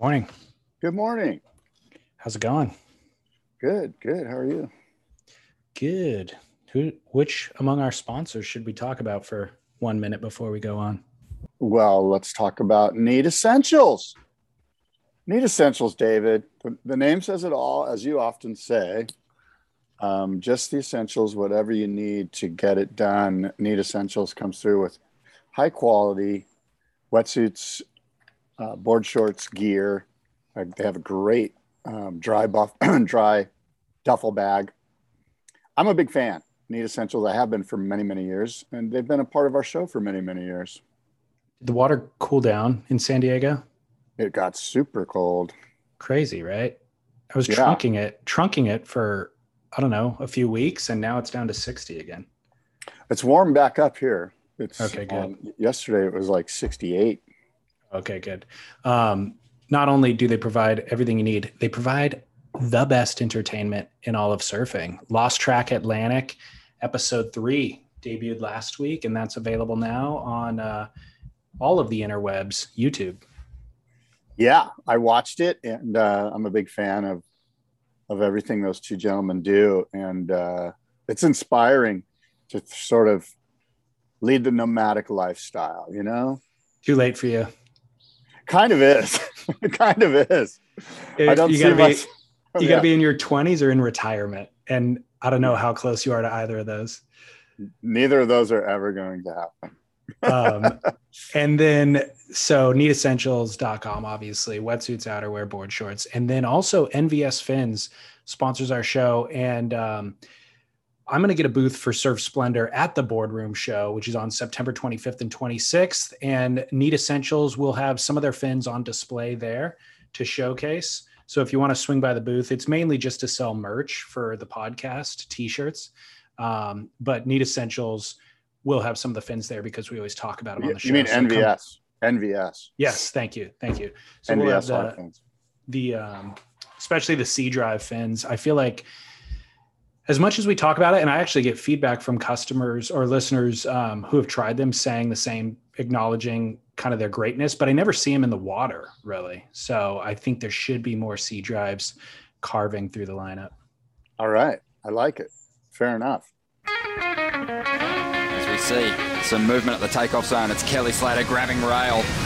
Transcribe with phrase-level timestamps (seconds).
[0.00, 0.26] Morning.
[0.80, 1.42] Good morning.
[2.16, 2.74] How's it going?
[3.60, 4.26] Good, good.
[4.26, 4.70] How are you?
[5.78, 6.34] Good.
[6.72, 10.78] Who which among our sponsors should we talk about for 1 minute before we go
[10.78, 11.04] on?
[11.58, 14.14] Well, let's talk about Need Essentials.
[15.26, 16.44] Need Essentials, David.
[16.64, 19.06] The, the name says it all, as you often say.
[19.98, 23.52] Um, just the essentials, whatever you need to get it done.
[23.58, 24.98] Need Essentials comes through with
[25.50, 26.46] high quality
[27.12, 27.82] wetsuits,
[28.60, 30.06] uh, board shorts, gear.
[30.54, 32.72] Uh, they have a great um, dry buff,
[33.04, 33.48] dry
[34.04, 34.70] duffel bag.
[35.76, 36.42] I'm a big fan.
[36.68, 37.26] Need Essentials.
[37.26, 39.86] I have been for many, many years, and they've been a part of our show
[39.86, 40.82] for many, many years.
[41.60, 43.62] Did the water cool down in San Diego?
[44.18, 45.52] It got super cold.
[45.98, 46.78] Crazy, right?
[47.34, 47.56] I was Yeah.
[47.56, 49.32] trunking it, trunking it for
[49.76, 52.26] I don't know, a few weeks and now it's down to 60 again.
[53.08, 54.34] It's warm back up here.
[54.58, 55.16] It's Okay, good.
[55.16, 57.22] um, yesterday it was like 68.
[57.92, 58.46] Okay, good.
[58.84, 59.34] Um,
[59.70, 62.22] not only do they provide everything you need, they provide
[62.60, 64.98] the best entertainment in all of surfing.
[65.08, 66.36] Lost Track Atlantic,
[66.82, 70.88] episode three, debuted last week, and that's available now on uh,
[71.58, 73.22] all of the interwebs, YouTube.
[74.36, 77.22] Yeah, I watched it, and uh, I'm a big fan of
[78.08, 80.72] of everything those two gentlemen do, and uh,
[81.08, 82.02] it's inspiring
[82.48, 83.28] to sort of
[84.20, 85.86] lead the nomadic lifestyle.
[85.92, 86.40] You know,
[86.84, 87.46] Too late for you.
[88.50, 89.18] Kind of is,
[89.62, 90.60] it kind of is.
[91.18, 92.04] I don't you see gotta be, much.
[92.60, 92.68] you Yeah.
[92.68, 96.12] gotta be in your 20s or in retirement, and I don't know how close you
[96.12, 97.00] are to either of those.
[97.82, 99.76] Neither of those are ever going to happen.
[100.22, 100.80] um,
[101.34, 102.02] and then
[102.32, 107.90] so needessentials.com obviously wetsuits outerwear board shorts and then also nvs fins
[108.24, 110.14] sponsors our show and um,
[111.10, 114.16] i'm going to get a booth for surf splendor at the boardroom show which is
[114.16, 118.82] on september 25th and 26th and need essentials will have some of their fins on
[118.82, 119.76] display there
[120.12, 123.28] to showcase so if you want to swing by the booth it's mainly just to
[123.28, 125.90] sell merch for the podcast t-shirts
[126.38, 128.16] um, but need essentials
[128.64, 130.78] will have some of the fins there because we always talk about them on the
[130.80, 130.88] show.
[130.88, 131.76] you mean So come- NVS?
[132.02, 132.68] NVS.
[132.78, 133.90] yes, thank you, thank you.
[134.22, 134.96] So we'll have NVS
[135.68, 136.34] the, the um,
[136.78, 138.24] especially the C drive fins.
[138.24, 138.84] I feel like
[140.08, 143.06] as much as we talk about it, and I actually get feedback from customers or
[143.06, 147.68] listeners um, who have tried them saying the same, acknowledging kind of their greatness, but
[147.68, 149.44] I never see them in the water really.
[149.52, 151.94] So I think there should be more C drives
[152.40, 153.50] carving through the lineup.
[154.18, 155.30] All right, I like it.
[155.70, 156.32] Fair enough.
[156.66, 162.02] As we see some movement at the takeoff zone, it's Kelly Slater grabbing rail.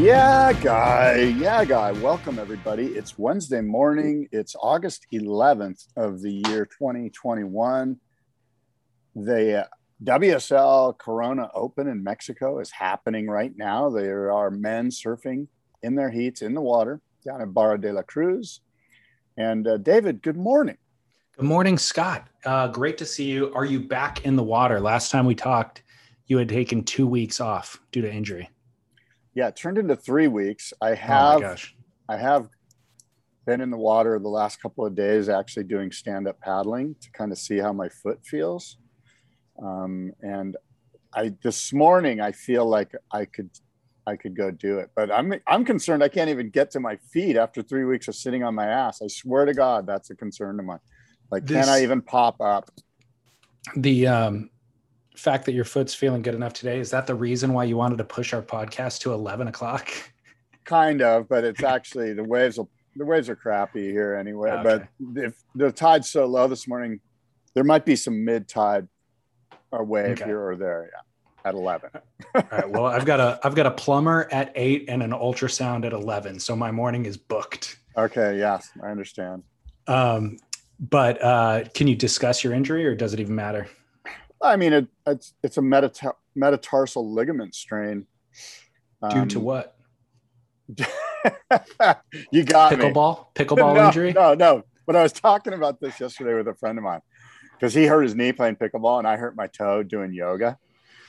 [0.00, 1.34] Yeah, guy.
[1.36, 1.92] Yeah, guy.
[1.92, 2.86] Welcome, everybody.
[2.86, 4.26] It's Wednesday morning.
[4.32, 8.00] It's August 11th of the year 2021.
[9.14, 9.64] The uh,
[10.02, 13.90] WSL Corona Open in Mexico is happening right now.
[13.90, 15.48] There are men surfing
[15.82, 18.62] in their heats in the water down at Barra de la Cruz.
[19.36, 20.78] And uh, David, good morning.
[21.36, 22.26] Good morning, Scott.
[22.46, 23.52] Uh, great to see you.
[23.52, 24.80] Are you back in the water?
[24.80, 25.82] Last time we talked,
[26.26, 28.48] you had taken two weeks off due to injury.
[29.34, 30.72] Yeah, it turned into three weeks.
[30.80, 31.74] I Oh have gosh.
[32.08, 32.48] I have
[33.46, 37.10] been in the water the last couple of days, actually doing stand up paddling to
[37.12, 38.76] kind of see how my foot feels.
[39.62, 40.56] Um, and
[41.14, 43.50] I this morning I feel like I could
[44.06, 46.96] I could go do it, but I'm I'm concerned I can't even get to my
[47.12, 49.02] feet after three weeks of sitting on my ass.
[49.02, 50.78] I swear to God, that's a concern of mine.
[51.30, 52.70] Like, This- can I even pop up?
[53.76, 54.50] The um,
[55.20, 57.98] fact that your foot's feeling good enough today is that the reason why you wanted
[57.98, 59.90] to push our podcast to eleven o'clock?
[60.64, 62.56] Kind of, but it's actually the waves.
[62.58, 64.50] Will, the waves are crappy here anyway.
[64.50, 64.62] Okay.
[64.62, 67.00] But if the tide's so low this morning,
[67.54, 68.88] there might be some mid tide
[69.70, 70.24] or wave Okay.
[70.24, 70.90] here or there.
[70.92, 71.90] Yeah, at eleven.
[72.34, 72.70] All right.
[72.70, 76.40] Well, I've got a I've got a plumber at eight and an ultrasound at eleven,
[76.40, 77.78] so my morning is booked.
[77.96, 78.38] Okay.
[78.38, 79.42] Yes, I understand.
[79.86, 80.38] Um,
[80.78, 83.68] but uh, can you discuss your injury, or does it even matter?
[84.42, 88.06] I mean, it, it's it's a metata- metatarsal ligament strain.
[89.10, 89.76] Due Um, to what?
[92.30, 92.84] you got me.
[92.84, 94.12] Pickleball, pickleball no, injury.
[94.12, 94.62] No, no.
[94.86, 97.00] But I was talking about this yesterday with a friend of mine
[97.52, 100.58] because he hurt his knee playing pickleball and I hurt my toe doing yoga.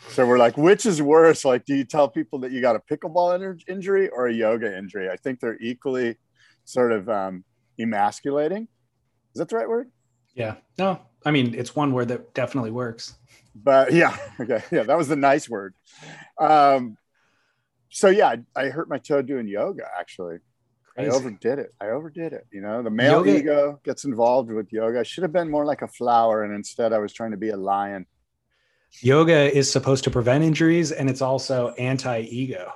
[0.10, 1.46] So we're like, which is worse?
[1.46, 4.76] Like, do you tell people that you got a pickleball in- injury or a yoga
[4.78, 5.10] injury?
[5.10, 6.18] I think they're equally
[6.66, 7.44] sort of um,
[7.80, 8.68] emasculating.
[9.34, 9.90] Is that the right word?
[10.36, 10.56] Yeah.
[10.78, 13.16] No, I mean it's one word that definitely works.
[13.56, 15.74] But yeah, okay, yeah, that was the nice word.
[16.40, 16.98] Um,
[17.90, 19.84] so yeah, I, I hurt my toe doing yoga.
[20.00, 20.38] Actually,
[20.98, 21.74] I overdid it.
[21.80, 22.48] I overdid it.
[22.52, 25.00] You know, the male Yoga- ego gets involved with yoga.
[25.00, 27.50] I should have been more like a flower, and instead I was trying to be
[27.50, 28.06] a lion.
[29.02, 32.74] Yoga is supposed to prevent injuries, and it's also anti-ego.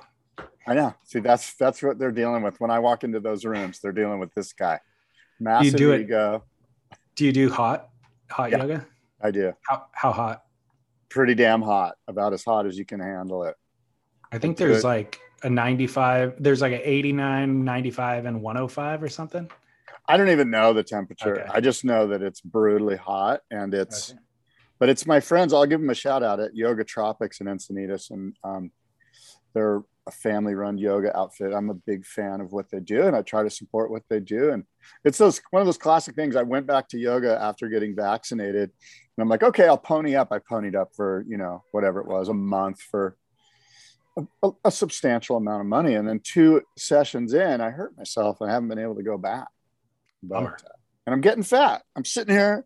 [0.66, 0.94] I know.
[1.04, 2.58] See, that's that's what they're dealing with.
[2.58, 4.80] When I walk into those rooms, they're dealing with this guy.
[5.38, 6.44] Massive do it- ego.
[7.14, 7.88] Do you do hot
[8.30, 8.58] hot Yeah.
[8.62, 8.86] yoga?
[9.22, 9.52] I do.
[9.68, 10.42] How how hot?
[11.08, 11.94] Pretty damn hot.
[12.08, 13.54] About as hot as you can handle it.
[14.32, 14.88] I think That's there's good.
[14.88, 16.34] like a 95.
[16.38, 19.50] There's like an 89, 95, and 105 or something.
[20.08, 21.40] I don't even know the temperature.
[21.40, 21.50] Okay.
[21.52, 24.18] I just know that it's brutally hot and it's Okay.
[24.78, 25.52] but it's my friends.
[25.52, 28.70] I'll give them a shout out at Yoga Tropics in Encinitas, and um,
[29.54, 31.52] they're a family run yoga outfit.
[31.52, 34.20] I'm a big fan of what they do, and I try to support what they
[34.20, 34.52] do.
[34.52, 34.64] And
[35.04, 36.36] it's those one of those classic things.
[36.36, 40.28] I went back to yoga after getting vaccinated, and I'm like, okay, I'll pony up.
[40.30, 43.16] I ponied up for you know whatever it was, a month for
[44.42, 48.50] a, a, substantial amount of money, and then two sessions in, I hurt myself and
[48.50, 49.48] I haven't been able to go back.
[50.22, 50.56] But, Bummer.
[51.06, 51.82] and I'm getting fat.
[51.94, 52.64] I'm sitting here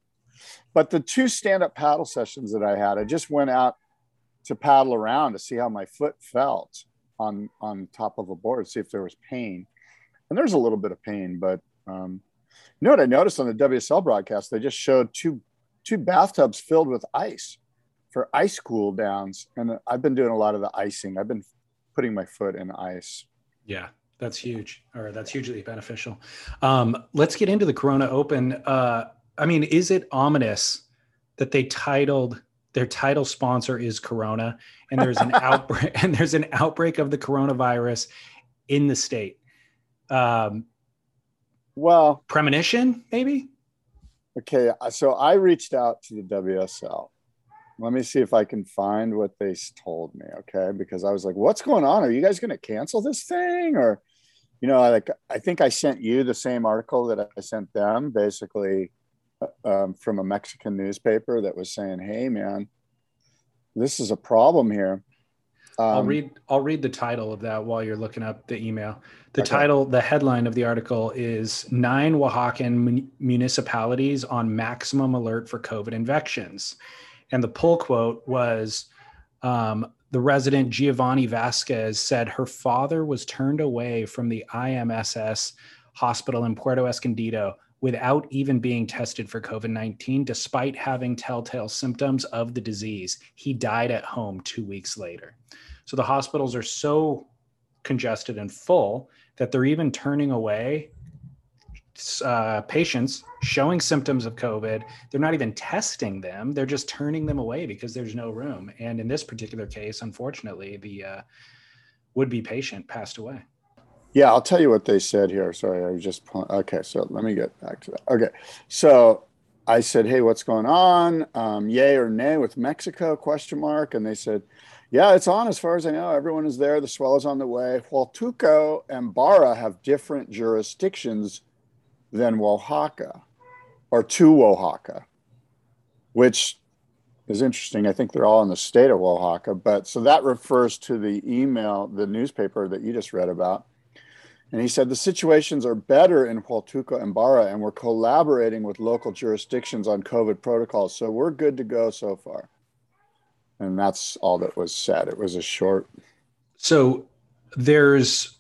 [0.75, 3.77] but the two stand-up paddle sessions that I had, I just went out
[4.45, 6.85] to paddle around to see how my foot felt
[7.21, 9.67] on on top of a board, to see if there was pain.
[10.29, 12.21] And there's a little bit of pain, but um,
[12.81, 14.51] you know what I noticed on the WSL broadcast?
[14.51, 15.41] They just showed two
[15.85, 17.59] two bathtubs filled with ice
[18.11, 21.19] for ice cool downs, and I've been doing a lot of the icing.
[21.19, 21.45] I've been
[21.95, 23.27] putting my foot in ice.
[23.67, 23.89] Yeah,
[24.19, 26.19] that's huge, or that's hugely beneficial.
[26.63, 28.53] Um, let's get into the Corona Open.
[28.65, 30.83] Uh, I mean, is it ominous
[31.37, 34.59] that they titled their title sponsor is Corona,
[34.91, 38.09] and there's an outbreak and there's an outbreak of the coronavirus
[38.69, 39.39] in the state?
[40.09, 40.67] Um,
[41.75, 43.49] Well, premonition, maybe.
[44.39, 47.11] Okay, uh, so I reached out to the WSL.
[47.79, 50.71] Let me see if I can find what they told me, okay?
[50.77, 52.03] Because I was like, "What's going on?
[52.05, 54.01] Are you guys going to cancel this thing?" Or,
[54.61, 58.11] you know, like I think I sent you the same article that I sent them,
[58.11, 58.93] basically
[59.65, 62.69] um, from a Mexican newspaper that was saying, "Hey, man,
[63.75, 65.03] this is a problem here."
[65.79, 66.31] I'll Um, read.
[66.49, 69.01] I'll read the title of that while you're looking up the email.
[69.33, 69.49] The Okay.
[69.51, 75.59] title, the headline of the article is Nine Oaxacan mun- Municipalities on Maximum Alert for
[75.59, 76.77] COVID Infections.
[77.33, 78.87] And the pull quote was
[79.43, 85.53] um, the resident Giovanni Vasquez said her father was turned away from the IMSS
[85.95, 92.25] hospital in Puerto Escondido without even being tested for COVID 19, despite having telltale symptoms
[92.27, 93.19] of the disease.
[93.35, 95.37] He died at home two weeks later.
[95.87, 97.27] So the hospitals are so
[97.83, 100.91] congested and full that they're even turning away
[102.25, 104.83] uh, patients showing symptoms of COVID.
[105.11, 108.73] They're not even testing them; they're just turning them away because there's no room.
[108.79, 111.21] And in this particular case, unfortunately, the uh,
[112.15, 113.43] would-be patient passed away.
[114.13, 115.53] Yeah, I'll tell you what they said here.
[115.53, 116.81] Sorry, I was just okay.
[116.83, 118.01] So let me get back to that.
[118.09, 118.31] Okay,
[118.69, 119.25] so
[119.67, 121.27] I said, "Hey, what's going on?
[121.35, 123.95] Um, yay or nay with Mexico?" Question mark.
[123.95, 124.43] And they said,
[124.91, 125.47] "Yeah, it's on.
[125.47, 126.81] As far as I know, everyone is there.
[126.81, 127.83] The swell is on the way.
[127.91, 131.43] Huatulco and Barra have different jurisdictions
[132.13, 133.23] than Oaxaca,
[133.93, 135.07] or to Oaxaca,
[136.15, 136.59] which
[137.29, 137.87] is interesting.
[137.87, 141.23] I think they're all in the state of Oaxaca, but so that refers to the
[141.25, 143.67] email, the newspaper that you just read about."
[144.53, 148.81] And he said the situations are better in Huatulco and Barra, and we're collaborating with
[148.81, 150.97] local jurisdictions on COVID protocols.
[150.97, 152.49] So we're good to go so far.
[153.61, 155.09] And that's all that was said.
[155.09, 155.89] It was a short.
[156.57, 157.07] So
[157.57, 158.39] there's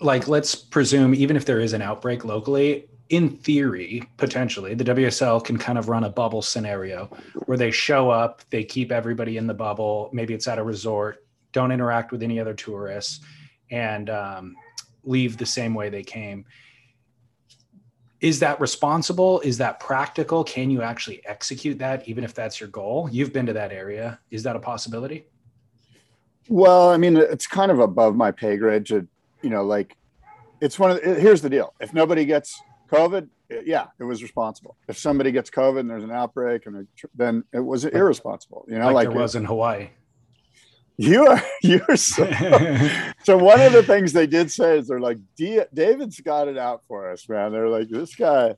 [0.00, 5.44] like let's presume even if there is an outbreak locally, in theory, potentially, the WSL
[5.44, 7.06] can kind of run a bubble scenario
[7.46, 10.10] where they show up, they keep everybody in the bubble.
[10.12, 13.20] Maybe it's at a resort, don't interact with any other tourists,
[13.70, 14.54] and um,
[15.10, 16.44] leave the same way they came.
[18.20, 19.40] Is that responsible?
[19.40, 20.44] Is that practical?
[20.44, 23.08] Can you actually execute that, even if that's your goal?
[23.10, 24.20] You've been to that area.
[24.30, 25.26] Is that a possibility?
[26.48, 29.06] Well, I mean, it's kind of above my pay grade to,
[29.42, 29.96] you know, like
[30.60, 31.72] it's one of the, here's the deal.
[31.80, 33.28] If nobody gets COVID,
[33.64, 34.76] yeah, it was responsible.
[34.86, 38.86] If somebody gets COVID and there's an outbreak and then it was irresponsible, you know,
[38.86, 39.88] like, like there was in Hawaii.
[41.00, 42.30] You are you're so,
[43.24, 46.82] so one of the things they did say is they're like David's got it out
[46.86, 47.52] for us, man.
[47.52, 48.54] They're like this guy.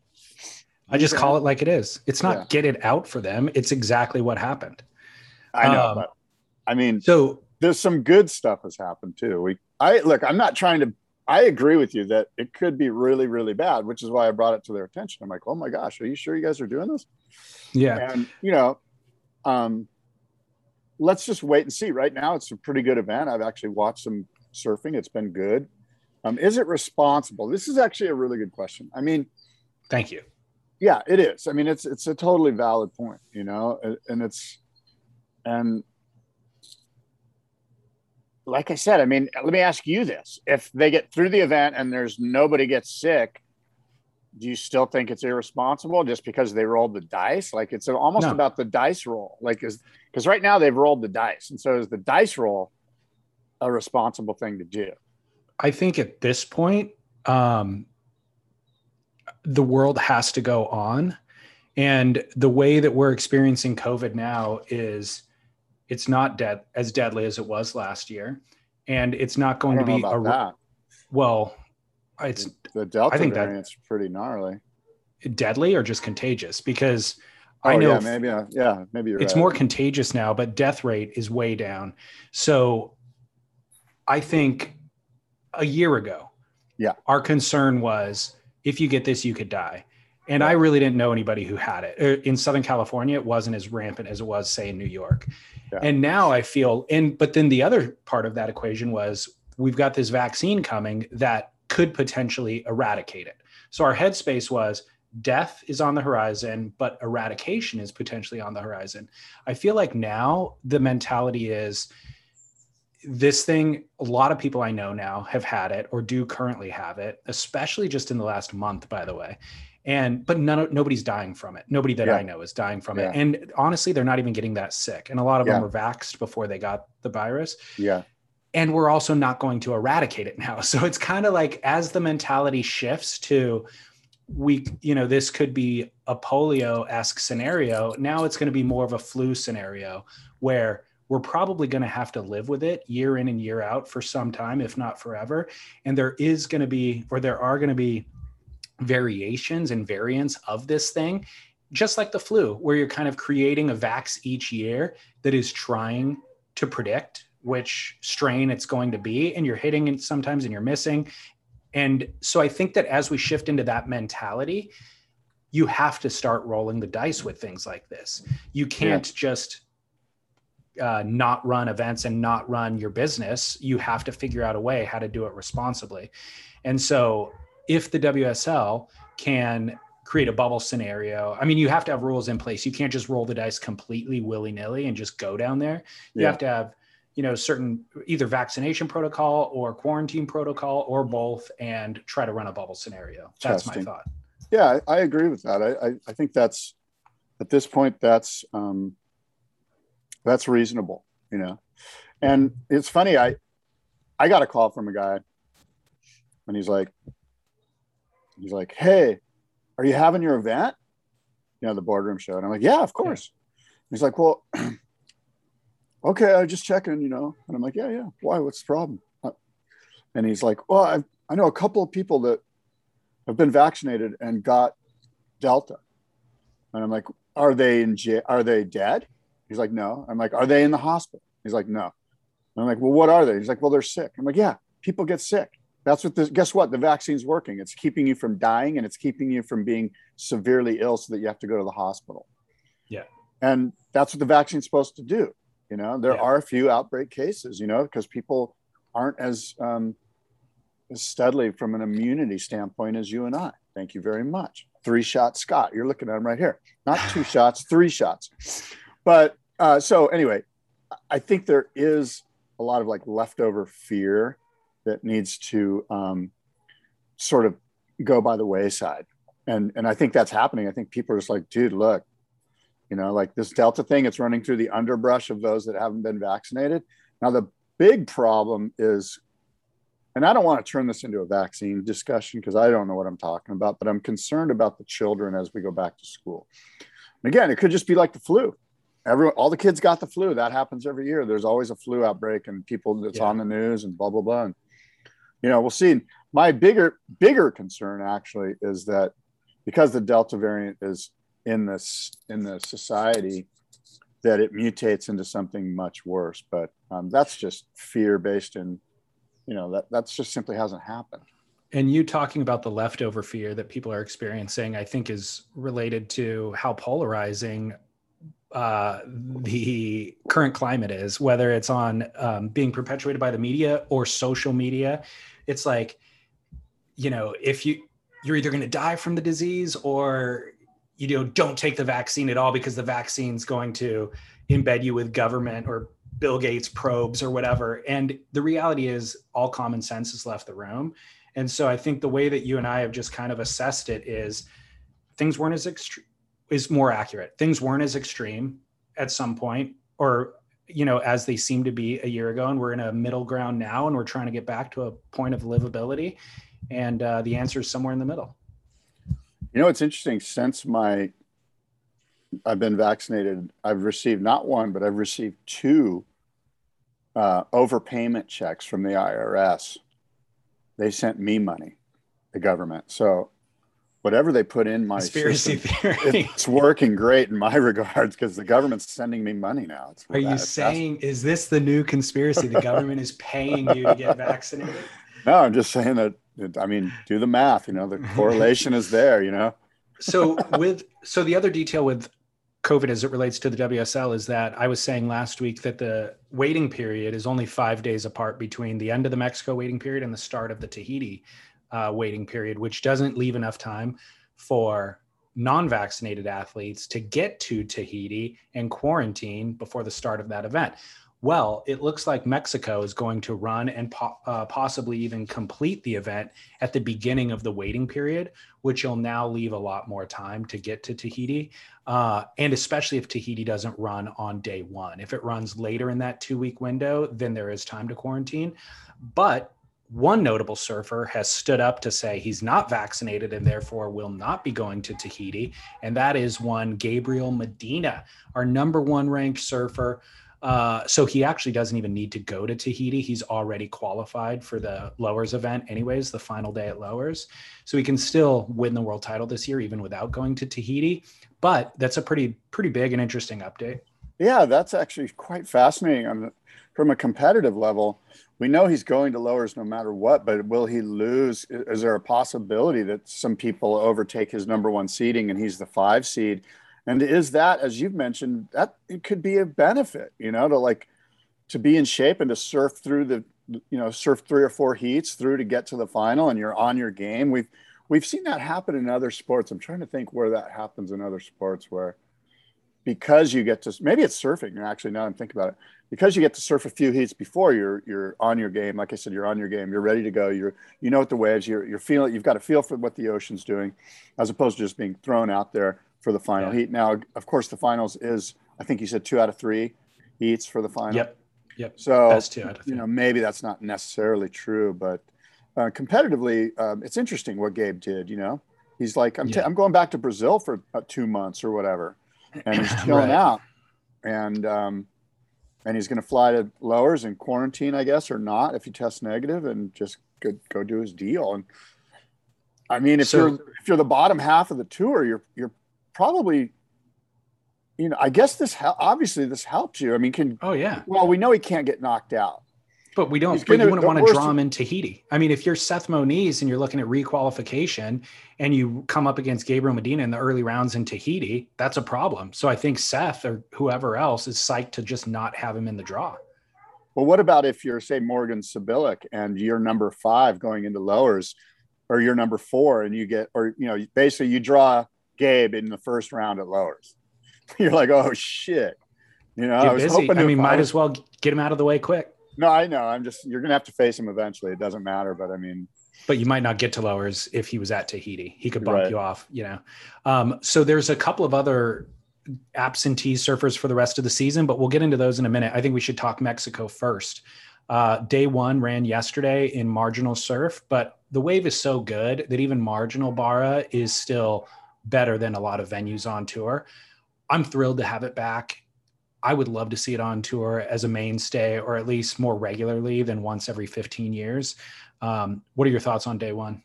[0.89, 2.01] I just call it like it is.
[2.07, 2.45] It's not yeah.
[2.49, 3.49] get it out for them.
[3.55, 4.83] It's exactly what happened.
[5.55, 6.13] I know, um, but
[6.67, 9.41] I mean, so there's some good stuff has happened too.
[9.41, 10.93] We, I look, I'm not trying to.
[11.29, 14.33] I agree with you that it could be really, really bad, which is why I
[14.33, 15.23] brought it to their attention.
[15.23, 17.07] I'm like, oh my gosh, are you sure you guys are doing this?
[17.73, 18.79] Yeah, and you know,
[19.45, 19.87] um,
[20.99, 21.91] let's just wait and see.
[21.91, 23.29] Right now, it's a pretty good event.
[23.29, 24.97] I've actually watched some surfing.
[24.97, 25.69] It's been good.
[26.25, 27.49] Um, is it responsible?
[27.49, 28.91] This is actually a really good question.
[28.95, 29.27] I mean,
[29.91, 30.23] thank you.
[30.79, 31.47] Yeah, it is.
[31.47, 34.61] I mean, it's it's a totally valid point, you know, and it's
[35.45, 35.83] and
[38.47, 41.41] like I said, I mean, let me ask you this: If they get through the
[41.41, 43.42] event and there's nobody gets sick,
[44.39, 47.53] do you still think it's irresponsible just because they rolled the dice?
[47.53, 48.33] Like it's almost no.
[48.33, 49.39] about the dice roll.
[49.41, 52.73] Like is because right now they've rolled the dice, and so is the dice roll
[53.61, 54.91] a responsible thing to do?
[55.59, 56.91] I think at this point,
[57.27, 57.87] um,
[59.45, 61.17] the world has to go on,
[61.77, 65.23] and the way that we're experiencing COVID now is
[65.89, 68.41] it's not dead as deadly as it was last year,
[68.89, 70.55] and it's not going to be a that.
[71.11, 71.55] well
[72.21, 74.59] it's the Delta I think variant's pretty gnarly.
[75.35, 76.61] Deadly or just contagious?
[76.61, 77.17] Because
[77.65, 79.39] oh, I know yeah, maybe uh, yeah, maybe it's right.
[79.39, 81.95] more contagious now, but death rate is way down.
[82.33, 82.95] So
[84.07, 84.75] I think
[85.55, 86.31] a year ago,
[86.77, 89.85] yeah, our concern was if you get this, you could die.
[90.29, 91.97] And I really didn't know anybody who had it.
[92.01, 95.27] Er, in Southern California, it wasn't as rampant as it was, say, in New York.
[95.73, 95.81] Yeah.
[95.83, 99.77] And now I feel, and but then the other part of that equation was we've
[99.77, 103.39] got this vaccine coming that could potentially eradicate it.
[103.71, 104.83] So our headspace was
[105.23, 109.09] death is on the horizon, but eradication is potentially on the horizon.
[109.47, 111.89] I feel like now the mentality is
[113.05, 116.69] this thing, a lot of people I know now have had it or do currently
[116.69, 119.39] have it, especially just in the last month, by the way.
[119.87, 121.65] And but none nobody's dying from it.
[121.71, 122.17] Nobody that yeah.
[122.17, 123.11] I know is dying from yeah.
[123.11, 123.17] it.
[123.17, 125.09] And honestly, they're not even getting that sick.
[125.09, 125.55] And a lot of yeah.
[125.55, 127.57] them were vaxxed before they got the virus.
[127.79, 128.03] Yeah
[128.55, 130.61] and we're also not going to eradicate it now.
[130.63, 133.67] So it's kind of like as the mentality shifts to
[134.29, 138.85] we you know this could be a polio-esque scenario now it's going to be more
[138.85, 140.07] of a flu scenario
[140.39, 143.87] where we're probably going to have to live with it year in and year out
[143.87, 145.47] for some time if not forever.
[145.85, 148.07] And there is going to be or there are going to be
[148.81, 151.27] variations and variants of this thing
[151.73, 155.53] just like the flu where you're kind of creating a vax each year that is
[155.53, 156.17] trying
[156.55, 160.61] to predict which strain it's going to be and you're hitting it sometimes and you're
[160.61, 161.07] missing
[161.75, 164.71] and so i think that as we shift into that mentality
[165.51, 168.23] you have to start rolling the dice with things like this
[168.53, 169.15] you can't yeah.
[169.15, 169.61] just
[170.81, 174.61] uh, not run events and not run your business you have to figure out a
[174.61, 176.11] way how to do it responsibly
[176.65, 177.33] and so
[177.69, 181.39] if the wsl can create a bubble scenario.
[181.41, 182.67] I mean, you have to have rules in place.
[182.67, 185.85] You can't just roll the dice completely willy nilly and just go down there.
[186.13, 186.27] You yeah.
[186.27, 186.75] have to have
[187.15, 192.47] you know certain either vaccination protocol or quarantine protocol or both and try to run
[192.47, 193.33] a bubble scenario.
[193.43, 193.85] That's Testing.
[193.85, 194.05] my thought.
[194.51, 195.63] Yeah I, I, agree with that.
[195.63, 196.75] I, I, I think that's
[197.41, 198.93] at this point that's um
[200.25, 201.59] that's reasonable you know?
[202.21, 203.37] And it's funny i
[204.19, 205.19] i got a call from a guy
[206.47, 206.89] and he's like
[208.39, 209.19] he's like hey
[209.79, 210.77] are you having your event?
[211.61, 212.37] You know the boardroom show.
[212.37, 213.33] And i'm like yeah of course.
[213.35, 213.63] Yeah.
[213.91, 214.45] he's like well
[216.05, 217.35] okay, I just checking, you know.
[217.47, 218.07] And I'm like, yeah, yeah.
[218.21, 218.39] Why?
[218.39, 219.01] What's the problem?
[219.23, 219.31] Uh,
[220.15, 222.41] and he's like, well, I, I know a couple of people that
[223.27, 224.75] have been vaccinated and got
[225.41, 225.77] Delta.
[226.73, 227.05] And I'm like,
[227.37, 228.23] are they in jail?
[228.27, 229.07] Are they dead?
[229.49, 230.07] He's like, no.
[230.09, 231.23] I'm like, are they in the hospital?
[231.45, 231.85] He's like, no.
[231.85, 233.35] And I'm like, well, what are they?
[233.35, 234.13] He's like, well, they're sick.
[234.19, 235.59] I'm like, yeah, people get sick.
[235.85, 236.71] That's what this, guess what?
[236.71, 237.59] The vaccine's working.
[237.59, 241.21] It's keeping you from dying and it's keeping you from being severely ill so that
[241.21, 242.27] you have to go to the hospital.
[242.89, 243.05] Yeah.
[243.41, 245.35] And that's what the vaccine's supposed to do.
[245.71, 246.21] You know, there yeah.
[246.21, 248.57] are a few outbreak cases, you know, because people
[248.95, 249.95] aren't as um,
[250.91, 253.53] as steadily from an immunity standpoint as you and I.
[253.75, 254.67] Thank you very much.
[254.85, 255.73] Three shots, Scott.
[255.73, 256.61] You're looking at him right here.
[256.85, 258.31] Not two shots, three shots.
[259.05, 260.43] But uh, so anyway,
[261.11, 262.23] I think there is
[262.59, 264.37] a lot of like leftover fear
[264.85, 266.31] that needs to um,
[267.17, 267.57] sort of
[268.03, 269.07] go by the wayside.
[269.47, 270.69] And, and I think that's happening.
[270.69, 272.05] I think people are just like, dude, look,
[272.93, 276.03] you know, like this Delta thing, it's running through the underbrush of those that haven't
[276.03, 276.83] been vaccinated.
[277.23, 279.19] Now, the big problem is,
[280.15, 282.95] and I don't want to turn this into a vaccine discussion because I don't know
[282.95, 286.05] what I'm talking about, but I'm concerned about the children as we go back to
[286.05, 286.47] school.
[287.25, 288.55] And again, it could just be like the flu.
[289.07, 290.35] Everyone, all the kids got the flu.
[290.35, 291.25] That happens every year.
[291.25, 293.25] There's always a flu outbreak and people that's yeah.
[293.25, 294.45] on the news and blah blah blah.
[294.45, 294.55] And,
[295.41, 296.03] you know, we'll see.
[296.35, 299.13] My bigger bigger concern actually is that
[299.65, 301.11] because the Delta variant is
[301.47, 303.47] in this in the society,
[304.23, 306.43] that it mutates into something much worse.
[306.51, 308.79] But um, that's just fear based in,
[309.47, 311.25] you know, that that's just simply hasn't happened.
[311.73, 316.11] And you talking about the leftover fear that people are experiencing, I think is related
[316.11, 317.73] to how polarizing
[318.53, 324.05] uh, the current climate is, whether it's on um, being perpetuated by the media or
[324.05, 325.03] social media.
[325.47, 325.99] It's like,
[326.97, 327.85] you know, if you
[328.25, 330.52] you're either going to die from the disease or
[331.03, 334.13] you know don't take the vaccine at all because the vaccine's going to
[334.49, 335.89] embed you with government or
[336.21, 337.83] Bill Gates probes or whatever.
[337.89, 340.95] And the reality is, all common sense has left the room.
[341.35, 343.89] And so I think the way that you and I have just kind of assessed
[343.89, 344.45] it is
[345.17, 346.07] things weren't as extreme
[346.51, 347.35] is more accurate.
[347.37, 348.59] Things weren't as extreme
[348.97, 350.35] at some point, or
[350.69, 353.25] you know, as they seem to be a year ago, and we're in a middle
[353.25, 356.17] ground now, and we're trying to get back to a point of livability.
[356.71, 358.37] And uh, the answer is somewhere in the middle.
[359.53, 360.21] You know, it's interesting.
[360.21, 361.11] Since my
[362.47, 366.05] I've been vaccinated, I've received not one, but I've received two
[367.15, 369.77] uh, overpayment checks from the IRS.
[370.79, 371.77] They sent me money,
[372.33, 372.85] the government.
[372.91, 373.31] So
[374.01, 378.37] whatever they put in my conspiracy system, theory, it's working great in my regards because
[378.37, 379.89] the government's sending me money now.
[379.93, 382.49] It's Are you saying is this the new conspiracy?
[382.49, 384.75] The government is paying you to get vaccinated?
[385.27, 386.15] No, I'm just saying that
[386.59, 387.69] I mean, do the math.
[387.69, 389.23] You know, the correlation is there.
[389.23, 389.55] You know.
[390.01, 392.09] so with so the other detail with
[392.63, 395.79] COVID as it relates to the WSL is that I was saying last week that
[395.79, 399.81] the waiting period is only five days apart between the end of the Mexico waiting
[399.81, 401.25] period and the start of the Tahiti
[401.73, 403.99] uh, waiting period, which doesn't leave enough time
[404.37, 405.01] for
[405.35, 410.75] non-vaccinated athletes to get to Tahiti and quarantine before the start of that event.
[411.23, 415.81] Well, it looks like Mexico is going to run and po- uh, possibly even complete
[415.85, 418.33] the event at the beginning of the waiting period,
[418.63, 421.53] which will now leave a lot more time to get to Tahiti.
[421.87, 424.99] Uh, and especially if Tahiti doesn't run on day one.
[424.99, 428.55] If it runs later in that two week window, then there is time to quarantine.
[429.15, 429.55] But
[429.93, 434.43] one notable surfer has stood up to say he's not vaccinated and therefore will not
[434.43, 435.53] be going to Tahiti.
[435.83, 438.05] And that is one Gabriel Medina,
[438.35, 440.01] our number one ranked surfer
[440.43, 443.01] uh, so he actually doesn't even need to go to Tahiti.
[443.01, 447.29] He's already qualified for the Lowers event, anyways, the final day at Lowers.
[447.65, 451.05] So he can still win the world title this year, even without going to Tahiti.
[451.41, 453.81] But that's a pretty, pretty big and interesting update.
[454.19, 456.07] Yeah, that's actually quite fascinating.
[456.07, 456.33] I'm,
[456.75, 458.01] from a competitive level,
[458.39, 461.47] we know he's going to Lowers no matter what, but will he lose?
[461.51, 465.67] Is there a possibility that some people overtake his number one seeding and he's the
[465.67, 466.43] five seed?
[466.87, 470.59] And is that as you've mentioned that it could be a benefit you know to
[470.59, 470.89] like
[471.49, 473.25] to be in shape and to surf through the
[473.71, 476.55] you know surf three or four heats through to get to the final and you're
[476.55, 477.31] on your game.
[477.31, 477.49] We've
[477.89, 479.51] we've seen that happen in other sports.
[479.51, 481.97] I'm trying to think where that happens in other sports where
[482.85, 485.55] because you get to maybe it's surfing actually now i'm thinking about it.
[485.89, 488.93] Because you get to surf a few heats before you're you're on your game like
[488.93, 491.17] i said you're on your game you're ready to go you're you know what the
[491.17, 493.73] waves you're, you're feeling you've got a feel for what the ocean's doing
[494.19, 496.61] as opposed to just being thrown out there for the final yeah.
[496.61, 496.71] heat.
[496.71, 499.73] Now, of course, the finals is I think you said two out of three
[500.19, 500.95] heats for the final.
[500.95, 501.17] Yep.
[501.57, 501.81] Yep.
[501.81, 502.73] So Best two out of three.
[502.73, 505.03] you know maybe that's not necessarily true, but
[505.57, 508.11] uh, competitively, um, it's interesting what Gabe did.
[508.11, 508.41] You know,
[508.79, 509.35] he's like I'm, yeah.
[509.35, 511.97] t- I'm going back to Brazil for uh, two months or whatever,
[512.47, 513.15] and he's chilling right.
[513.15, 513.41] out,
[514.03, 514.87] and um,
[515.65, 518.71] and he's going to fly to lowers and quarantine, I guess, or not if he
[518.71, 521.35] tests negative, and just go, go do his deal.
[521.35, 521.45] And
[522.71, 525.53] I mean, if so, you're if you're the bottom half of the tour, you're you're
[525.95, 526.53] probably
[527.79, 529.95] you know i guess this obviously this helps you.
[529.95, 530.83] I mean can oh yeah.
[530.87, 532.43] well we know he can't get knocked out.
[532.95, 535.47] But we don't but you wouldn't want to draw him in tahiti i mean if
[535.47, 538.05] you're seth moniz and you're looking at requalification
[538.39, 541.83] and you come up against gabriel medina in the early rounds in tahiti that's a
[541.83, 542.33] problem.
[542.33, 545.77] So i think seth or whoever else is psyched to just not have him in
[545.77, 546.17] the draw.
[546.95, 551.35] Well what about if you're say morgan Cibilic and you're number five going into lowers
[551.93, 554.87] or you're number four and you get, or, you know, basically you draw
[555.23, 556.97] Gabe in the first round at lowers.
[557.59, 558.75] You're like, oh shit.
[559.37, 559.95] You know, Get I was busy.
[560.07, 560.89] hoping I mean, might was- as well
[561.21, 562.09] get him out of the way quick.
[562.39, 562.83] No, I know.
[562.83, 564.53] I'm just, you're going to have to face him eventually.
[564.53, 565.13] It doesn't matter.
[565.15, 565.69] But I mean,
[566.07, 568.35] but you might not get to lowers if he was at Tahiti.
[568.39, 568.91] He could bump Right.
[568.91, 569.59] you off, you know.
[570.07, 571.89] Um, so there's a couple of other
[572.55, 575.29] absentee surfers for the rest of the season, but we'll get into those in a
[575.29, 575.53] minute.
[575.55, 577.21] I think we should talk Mexico first.
[577.69, 582.41] Uh, day one ran yesterday in marginal surf, but the wave is so good that
[582.41, 584.49] even marginal Barra is still
[584.85, 586.67] better than a lot of venues on tour.
[587.31, 588.63] I'm thrilled to have it back.
[589.23, 592.37] I would love to see it on tour as a mainstay or at least more
[592.37, 594.57] regularly than once every 15 years.
[595.01, 596.63] Um, what are your thoughts on day one?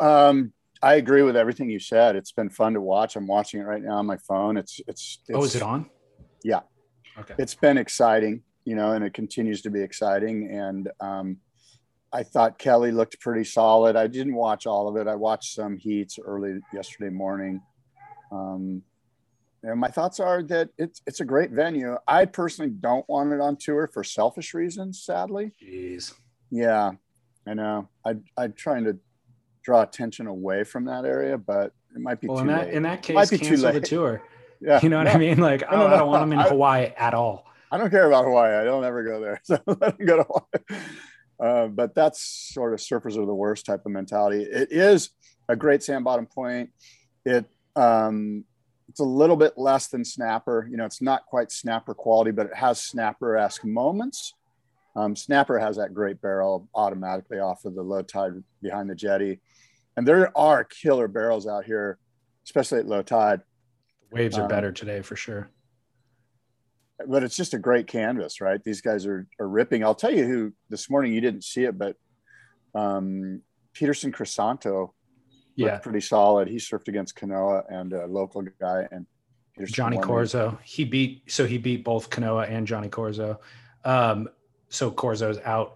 [0.00, 0.52] um,
[0.82, 2.16] I agree with everything you said.
[2.16, 3.14] It's been fun to watch.
[3.14, 4.56] I'm watching it right now on my phone.
[4.56, 5.90] It's, it's, it's oh, is it on?
[6.42, 6.60] Yeah.
[7.18, 7.34] Okay.
[7.38, 10.50] it's been exciting, you know, and it continues to be exciting.
[10.50, 11.36] And um,
[12.12, 13.94] I thought Kelly looked pretty solid.
[13.96, 15.06] I didn't watch all of it.
[15.08, 17.62] I watched some heats early yesterday morning.
[18.32, 18.82] Um,
[19.62, 21.96] and my thoughts are that it's it's a great venue.
[22.08, 25.52] I personally don't want it on tour for selfish reasons, sadly.
[25.62, 26.14] Jeez.
[26.50, 26.92] Yeah,
[27.46, 27.88] I know.
[28.04, 28.98] I I'm trying to
[29.62, 32.74] draw attention away from that area, but it might be Well, too in that late.
[32.74, 33.84] in that Might case, be too cancel the late.
[33.84, 34.22] tour.
[34.62, 35.38] yeah, You know what no, I mean?
[35.38, 37.44] Like, No, oh, no, I don't want them in Hawaii at all.
[37.70, 38.54] I don't care about Hawaii.
[38.56, 39.40] I don't ever go there.
[39.44, 40.82] So let them go to Hawaii.
[41.40, 42.20] Uh, but that's
[42.52, 44.42] sort of surfers are the worst type of mentality.
[44.42, 45.10] It is
[45.48, 46.70] a great sand bottom point.
[47.24, 48.44] It um,
[48.88, 50.68] it's a little bit less than snapper.
[50.70, 54.34] You know, it's not quite snapper quality, but it has snapper esque moments.
[54.96, 59.40] Um, snapper has that great barrel automatically off of the low tide behind the jetty,
[59.96, 61.98] and there are killer barrels out here,
[62.44, 63.40] especially at low tide.
[64.10, 65.48] Waves are Um, better today for sure.
[67.06, 68.62] But it's just a great canvas, right?
[68.62, 69.84] These guys are, are ripping.
[69.84, 71.96] I'll tell you who this morning you didn't see it, but
[72.74, 74.94] um, Peterson Crisanto looked
[75.56, 75.78] Yeah.
[75.78, 76.48] pretty solid.
[76.48, 79.06] He surfed against Kanoa and a local guy and
[79.54, 80.58] Peterson Johnny won Corzo.
[80.62, 83.38] He beat so he beat both Kanoa and Johnny Corzo.
[83.84, 84.28] Um,
[84.68, 85.74] so Corzo's out.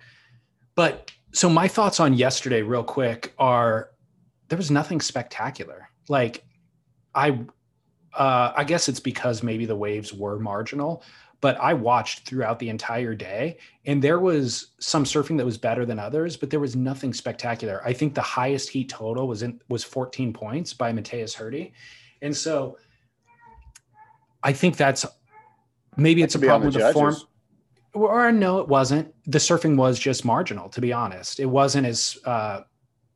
[0.75, 3.91] But so my thoughts on yesterday, real quick, are
[4.49, 5.89] there was nothing spectacular.
[6.09, 6.45] Like
[7.15, 7.41] I
[8.17, 11.03] uh I guess it's because maybe the waves were marginal,
[11.41, 15.85] but I watched throughout the entire day and there was some surfing that was better
[15.85, 17.83] than others, but there was nothing spectacular.
[17.85, 21.73] I think the highest heat total was in was 14 points by Mateus Herdy.
[22.23, 22.79] And so
[24.43, 25.05] I think that's
[25.97, 27.17] maybe it's a could be on problem with the the form.
[27.95, 29.15] Or no, it wasn't.
[29.27, 31.39] The surfing was just marginal, to be honest.
[31.39, 32.63] It wasn't as uh,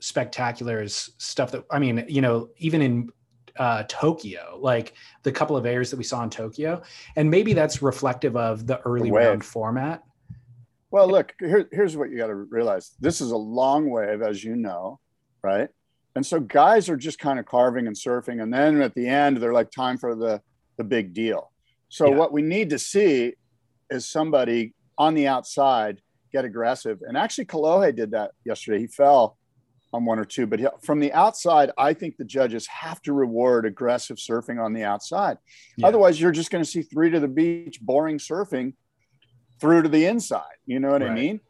[0.01, 3.11] spectacular as stuff that I mean, you know, even in
[3.59, 6.83] uh, Tokyo, like the couple of airs that we saw in Tokyo,
[7.17, 9.27] and maybe that's reflective of the early wave.
[9.27, 10.03] round format.
[10.91, 12.93] Well, look, here, here's what you got to realize.
[13.01, 15.01] This is a long wave, as you know,
[15.43, 15.69] right?
[16.15, 18.43] And so guys are just kind of carving and surfing.
[18.43, 20.41] And then at the end, they're like, time for the,
[20.79, 21.53] the big deal.
[21.89, 22.17] So Yeah.
[22.17, 23.35] what we need to see
[23.91, 26.01] is somebody on the outside
[26.33, 26.99] get aggressive.
[27.07, 28.81] And actually, Kalohe did that yesterday.
[28.81, 29.38] He fell
[29.93, 33.65] on one or two, but from the outside, I think the judges have to reward
[33.65, 35.39] aggressive surfing on the outside.
[35.77, 35.87] Yeah.
[35.89, 38.75] Otherwise, you're just going to see three to the beach, boring surfing
[39.61, 40.43] through to the inside.
[40.67, 41.41] You know what I mean?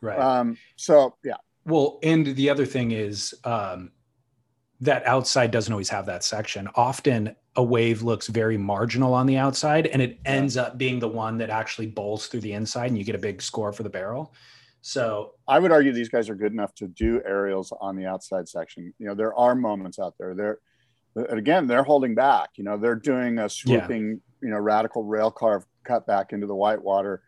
[0.00, 0.18] Right.
[0.18, 3.90] Um, so yeah, Well, and the other thing is um,
[4.80, 6.68] that outside doesn't always have that section.
[6.74, 11.08] Often a wave looks very marginal on the outside and it ends up being the
[11.08, 13.90] one that actually bowls through the inside and you get a big score for the
[13.90, 14.32] barrel.
[14.80, 18.48] So, I would argue these guys are good enough to do aerials on the outside
[18.48, 18.92] section.
[18.98, 20.34] You know, there are moments out there.
[20.34, 20.58] They're
[21.30, 22.50] again, they're holding back.
[22.56, 26.54] You know, they're doing a swooping, you know, radical rail carve cut back into the
[26.54, 27.22] whitewater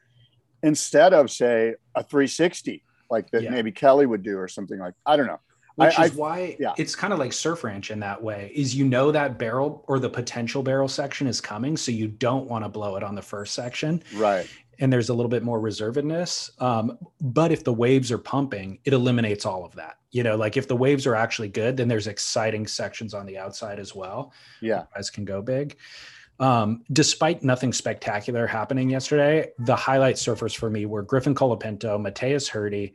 [0.62, 3.50] instead of say a 360 like that Yeah.
[3.50, 5.40] maybe Kelly would do or something like I don't know.
[5.76, 6.74] which I- is I- why yeah.
[6.76, 9.98] it's kind of like surf ranch in that way is you know that barrel or
[9.98, 11.76] the potential barrel section is coming.
[11.76, 14.02] So you don't want to blow it on the first section.
[14.14, 14.46] Right.
[14.80, 16.50] And there's a little bit more reservedness.
[16.60, 19.98] Um, but if the waves are pumping, it eliminates all of that.
[20.10, 23.38] You know, like if the waves are actually good, then there's exciting sections on the
[23.38, 24.32] outside as well.
[24.60, 24.84] Yeah.
[24.94, 25.76] Guys can go big.
[26.40, 32.48] Um, despite nothing spectacular happening yesterday, the highlight surfers for me were Griffin Colapinto, Mateus
[32.48, 32.94] Herdy,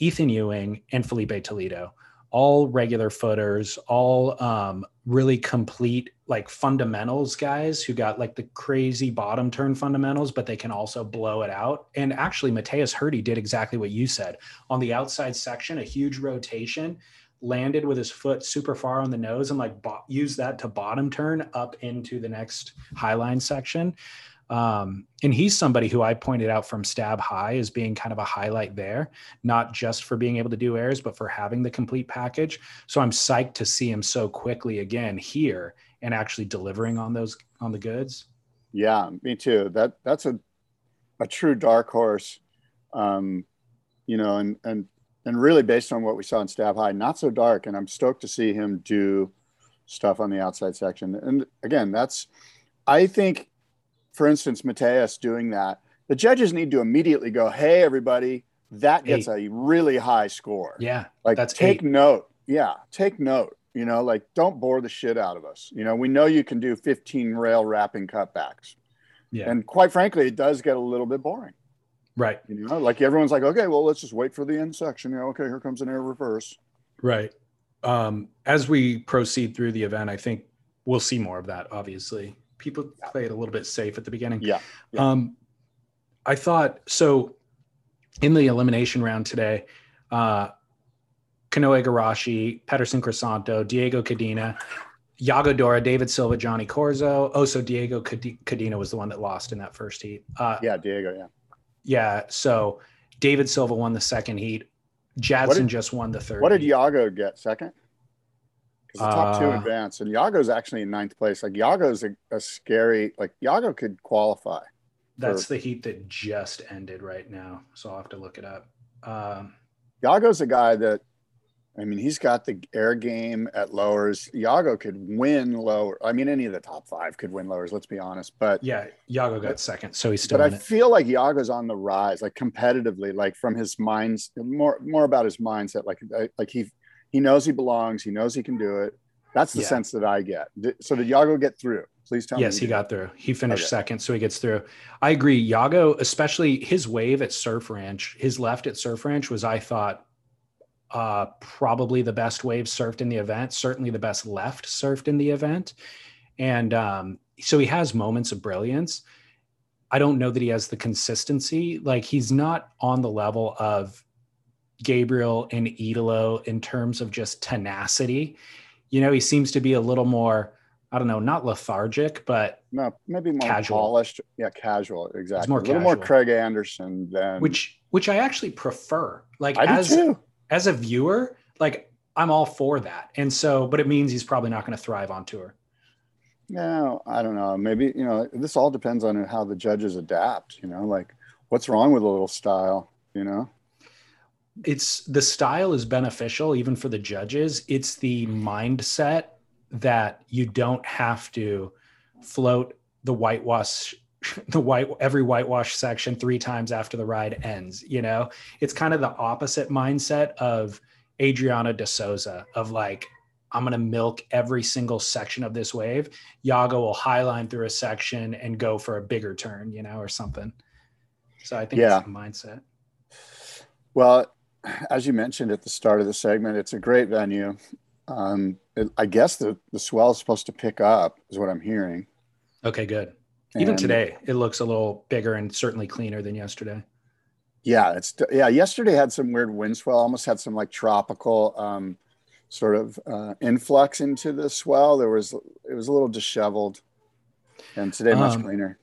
[0.00, 1.94] Ethan Ewing, and Filipe Toledo.
[2.30, 9.10] All regular footers, all um, really complete like fundamentals guys who got like the crazy
[9.10, 11.88] bottom turn fundamentals, but they can also blow it out.
[11.96, 14.38] And actually, Mateus Herdy did exactly what you said
[14.68, 16.98] on the outside section, a huge rotation,
[17.42, 20.68] landed with his foot super far on the nose and like bo- used that to
[20.68, 23.94] bottom turn up into the next highline section.
[24.50, 28.18] Um, and he's somebody who I pointed out from Stab High as being kind of
[28.18, 29.10] a highlight there,
[29.44, 32.58] not just for being able to do airs, but for having the complete package.
[32.88, 37.38] So I'm psyched to see him so quickly again here and actually delivering on those
[37.60, 38.26] on the goods.
[38.72, 39.70] Yeah, me too.
[39.72, 40.38] That that's a
[41.20, 42.40] a true dark horse.
[42.92, 43.44] Um,
[44.06, 44.86] you know, and and
[45.26, 47.66] and really based on what we saw in Stab High, not so dark.
[47.66, 49.30] And I'm stoked to see him do
[49.86, 51.14] stuff on the outside section.
[51.14, 52.26] And again, that's
[52.86, 53.49] I think
[54.12, 59.28] for instance, Mateus doing that, the judges need to immediately go, "Hey, everybody, that gets
[59.28, 59.46] eight.
[59.46, 61.84] a really high score." Yeah, like that's take eight.
[61.84, 62.28] note.
[62.46, 63.56] Yeah, take note.
[63.74, 65.70] You know, like don't bore the shit out of us.
[65.74, 68.74] You know, we know you can do 15 rail wrapping cutbacks.
[69.30, 71.54] Yeah, and quite frankly, it does get a little bit boring.
[72.16, 72.40] Right.
[72.48, 75.12] You know, like everyone's like, okay, well, let's just wait for the end section.
[75.12, 76.56] You know, okay, here comes an air reverse.
[77.02, 77.32] Right.
[77.82, 80.42] Um, as we proceed through the event, I think
[80.84, 81.68] we'll see more of that.
[81.70, 83.08] Obviously, people yeah.
[83.08, 84.40] play it a little bit safe at the beginning.
[84.42, 84.60] Yeah.
[84.92, 85.10] yeah.
[85.10, 85.36] Um,
[86.24, 87.34] I thought so.
[88.22, 89.64] In the elimination round today,
[90.10, 90.48] uh,
[91.50, 94.58] Kanoa Igarashi, Peterson Crisanto, Diego Cadena,
[95.20, 97.30] Yago Dora, Deivid Silva, Johnny Corzo.
[97.34, 100.24] Oh, so Diego Cadena was the one that lost in that first heat.
[100.38, 101.14] Uh, yeah, Diego.
[101.16, 101.26] Yeah.
[101.84, 102.22] Yeah.
[102.28, 102.80] So
[103.20, 104.68] Deivid Silva won the second heat.
[105.18, 106.40] Jadson did, just won the third.
[106.40, 106.62] What did.
[106.62, 107.72] Yago get second?
[108.92, 111.42] Because the top uh, two advance, and Yago's actually in ninth place.
[111.42, 113.12] Like Yago's a, a scary.
[113.18, 114.62] Like Yago could qualify.
[115.18, 118.44] That's for, the heat that just ended right now, so I'll have to look it
[118.44, 118.66] up.
[119.02, 119.54] Um,
[120.02, 121.02] Yago's a guy that,
[121.78, 124.30] I mean, he's got the air game at lowers.
[124.34, 125.98] Yago could win lower.
[126.04, 127.70] I mean, any of the top five could win lowers.
[127.70, 128.32] Let's be honest.
[128.38, 130.38] But yeah, Yago got second, so he's still.
[130.38, 130.62] But I it.
[130.62, 135.26] feel like Yago's on the rise, like competitively, like from his minds, more more about
[135.26, 135.84] his mindset.
[135.84, 136.00] Like
[136.38, 136.70] like he
[137.10, 138.02] he knows he belongs.
[138.02, 138.98] He knows he can do it.
[139.34, 139.68] That's the yeah.
[139.68, 140.48] sense that I get.
[140.80, 141.84] So did Yago get through?
[142.06, 142.56] Please tell yes, me.
[142.56, 143.10] Yes, he got through.
[143.14, 143.68] He finished okay.
[143.68, 144.62] second, so he gets through.
[145.00, 145.48] I agree.
[145.48, 150.06] Yago, especially his wave at Surf Ranch, his left at Surf Ranch was, I thought,
[150.90, 153.52] uh, probably the best wave surfed in the event.
[153.52, 155.74] Certainly the best left surfed in the event,
[156.38, 159.02] and um, so he has moments of brilliance.
[159.92, 161.78] I don't know that he has the consistency.
[161.78, 164.04] Like he's not on the level of
[164.82, 168.36] Gabriel and Italo in terms of just tenacity.
[168.90, 170.52] You know, he seems to be a little more,
[170.90, 173.78] I don't know, not lethargic, but no, maybe more casual.
[173.78, 174.20] polished.
[174.36, 175.08] Yeah, casual.
[175.14, 175.48] Exactly.
[175.48, 175.84] more a little casual.
[175.84, 179.22] more Craig Anderson than which which I actually prefer.
[179.38, 179.96] Like I as
[180.50, 183.10] as a viewer, like I'm all for that.
[183.16, 185.54] And so, but it means he's probably not going to thrive on tour.
[186.48, 187.56] No, I don't know.
[187.56, 191.14] Maybe, you know, this all depends on how the judges adapt, you know, like
[191.48, 193.48] what's wrong with a little style, you know?
[194.64, 197.62] It's the style is beneficial even for the judges.
[197.68, 199.24] It's the mindset
[199.72, 201.72] that you don't have to
[202.22, 203.94] float the whitewash
[204.48, 208.28] the white every whitewash section three times after the ride ends you know
[208.60, 210.80] it's kind of the opposite mindset of
[211.20, 213.06] adriano de souza of like
[213.52, 216.10] i'm going to milk every single section of this wave
[216.44, 220.08] yago will highline through a section and go for a bigger turn you know or
[220.08, 220.52] something
[221.42, 221.96] so i think yeah.
[221.96, 222.60] it's the mindset
[223.94, 224.30] well
[224.90, 227.56] as you mentioned at the start of the segment, it's a great venue.
[228.08, 231.60] Um, it, I guess the, the swell is supposed to pick up, is what I'm
[231.60, 232.06] hearing.
[232.64, 233.12] Okay, good.
[233.58, 236.84] Even today, it looks a little bigger and certainly cleaner than yesterday.
[237.62, 238.46] Yeah, it's yeah.
[238.48, 241.98] Yesterday had some weird wind swell, almost had some like tropical um,
[242.48, 244.96] sort of uh, influx into the swell.
[244.96, 245.32] There was
[245.68, 246.80] it was a little disheveled,
[247.74, 248.78] and today much um, cleaner.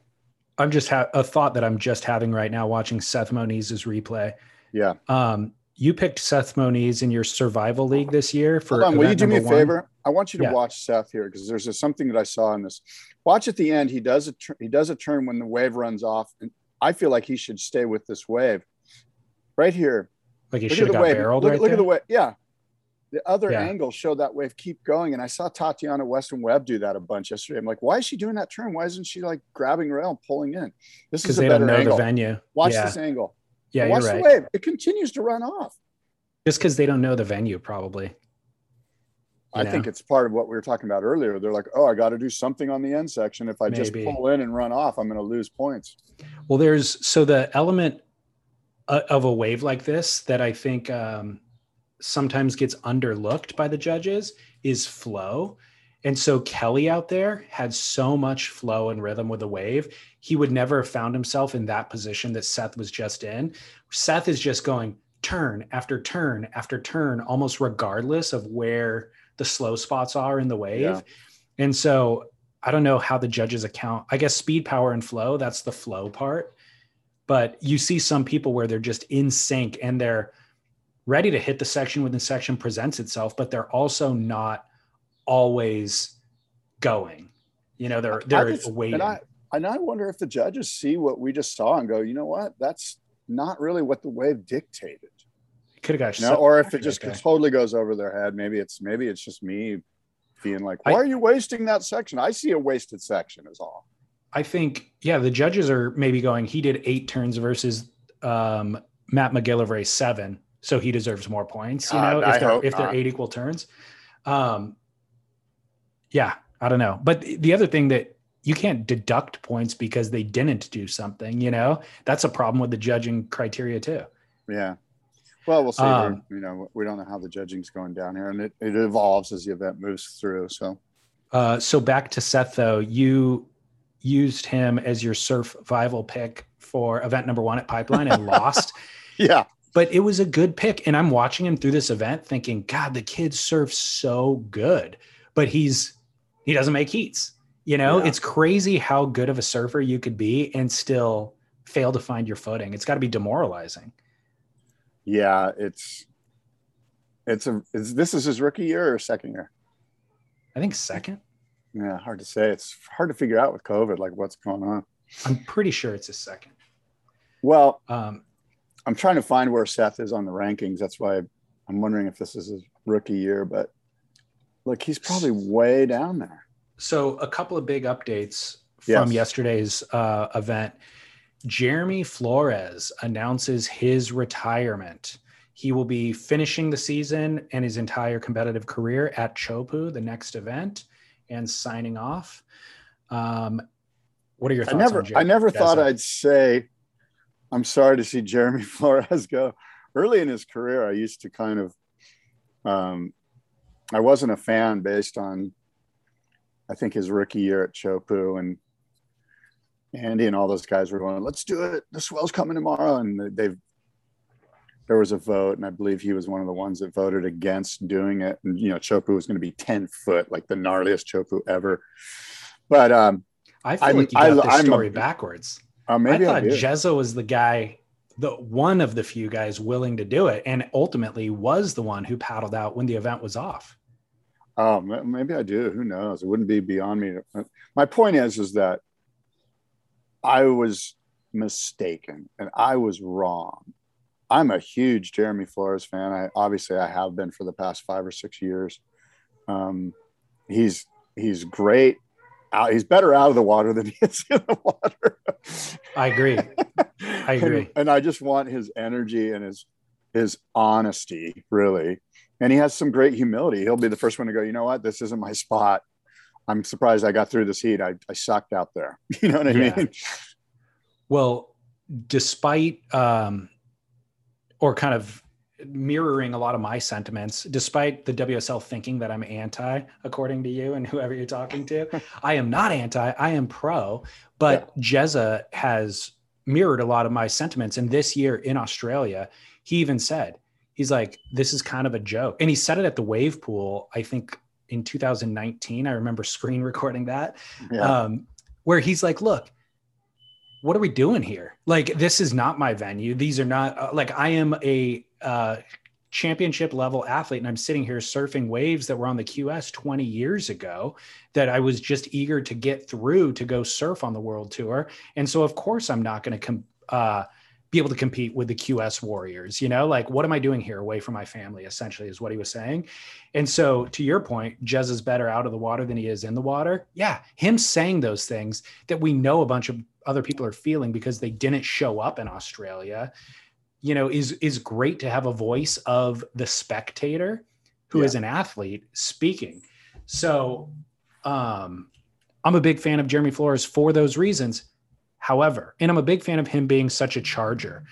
[0.57, 4.33] I'm just ha- a thought that I'm just having right now watching Seth Moniz's replay.
[4.73, 4.95] Yeah.
[5.07, 8.81] Um, you picked Seth Moniz in your survival league this year for.
[8.81, 9.53] Hold on, will you do me a one?
[9.53, 9.89] favor?
[10.03, 10.51] I want you to yeah.
[10.51, 12.81] watch Seth here because there's a, something that I saw in this.
[13.23, 13.91] Watch at the end.
[13.91, 16.49] He does a he does a turn when the wave runs off, and
[16.81, 18.65] I feel like he should stay with this wave.
[19.55, 20.09] Right here.
[20.51, 21.15] Like he should have got wave.
[21.15, 21.43] barreled.
[21.43, 22.01] Look, right look at the wave.
[22.07, 22.33] Yeah.
[23.11, 23.61] The other yeah.
[23.61, 26.99] angle showed that wave keep going, and I saw Tatiana Weston Webb do that a
[26.99, 27.59] bunch yesterday.
[27.59, 28.73] I'm like, why is she doing that turn?
[28.73, 30.73] Why isn't she like grabbing rail and pulling in?
[31.09, 31.97] This is a they better don't know angle.
[31.97, 32.39] the venue.
[32.53, 32.85] Watch yeah.
[32.85, 33.36] this angle.
[33.77, 34.23] Yeah, watch you're right.
[34.23, 34.47] the wave.
[34.53, 35.75] It continues to run off.
[36.47, 38.15] Just because they don't know the venue, probably.
[39.53, 39.71] I know?
[39.71, 41.39] think it's part of what we were talking about earlier.
[41.39, 43.49] They're like, oh, I got to do something on the end section.
[43.49, 43.77] If I Maybe.
[43.77, 45.97] just pull in and run off, I'm going to lose points.
[46.47, 48.01] Well, there's so the element
[48.87, 51.39] uh, of a wave like this that I think um,
[52.01, 55.57] sometimes gets underlooked by the judges is flow.
[56.07, 59.93] And so Kelly out there had so much flow and rhythm with the wave.
[60.21, 63.53] He would never have found himself in that position that Seth was just in.
[63.91, 69.75] Seth is just going, turn after turn after turn, almost regardless of where the slow
[69.75, 70.79] spots are in the wave.
[70.79, 71.01] Yeah.
[71.57, 72.27] And so
[72.63, 74.05] I don't know how the judges account.
[74.09, 76.55] I guess speed, power, and flow, that's the flow part.
[77.27, 80.31] But you see some people where they're just in sync and they're
[81.05, 84.66] ready to hit the section when the section presents itself, but they're also not
[85.27, 86.15] always
[86.79, 87.29] going.
[87.77, 88.95] You know, they're they're just, waiting.
[88.95, 89.19] And I,
[89.53, 92.25] and I wonder if the judges see what we just saw and go, you know
[92.25, 92.53] what?
[92.59, 95.09] That's not really what the wave dictated.
[95.83, 98.33] Could have got you know, or if it just totally goes over their head.
[98.33, 99.77] Maybe it's maybe it's just me
[100.43, 102.17] being like, why I, are you wasting that section?
[102.19, 103.87] I see a wasted section is all.
[104.33, 107.89] I think, yeah, the judges are maybe going, he did eight turns versus
[108.21, 108.79] um,
[109.11, 110.39] Matt McGillivray seven.
[110.61, 113.67] So he deserves more points, you know, uh, if, they're, if they're eight equal turns.
[114.25, 114.75] Um,
[116.11, 116.99] yeah, I don't know.
[117.03, 121.51] But the other thing that you can't deduct points because they didn't do something, you
[121.51, 124.03] know, that's a problem with the judging criteria too.
[124.49, 124.75] Yeah.
[125.45, 125.83] Well, we'll see.
[125.83, 128.75] Um, you know, we don't know how the judging's going down here, and it, it
[128.75, 130.49] evolves as the event moves through.
[130.49, 130.77] So,
[131.31, 133.47] uh, so back to Seth though, you
[134.01, 138.73] used him as your survival pick for event number one at Pipeline and lost.
[139.19, 142.61] Yeah, but it was a good pick, and I'm watching him through this event, thinking,
[142.67, 144.95] God, the kid surfs so good,
[145.33, 145.96] but he's
[146.47, 147.33] he doesn't make heats.
[147.65, 148.05] You know, yeah.
[148.07, 151.35] it's crazy how good of a surfer you could be and still
[151.67, 152.73] fail to find your footing.
[152.73, 153.91] It's got to be demoralizing
[155.07, 156.05] yeah, it's
[157.25, 159.49] it's a it's, this is his rookie year or second year.
[160.53, 161.21] I think second.
[161.73, 162.49] Yeah, hard to say.
[162.49, 164.83] It's hard to figure out with COVID, like what's going on.
[165.25, 166.51] I'm pretty sure it's a second.
[167.41, 168.25] Well, um,
[168.85, 170.79] I'm trying to find where Seth is on the rankings.
[170.79, 171.21] That's why
[171.69, 173.45] I'm wondering if this is his rookie year.
[173.45, 173.71] But
[174.67, 176.45] look, he's probably way down there.
[176.77, 179.13] So, a couple of big updates from yes.
[179.13, 180.73] yesterday's uh, event.
[181.45, 185.19] Jeremy Flores announces his retirement.
[185.53, 190.35] He will be finishing the season and his entire competitive career at Chopu, the next
[190.35, 190.85] event,
[191.29, 192.43] and signing off.
[193.09, 193.61] Um,
[194.35, 194.75] what are your thoughts?
[194.75, 196.67] I never, I never thought I'd say,
[197.51, 199.55] I'm sorry to see Jeremy Flores go.
[199.95, 201.75] Early in his career, I used to kind of,
[202.65, 203.13] um,
[203.93, 205.53] I wasn't a fan based on,
[206.69, 208.57] I think his rookie year at Chopu and
[209.93, 211.83] Andy and all those guys were going, let's do it.
[211.91, 212.97] The swell's coming tomorrow.
[212.97, 213.57] And they've,
[214.87, 217.25] there was a vote, and I believe he was one of the ones that voted
[217.25, 218.39] against doing it.
[218.43, 221.83] And, you know, Chopu was going to be 10 foot, like the gnarliest Chopu ever.
[222.69, 223.23] But um,
[223.63, 225.59] I feel I'm, like you got I, this story a, backwards.
[225.87, 227.79] Uh, maybe I thought I Jezza was the guy,
[228.17, 232.03] the one of the few guys willing to do it, and ultimately was the one
[232.03, 233.76] who paddled out when the event was off.
[234.57, 235.69] Oh, maybe I do.
[235.69, 236.23] Who knows?
[236.23, 237.13] It wouldn't be beyond me.
[237.75, 238.79] My point is, is that
[240.23, 240.95] I was
[241.31, 243.73] mistaken and I was wrong.
[244.29, 246.11] I'm a huge Jeremy Flores fan.
[246.11, 248.79] I obviously I have been for the past five or six years.
[249.47, 249.93] Um,
[250.49, 251.97] he's he's great.
[252.51, 255.17] Out, he's better out of the water than he is in the water.
[255.95, 256.39] I agree.
[257.01, 257.57] I agree.
[257.59, 259.65] And, and I just want his energy and his
[260.13, 261.99] his honesty, really.
[262.39, 263.61] And he has some great humility.
[263.61, 265.81] He'll be the first one to go, you know what, this isn't my spot.
[266.47, 267.81] I'm surprised I got through this heat.
[267.81, 268.99] I, I sucked out there.
[269.21, 269.75] You know what I yeah.
[269.75, 269.89] mean?
[271.09, 271.55] Well,
[272.07, 273.49] despite um,
[274.59, 275.23] or kind of
[275.65, 280.49] mirroring a lot of my sentiments, despite the WSL thinking that I'm anti, according to
[280.49, 283.11] you and whoever you're talking to, I am not anti.
[283.11, 284.03] I am pro.
[284.39, 285.01] But yeah.
[285.01, 286.11] Jezza has
[286.45, 287.77] mirrored a lot of my sentiments.
[287.77, 289.29] And this year in Australia,
[289.63, 290.37] he even said,
[290.77, 292.37] he's like, this is kind of a joke.
[292.39, 295.87] And he said it at the wave pool, I think in 2019.
[295.87, 297.35] I remember screen recording that,
[297.69, 297.81] yeah.
[297.81, 298.27] um,
[298.63, 299.51] where he's like, "Look,
[300.61, 301.57] what are we doing here?
[301.65, 303.15] Like, this is not my venue.
[303.15, 305.57] These are not uh, like I am a uh,
[306.11, 310.03] championship level athlete, and I'm sitting here surfing waves that were on the QS 20
[310.03, 310.95] years ago
[311.33, 314.89] that I was just eager to get through to go surf on the world tour.
[315.15, 317.23] And so, of course, I'm not going to come." Uh,
[317.69, 319.61] be able to compete with the QS Warriors.
[319.61, 321.65] You know, like what am I doing here away from my family?
[321.65, 322.87] Essentially, is what he was saying.
[323.33, 326.23] And so, to your point, Jez is better out of the water than he is
[326.23, 326.87] in the water.
[326.93, 330.91] Yeah, him saying those things that we know a bunch of other people are feeling
[330.91, 333.11] because they didn't show up in Australia.
[333.81, 337.43] You know, is is great to have a voice of the spectator
[337.89, 338.05] who yeah.
[338.05, 339.61] is an athlete speaking.
[340.05, 340.71] So,
[341.25, 341.89] um,
[342.43, 344.65] I'm a big fan of Jeremy Flores for those reasons
[345.19, 347.83] However, and I'm a big fan of him being such a charger.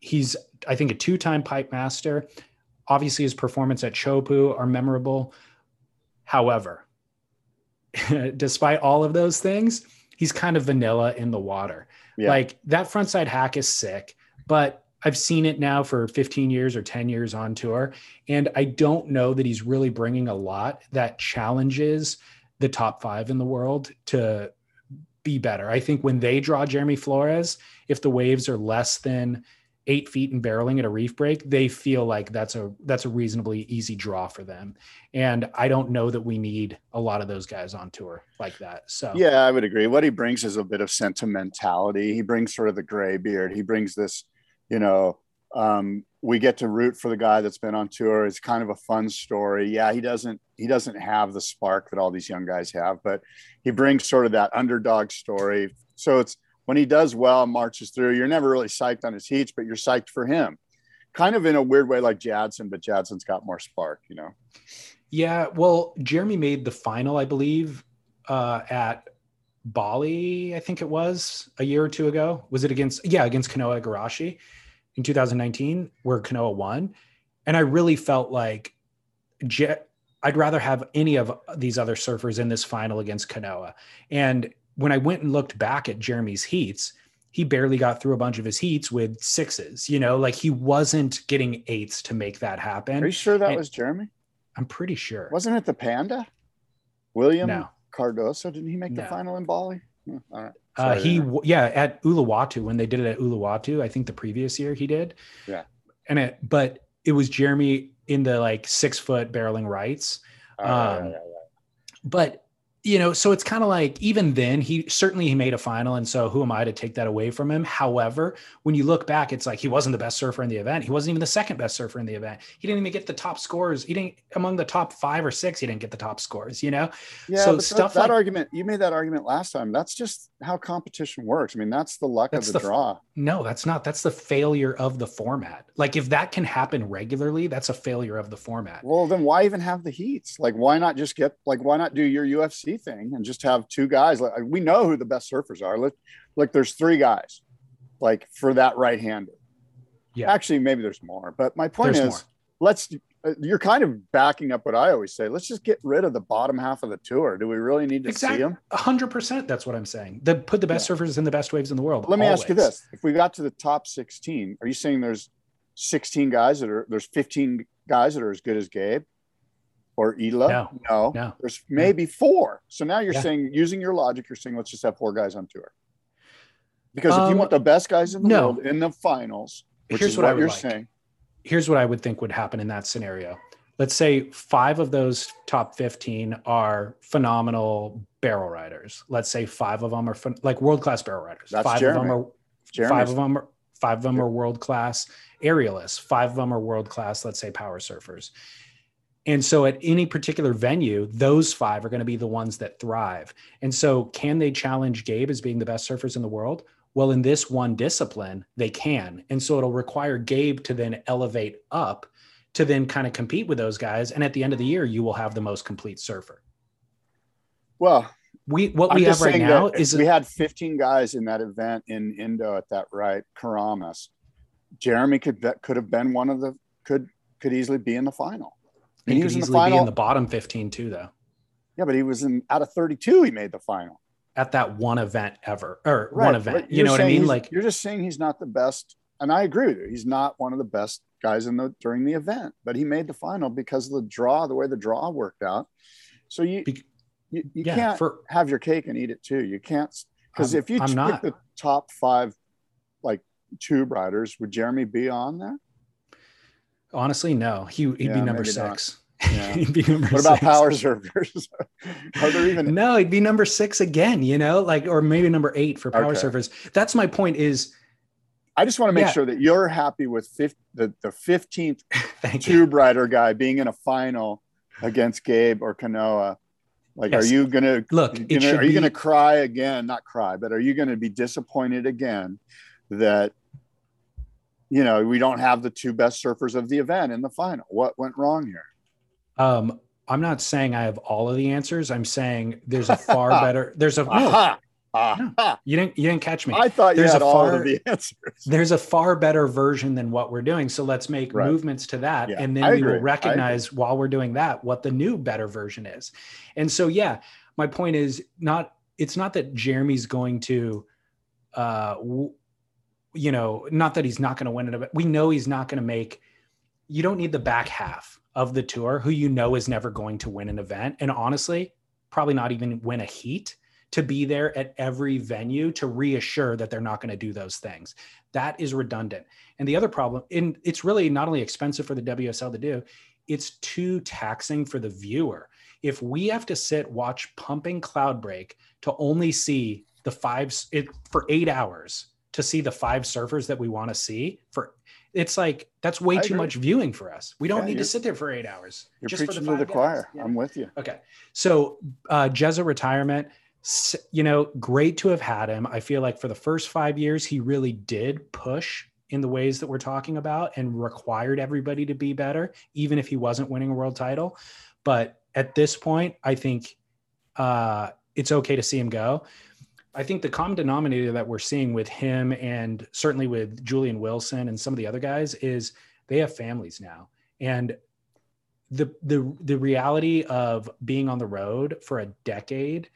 [0.00, 0.36] He's,
[0.66, 2.26] I think, a two time pipe master.
[2.88, 5.34] Obviously, his performance at Chopu are memorable.
[6.24, 6.86] However,
[8.36, 9.84] despite all of those things,
[10.16, 11.86] he's kind of vanilla in the water.
[12.16, 12.30] Yeah.
[12.30, 14.16] Like that frontside hack is sick,
[14.46, 17.92] but I've seen it now for 15 years or 10 years on tour.
[18.28, 22.18] And I don't know that he's really bringing a lot that challenges
[22.58, 24.52] the top five in the world to
[25.22, 25.70] be better.
[25.70, 27.58] I think when they draw Jeremy Flores,
[27.88, 29.44] if the waves are less than
[29.86, 33.08] eight feet and barreling at a reef break, they feel like that's a that's a
[33.08, 34.76] reasonably easy draw for them.
[35.14, 38.56] And I don't know that we need a lot of those guys on tour like
[38.58, 38.84] that.
[38.86, 39.86] So yeah, I would agree.
[39.86, 42.14] What he brings is a bit of sentimentality.
[42.14, 43.52] He brings sort of the gray beard.
[43.52, 44.24] He brings this,
[44.68, 45.18] you know,
[45.54, 48.26] um, we get to root for the guy that's been on tour.
[48.26, 49.70] It's kind of a fun story.
[49.70, 53.22] Yeah, he doesn't he doesn't have the spark that all these young guys have, but
[53.62, 55.74] he brings sort of that underdog story.
[55.96, 56.36] So it's
[56.66, 59.76] when he does well, marches through, you're never really psyched on his heats, but you're
[59.76, 60.58] psyched for him.
[61.14, 64.28] Kind of in a weird way like Jadson, but Jadson's got more spark, you know.
[65.10, 67.82] Yeah, well, Jeremy made the final, I believe,
[68.28, 69.08] uh, at
[69.64, 72.44] Bali, I think it was a year or two ago.
[72.50, 74.38] Was it against yeah, against Kanoa Igarashi
[74.96, 76.94] in 2019, where Kanoa won.
[77.46, 78.74] And I really felt like
[79.46, 79.76] Je-
[80.22, 83.74] I'd rather have any of these other surfers in this final against Kanoa.
[84.10, 86.92] And when I went and looked back at Jeremy's heats,
[87.32, 89.88] he barely got through a bunch of his heats with sixes.
[89.88, 93.02] You know, like he wasn't getting eights to make that happen.
[93.02, 94.08] Are you sure that And- was Jeremy?
[94.56, 95.28] I'm pretty sure.
[95.32, 96.26] Wasn't it the Panda?
[97.14, 97.68] Willian No.
[97.92, 98.52] Cardoso?
[98.52, 99.80] Didn't he make the final in Bali?
[100.10, 100.52] Hmm, All right.
[100.76, 104.58] Uh, he yeah at Uluwatu when they did it at Uluwatu, I think the previous
[104.58, 105.14] year he did.
[105.46, 105.64] Yeah.
[106.08, 110.20] And it, but it was Jeremy in the like six foot barreling rights.
[110.58, 111.14] All um, all right.
[112.04, 112.44] but
[112.82, 115.96] you know so it's kind of like even then he certainly he made a final
[115.96, 117.62] and so who am i to take that away from him?
[117.62, 120.84] However when you look back it's like he wasn't the best surfer in the event.
[120.84, 122.40] He wasn't even the second best surfer in the event.
[122.58, 123.84] He didn't even get the top scores.
[123.84, 126.70] He didn't among the top five or six he didn't get the top scores you
[126.70, 126.90] know?
[127.28, 129.72] Yeah, so stuff that, that like- argument you made that argument last time.
[129.72, 131.54] That's just how competition works.
[131.54, 132.98] I mean, that's the luck That's of the, the draw.
[133.16, 137.46] no that's not that's the failure of the format like if that can happen regularly
[137.46, 140.38] that's a failure of the format Well, then why even have the heats?
[140.38, 143.68] Like, why not just get like why not do your UFC thing and just have
[143.68, 144.20] two guys?
[144.20, 145.92] Like, we know who the best surfers are.
[146.36, 147.42] Like there's three guys,
[148.00, 149.32] like for that right-hander.
[150.14, 150.32] Yeah.
[150.32, 151.34] Actually, maybe there's more.
[151.36, 152.68] But my point There's is, more.
[152.68, 152.88] let's.
[153.24, 155.28] Uh, You're kind of backing up what I always say.
[155.28, 157.36] Let's just get rid of the bottom half of the tour.
[157.38, 158.58] Do we really need to see exactly them?
[158.72, 161.76] 100% that's what i'm saying the put the best surfers in the best waves in
[161.76, 164.66] the world Let me ask you this: If we got to the top 16, are
[164.66, 165.28] you saying there's
[165.74, 169.02] 16 guys that are there's 15 guys that are as good as Gabe
[169.96, 170.48] or Ela?
[170.48, 170.68] No.
[170.88, 171.32] no, No.
[171.40, 172.62] There's maybe four.
[172.68, 173.20] So now you're Yeah.
[173.22, 175.72] saying, using your logic, you're saying let's just have four guys on tour.
[176.94, 178.52] Because if you Um, want the best guys in the no.
[178.52, 180.58] world in the finals, which Here's is what what, you're like.
[180.58, 180.88] saying,
[181.44, 183.38] here's what I would think would happen in that scenario.
[183.78, 189.04] Let's say five of those top 15 are phenomenal barrel riders.
[189.08, 191.50] Let's say five of them are like world class barrel riders.
[191.50, 191.98] That's five Jeremy.
[192.00, 192.26] of them are
[192.72, 193.48] Jeremy's- five of them are
[193.80, 195.08] five of them are world class
[195.42, 195.98] aerialists.
[195.98, 198.30] Five of them are world class, let's say power surfers.
[199.26, 202.78] And so at any particular venue, those five are going to be the ones that
[202.78, 203.32] thrive.
[203.62, 206.64] And so can they challenge Gabe as being the best surfers in the world?
[206.94, 209.24] Well, in this one discipline, they can.
[209.30, 212.06] And so it'll require Gabe to then elevate up
[212.54, 214.10] to then kind of compete with those guys.
[214.10, 216.42] And at the end of the year, you will have the most complete surfer.
[217.78, 218.10] well,
[218.48, 221.40] We what I'm we have right now that is we had 15 guys in that
[221.40, 224.08] event in Indo at that right, Keramas.
[224.78, 227.06] Jeremy could bet, could have been one of the could
[227.40, 228.56] could easily be in the final.
[229.06, 231.08] And he he could was in the easily be in the bottom 15 too, though.
[231.76, 233.22] yeah, but he was in out of 32.
[233.22, 234.00] He made the final.
[234.36, 236.70] At that one event ever or Right, one event.
[236.70, 237.26] You know what I mean?
[237.26, 239.88] Like you're just saying he's not the best, and I agree with you.
[239.90, 243.06] He's not one of the best guys in the during the event, but he made
[243.08, 245.66] the final because of the draw, the way the draw worked out.
[246.28, 246.76] So you Bec-
[247.32, 249.44] you, you yeah, can't for- have your cake and eat it too.
[249.44, 249.92] You can't
[250.32, 251.22] because if you I'm pick not.
[251.22, 252.34] the top five
[253.02, 253.20] like
[253.58, 255.58] tube riders, would Jeremy be on there?
[256.94, 257.64] honestly, no.
[257.66, 258.56] He he'd Yeah, be number six.
[258.56, 258.96] not.
[259.22, 259.52] Yeah.
[259.54, 260.40] he'd be number What about six.
[260.40, 261.48] power surfers?
[262.22, 265.52] Are there even No, he'd be number six again, you know, like or maybe number
[265.56, 266.20] eight for power Okay.
[266.20, 266.72] surfers.
[266.72, 267.74] That's my point is
[268.56, 269.12] I just want to make Yeah.
[269.12, 271.82] sure that you're happy with fif- the the 15th
[272.22, 272.60] thank you.
[272.60, 274.42] tube rider guy being in a final
[274.82, 276.36] against Gabe or Kanoa.
[276.96, 277.24] Like, Yes.
[277.24, 279.86] are you gonna Look, you gonna- are you be- gonna cry again?
[279.86, 282.38] Not cry, but are you gonna be disappointed again
[282.90, 283.32] that
[284.68, 287.64] you know we don't have the two best surfers of the event in the final?
[287.68, 288.64] What went wrong here?
[289.40, 291.90] Um, I'm not saying I have all of the answers.
[291.90, 293.72] I'm saying there's a far better.
[293.76, 294.58] There's a Aha!
[294.92, 295.60] Aha!
[295.64, 296.54] you didn't you didn't catch me.
[296.56, 298.14] I thought you There's had a all far- of the answers.
[298.44, 300.68] there's a far better version than what we're doing.
[300.68, 301.46] So let's make Right.
[301.48, 302.28] movements to that.
[302.28, 302.92] Yeah, and then I we agree.
[302.94, 306.10] Will recognize while we're doing that what the new better version is.
[306.56, 307.20] And so, yeah,
[307.56, 310.84] my point is not, it's not that Jeremy's going to,
[311.54, 312.32] uh, w-
[313.14, 314.90] you know, not that he's not going to win it.
[314.92, 316.20] We know he's not going to make,
[316.88, 320.18] you don't need the back half of the tour who you know is never going
[320.18, 320.96] to win an event.
[321.00, 321.72] And honestly,
[322.10, 323.56] probably not even win a heat
[323.92, 327.56] to be there at every venue to reassure that they're not going to do those
[327.56, 327.94] things.
[328.32, 329.26] That is redundant.
[329.58, 332.82] And the other problem, and it's really not only expensive for the WSL to do,
[333.26, 335.48] it's too taxing for the viewer.
[335.82, 338.52] If we have to sit watch pumping Cloudbreak
[338.82, 343.58] to only see the five it, for eight hours to see the five surfers that
[343.58, 344.74] we want to see for
[345.12, 346.36] it's like that's way I too agree.
[346.36, 347.34] much viewing for us.
[347.38, 348.88] We don't Yeah, need to sit there for eight hours.
[349.00, 350.08] You're just for preaching the to the choir.
[350.14, 350.24] Yeah.
[350.24, 350.70] I'm with you.
[350.76, 351.00] Okay.
[351.32, 353.28] So, uh, Jezza retirement,
[354.12, 355.66] you know, great to have had him.
[355.66, 359.58] I feel like for the first five years, he really did push in the ways
[359.60, 363.70] that we're talking about and required everybody to be better, even if he wasn't winning
[363.70, 364.36] a world title.
[364.84, 366.76] But at this point, I think
[367.36, 369.24] uh, it's okay to see him go.
[369.94, 374.48] I think the common denominator that we're seeing with him and certainly with Julian Wilson
[374.48, 375.72] and some of the other guys is
[376.06, 377.08] they have families now.
[377.40, 377.76] And
[378.70, 382.88] the the the reality of being on the road for a decade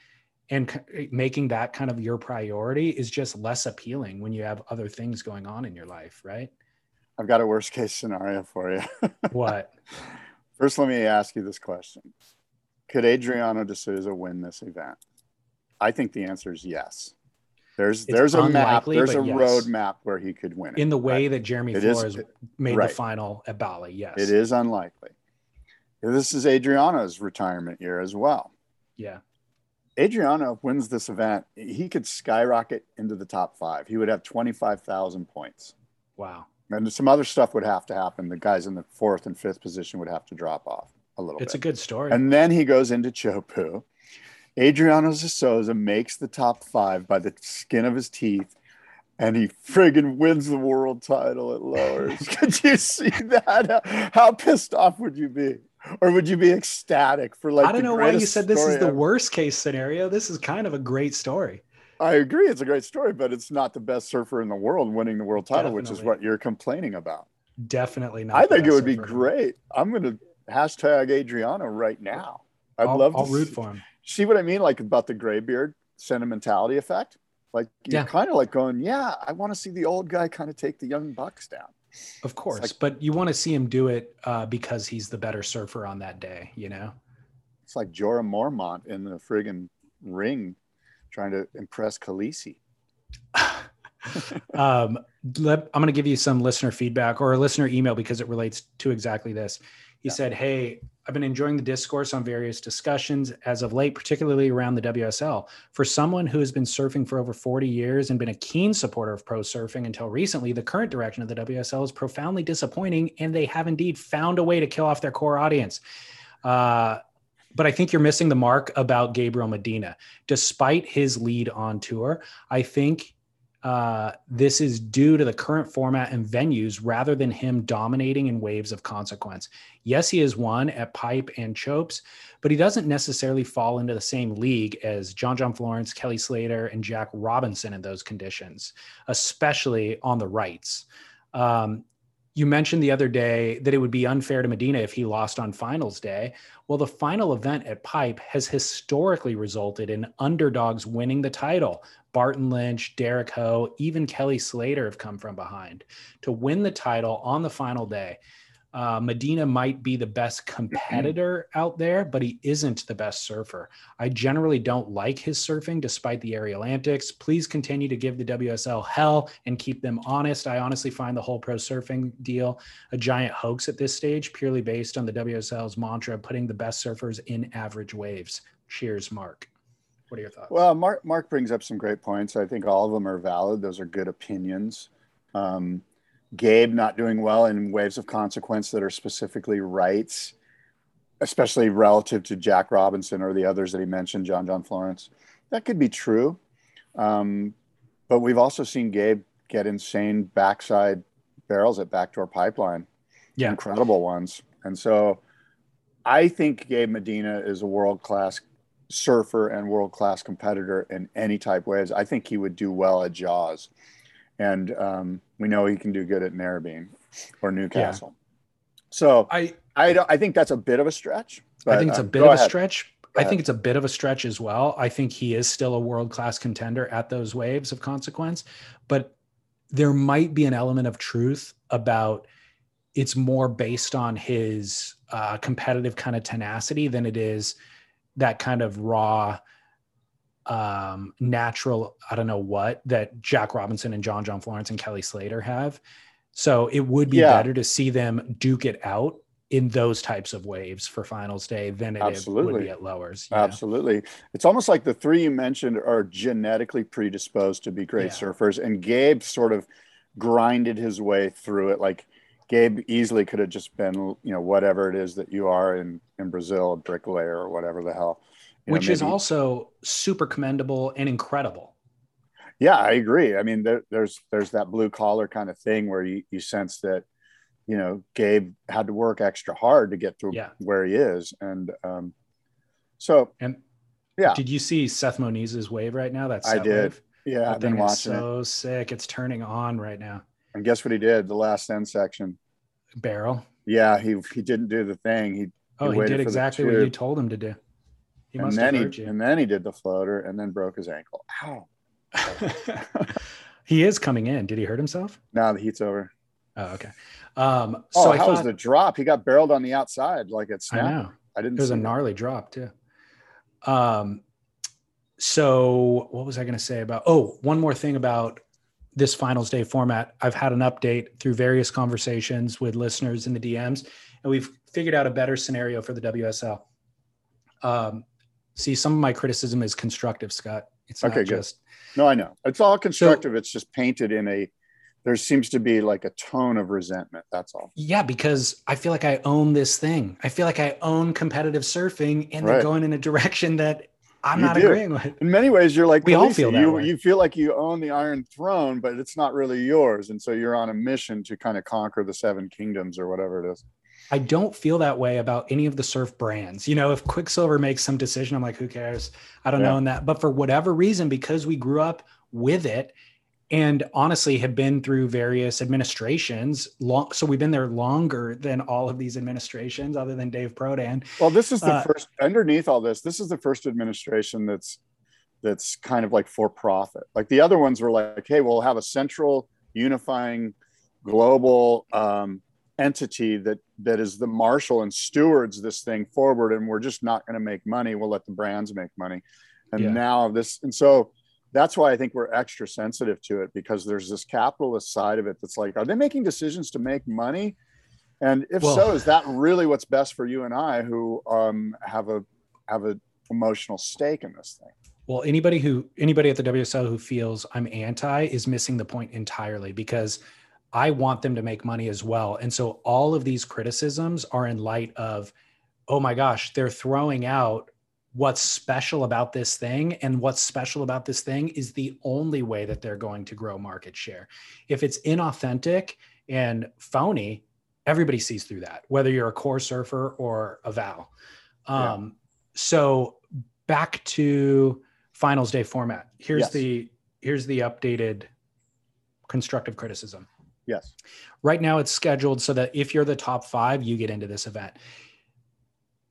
[0.51, 4.63] and c- making that kind of your priority is just less appealing when you have
[4.71, 6.51] other things going on in your life, right?
[7.19, 8.83] I've got a worst case scenario for you.
[9.33, 9.73] What?
[10.53, 12.03] First, let me ask you this question
[12.89, 14.99] Could Adriano de Souza win this event?
[15.81, 17.15] I think the answer is yes.
[17.77, 19.37] There's It's there's a map, there's a yes.
[19.37, 20.81] road map where he could win it.
[20.81, 21.31] In the way right?
[21.33, 22.17] that Jeremy It is- Flores
[22.57, 22.89] made right.
[22.89, 24.15] the final at Bali, yes.
[24.17, 25.11] It is unlikely.
[26.03, 28.53] This is Adriano's retirement year as well.
[28.97, 29.19] Yeah.
[29.99, 33.89] Adriano wins this event, he could skyrocket into the top five.
[33.89, 35.75] He would have 25,000 points.
[36.17, 36.47] Wow.
[36.71, 38.29] And some other stuff would have to happen.
[38.29, 41.41] The guys in the fourth and fifth position would have to drop off a little
[41.41, 41.59] It's bit.
[41.59, 42.11] a good story.
[42.13, 43.83] And then he goes into Chopu.
[44.59, 48.55] Adriano Souza makes the top five by the skin of his teeth,
[49.19, 52.29] and he friggin' wins the world title at lowers.
[52.39, 54.11] Could you see that?
[54.15, 55.57] How, pissed off would you be?
[56.01, 58.79] Or would you be ecstatic for like I don't know why you said this is
[58.79, 58.95] the ever?
[58.95, 60.09] worst case scenario.
[60.09, 61.63] This is kind of a great story.
[62.01, 64.93] I agree, it's a great story, but it's not the best surfer in the world
[64.93, 67.27] winning the world title, which is what you're complaining about.
[67.69, 68.37] Definitely not.
[68.37, 69.57] I think it would be great.
[69.75, 70.19] I'm going to
[70.51, 72.43] hashtag Adriano right now.
[72.79, 73.83] I'd I'll, love I'll to root see- for him.
[74.05, 77.17] See what I mean, like about the graybeard sentimentality effect.
[77.53, 78.07] Like you're Yeah.
[78.07, 80.79] kind of like going, yeah, I want to see the old guy kind of take
[80.79, 81.69] the young bucks down.
[82.25, 85.19] Of course, like- but you want to see him do it uh, because he's the
[85.19, 86.93] better surfer on that day, you know?
[87.63, 89.69] It's like Jorah Mormont in the friggin'
[90.03, 90.57] ring,
[91.11, 92.57] trying to impress Khaleesi.
[94.55, 94.99] um,
[95.39, 98.29] let, I'm going to give you some listener feedback or a listener email because it
[98.29, 99.61] relates to exactly this.
[100.05, 104.51] He said, Hey, I've been enjoying the discourse on various discussions as of late, particularly
[104.51, 105.49] around the WSL.
[105.73, 109.15] For someone who has been surfing for over 40 years and been a keen supporter
[109.15, 113.35] of pro surfing until recently, the current direction of the WSL is profoundly disappointing, and
[113.35, 115.81] they have indeed found a way to kill off their core audience.
[116.45, 116.99] Uh,
[117.55, 119.97] but I think you're missing the mark about Gabriel Medina.
[120.27, 123.14] Despite his lead on tour, I think
[123.65, 128.39] uh, this is due to the current format and venues rather than him dominating in
[128.39, 129.49] waves of consequence.
[129.85, 132.03] Yes, he has won at Pipe and Chopes,
[132.43, 136.67] but he doesn't necessarily fall into the same league as John John Florence, Kelly Slater,
[136.67, 138.75] and Jack Robinson in those conditions,
[139.09, 140.85] especially on the rights.
[141.33, 141.85] Um,
[142.35, 145.39] you mentioned the other day that it would be unfair to Medina if he lost
[145.39, 146.35] on finals day.
[146.67, 151.85] Well, the final event at Pipe has historically resulted in underdogs winning the title.
[152.13, 155.85] Barton Lynch, Derek Ho, even Kelly Slater have come from behind
[156.23, 158.19] to win the title on the final day.
[158.75, 163.71] Uh, Medina might be the best competitor out there, but he isn't the best surfer.
[164.01, 167.13] I generally don't like his surfing despite the aerial antics.
[167.13, 170.49] Please continue to give the WSL hell and keep them honest.
[170.49, 172.59] I honestly find the whole pro surfing deal
[172.91, 176.85] a giant hoax at this stage, purely based on the WSL's mantra putting the best
[176.85, 178.41] surfers in average waves.
[178.69, 179.49] Cheers, Mark.
[180.09, 180.51] What are your thoughts?
[180.51, 182.35] Well, Mark Mark brings up some great points.
[182.35, 183.63] I think all of them are valid.
[183.63, 184.89] Those are good opinions.
[185.33, 185.83] Um,
[186.37, 190.35] Gabe not doing well in waves of consequence that are specifically rights,
[191.21, 195.11] especially relative to Jack Robinson or the others that he mentioned, John John Florence.
[195.51, 196.39] That could be true.
[196.97, 197.55] Um,
[198.09, 201.03] but we've also seen Gabe get insane backside
[201.49, 202.87] barrels at backdoor pipeline.
[203.37, 203.51] Yeah.
[203.51, 204.43] Incredible ones.
[204.63, 205.21] And so
[206.05, 208.41] I think Gabe Medina is a world class
[208.89, 211.91] surfer and world class competitor in any type waves.
[211.91, 213.69] I think he would do well at Jaws.
[214.39, 216.89] And um, we know he can do good at Narrabeen
[217.43, 218.15] or Newcastle.
[218.91, 221.43] So I I don't, I think that's a bit of a stretch.
[221.67, 222.49] I think it's uh, a bit go of a ahead.
[222.49, 222.95] stretch.
[223.03, 223.31] Go I ahead.
[223.31, 224.75] think it's a bit of a stretch as well.
[224.79, 228.45] I think he is still a world class contender at those waves of consequence,
[228.89, 229.17] but
[229.71, 232.27] there might be an element of truth about
[232.95, 237.57] it's more based on his uh, competitive kind of tenacity than it is
[238.17, 239.39] that kind of raw
[240.47, 245.03] um natural i don't know what that jack robinson and john john florence and kelly
[245.03, 245.81] slater have
[246.33, 247.31] so it would be Yeah.
[247.31, 249.17] better to see them duke it out
[249.51, 252.63] in those types of waves for finals day than it would Absolutely.
[252.65, 253.43] be at lowers you know?
[253.45, 254.03] Absolutely.
[254.33, 258.11] It's almost like the three you mentioned are genetically predisposed to be great Yeah.
[258.11, 258.59] surfers.
[258.59, 259.67] And Gabe sort of
[260.19, 261.81] grinded his way through it.
[261.81, 262.07] Like
[262.49, 266.01] Gabe easily could have just been, you know, whatever it is that you are in,
[266.19, 268.23] in Brazil, a bricklayer or whatever the hell.
[268.67, 271.75] You know, which is also super commendable and incredible
[272.59, 273.37] Yeah, I agree.
[273.37, 276.81] I mean, there, there's there's that blue collar kind of thing where you, you sense
[276.81, 277.05] that,
[277.67, 280.51] you know, Gabe had to work extra hard to get to Yeah.
[280.59, 281.35] where he is.
[281.41, 282.15] And um,
[282.99, 283.57] so, and
[284.17, 286.95] yeah, did you see seth moniz's wave right now that's I did.
[287.27, 288.21] yeah, that I've been watching it.
[288.21, 290.23] so sick it's turning on right now
[290.55, 291.29] And guess what he did?
[291.29, 292.39] The last end section.
[292.97, 295.35] barrel Yeah, he he didn't do the thing.
[295.35, 295.47] He
[295.81, 297.55] oh he waited did exactly what you told him to do
[298.35, 300.51] he and must then have he you and then he did the floater and then
[300.51, 301.25] broke his ankle.
[301.45, 301.69] Ow!
[303.65, 304.47] he is coming in.
[304.47, 305.21] Did he hurt himself?
[305.33, 306.11] No, the heat's over.
[306.57, 306.91] Oh, okay.
[307.37, 308.97] Um, Oh, so I how was the drop?
[308.97, 310.73] He got barreled on the outside like it's.
[310.73, 311.59] I know I didn't.
[311.59, 311.81] it was a that.
[311.81, 312.71] gnarly drop too.
[313.67, 314.23] Um,
[315.17, 317.05] so what was I going to say about?
[317.07, 318.41] Oh, one more thing about
[318.97, 320.17] this finals day format.
[320.21, 323.87] I've had an update through various conversations with listeners in the DMs,
[324.25, 326.61] and we've figured out a better scenario for the WSL.
[327.63, 328.05] Um,
[328.55, 330.65] see, some of my criticism is constructive, Scott.
[330.89, 331.37] It's not Okay, good.
[331.37, 331.61] just
[331.97, 332.35] No, I know.
[332.45, 333.35] It's all constructive.
[333.35, 334.51] it's just painted in a.
[335.05, 337.27] There seems to be like a tone of resentment.
[337.31, 337.73] That's all.
[337.75, 340.17] Yeah, because I feel like I own this thing.
[340.23, 343.89] I feel like I own competitive surfing, and they're going in a direction that
[344.23, 344.67] I'm You not do.
[344.67, 345.13] agreeing with.
[345.21, 346.73] In many ways, you're like We all feel that you.
[346.73, 346.85] way.
[346.87, 350.33] You feel like you own the Iron Throne, but it's not really yours, and so
[350.33, 353.63] you're on a mission to kind of conquer the Seven Kingdoms or whatever it is.
[354.11, 356.69] I don't feel that way about any of the surf brands.
[356.69, 359.11] You know, if Quiksilver makes some decision, I'm like, who cares?
[359.45, 359.71] I don't Yeah.
[359.71, 360.07] know in that.
[360.07, 362.03] But for whatever reason, because we grew up
[362.33, 362.93] with it
[363.51, 368.89] and honestly have been through various administrations long so we've been there longer than all
[368.89, 371.05] of these administrations other than Dave Prodan.
[371.21, 373.03] Well, this is the Uh, first underneath all this.
[373.03, 374.79] This is the first administration that's
[375.43, 377.03] that's kind of like for profit.
[377.15, 380.55] Like the other ones were like, hey, we'll have a central unifying
[381.05, 382.41] global um,
[382.79, 387.25] entity that that is the marshal and stewards this thing forward, and we're just not
[387.27, 387.95] going to make money.
[387.95, 389.23] We'll let the brands make money.
[389.73, 389.91] And Yeah.
[389.93, 391.13] now this, and so
[391.53, 395.27] that's why I think we're extra sensitive to it because there's this capitalist side of
[395.27, 397.57] it that's like, are they making decisions to make money?
[398.21, 401.77] And if Well- so, is that really what's best for you and I who um,
[401.83, 402.25] have a
[402.69, 402.99] have a
[403.31, 404.71] emotional stake in this thing?
[405.07, 409.11] Well, anybody who anybody at the WSL who feels I'm anti is missing the point
[409.13, 410.21] entirely because
[410.75, 412.37] I want them to make money as well.
[412.37, 415.33] And so all of these criticisms are in light of,
[415.89, 417.71] oh my gosh, they're throwing out
[418.13, 419.95] what's special about this thing.
[419.95, 423.57] And what's special about this thing is the only way that they're going to grow
[423.57, 424.27] market share.
[424.69, 425.93] If it's inauthentic
[426.29, 427.45] and phony,
[427.87, 431.11] everybody sees through that, whether you're a core surfer or a Val.
[431.69, 431.93] Yeah.
[431.93, 432.17] Um,
[432.55, 433.17] So
[433.67, 436.09] back to finals day format.
[436.19, 436.53] Here's Yes.
[436.53, 438.25] the here's the updated
[439.29, 440.29] constructive criticism.
[440.67, 440.95] Yes.
[441.43, 444.47] Right now it's scheduled so that if you're the top 5, you get into this
[444.47, 444.73] event.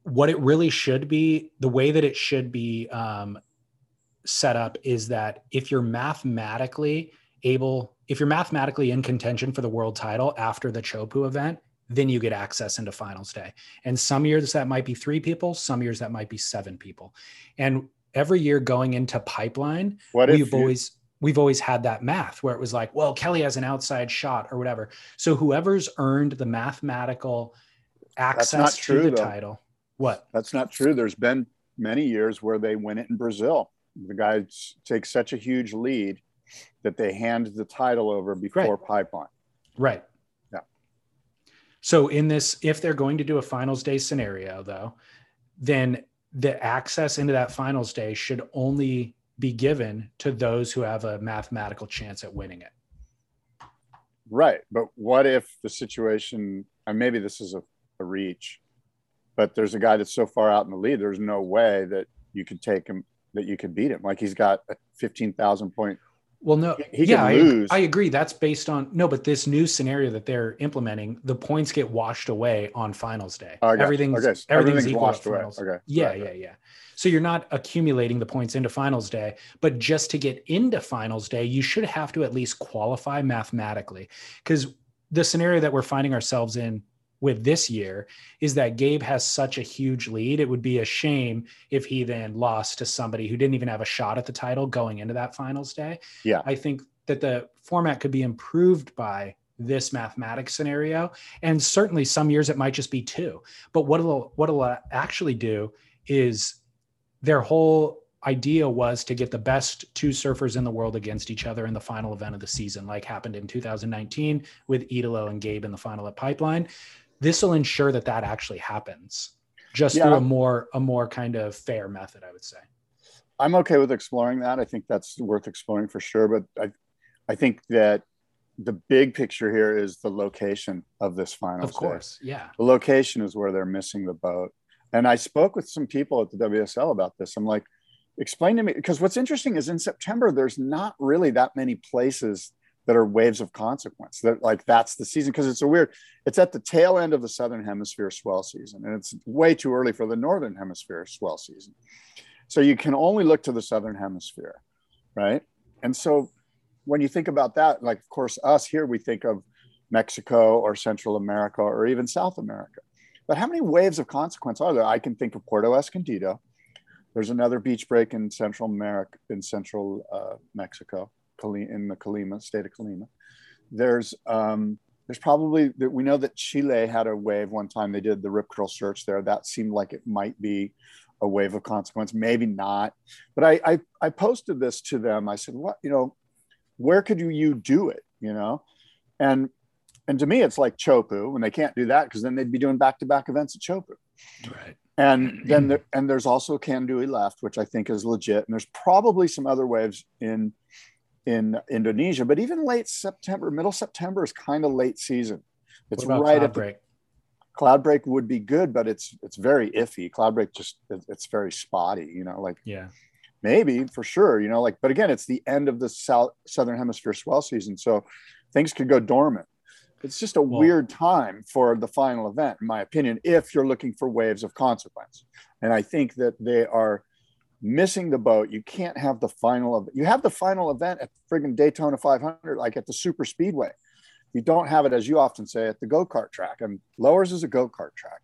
[0.04, 3.40] What it really should be, the way that it should be um,
[4.26, 7.12] set up is that if you're mathematically
[7.44, 12.10] able, if you're mathematically in contention for the world title after the Chopu event, then
[12.10, 13.54] you get access into finals day.
[13.86, 17.14] And some years that might be three people, some years that might be seven people.
[17.58, 20.92] And every year going into pipeline, What we've you- always
[21.24, 24.50] we've always had that math where it was like, well, Kelly has an outside shot
[24.52, 24.90] or whatever.
[25.16, 27.56] So whoever's earned the mathematical
[28.18, 29.24] access not to the though.
[29.24, 29.62] title.
[29.96, 30.28] What?
[30.34, 30.94] That's not true.
[30.94, 31.48] There's been
[31.78, 33.72] many years where they win it in Brazil.
[34.06, 36.20] The guys take such a huge lead
[36.84, 39.28] that they hand the title over before pipeline.
[39.78, 40.04] Right.
[40.52, 40.60] Yeah.
[41.80, 44.96] So in this, if they're going to do a finals day scenario, though,
[45.58, 46.04] then
[46.34, 51.20] the access into that finals day should only be given to those who have a
[51.20, 52.72] mathematical chance at winning it.
[54.30, 54.62] Right.
[54.72, 57.62] But what if the situation, and maybe this is a,
[58.00, 58.62] a reach,
[59.36, 62.08] but there's a guy that's so far out in the lead, there's no way that
[62.32, 64.00] you could take him, that you could beat him.
[64.02, 66.00] Like he's got a 15,000 point.
[66.44, 67.70] Well, no, He- yeah, can I, lose.
[67.72, 68.10] I agree.
[68.10, 72.28] That's based on no, but this new scenario that they're implementing, the points get washed
[72.30, 73.58] away on finals day.
[73.62, 73.84] Oh, got you.
[73.84, 75.40] everything's Okay, everything's, everything's equal washed away.
[75.40, 76.56] Okay, Yeah, right, yeah, yeah.
[76.96, 81.28] So you're not accumulating the points into finals day, but just to get into finals
[81.30, 84.10] day, you should have to at least qualify mathematically.
[84.44, 84.68] Because
[85.12, 86.84] the scenario that we're finding ourselves in
[87.24, 88.06] with this year
[88.42, 90.42] is that Gabe has such a huge lead.
[90.42, 93.80] It would be a shame if he then lost to somebody who didn't even have
[93.80, 96.02] a shot at the title going into that finals day.
[96.26, 96.42] Yeah.
[96.46, 101.14] I think that the format could be improved by this mathematics scenario.
[101.42, 103.42] And certainly some years it might just be two.
[103.72, 105.72] But what it'll what it'll actually do
[106.08, 106.56] is
[107.22, 111.46] their whole idea was to get the best two surfers in the world against each
[111.46, 115.42] other in the final event of the season, like happened in 2019 with Italo and
[115.42, 116.68] Gabe in the final at Pipeline.
[117.24, 119.38] This will ensure that that actually happens,
[119.74, 120.04] just yeah.
[120.04, 122.58] through a more a more kind of fair method, I would say.
[123.40, 124.60] I'm okay with exploring that.
[124.60, 126.28] I think that's worth exploring for sure.
[126.28, 126.72] But I,
[127.32, 128.04] I think that
[128.58, 131.64] the big picture here is the location of this final.
[131.64, 132.32] Of course, day.
[132.32, 132.50] yeah.
[132.58, 134.52] The location is where they're missing the boat.
[134.92, 137.38] And I spoke with some people at the WSL about this.
[137.38, 137.64] I'm like,
[138.18, 142.52] explain to me because what's interesting is in September there's not really that many places
[142.86, 145.94] that are waves of consequence that like that's the season because it's a weird.
[146.26, 149.74] It's at the tail end of the southern hemisphere swell season and it's way too
[149.74, 151.74] early for the northern hemisphere swell season.
[152.48, 154.62] So you can only look to the southern hemisphere
[155.16, 155.42] right?
[155.82, 156.32] And so
[156.86, 159.42] when you think about that like of course us here we think of
[159.90, 162.82] mexico or central america or even south america.
[163.28, 164.84] But how many waves of consequence are there?
[164.84, 166.42] I can think of puerto escondido.
[167.14, 171.12] There's another beach break in Central America, in Central uh, Mexico,
[171.44, 173.08] in the Colima state of Colima.
[173.72, 177.92] There's um, there's probably we know that Chile had a wave one time.
[177.92, 179.22] They did the rip curl search there.
[179.22, 180.74] That seemed like it might be
[181.22, 182.94] a wave of consequence, maybe not.
[183.36, 185.28] But I I, I posted this to them.
[185.28, 186.16] I said, what you know,
[186.78, 188.04] where could you, you do it?
[188.22, 188.64] You know,
[189.20, 189.50] and
[190.08, 192.60] and to me, it's like Chopu, and they can't do that because then they'd be
[192.60, 193.96] doing back to back events at Chopu.
[194.50, 198.46] Right and then there, and there's also Kandui left, which I think is legit.
[198.46, 200.54] And there's probably some other waves in
[201.26, 205.42] in Indonesia, but even late September, middle September is kind of late season.
[205.92, 206.76] It's right at break.
[206.76, 206.84] The,
[207.60, 210.10] Cloudbreak would be good, but it's it's very iffy.
[210.10, 212.06] Cloudbreak just it's very spotty.
[212.06, 212.88] You know, like yeah,
[213.44, 214.42] maybe for sure.
[214.42, 217.78] You know, like but again, it's the end of the south southern hemisphere swell season,
[217.78, 218.06] so
[218.54, 219.46] things could go dormant
[220.04, 223.68] it's just a well, weird time for the final event, in my opinion, if you're
[223.68, 225.26] looking for waves of consequence.
[225.62, 227.04] And I think that they are
[227.64, 228.52] missing the boat.
[228.52, 232.58] You can't have the final of you have the final event at friggin' Daytona 500,
[232.58, 233.72] like at the super speedway.
[234.34, 236.62] You don't have it, as you often say, at the go-kart track.
[236.62, 238.22] And Lowers is a go-kart track.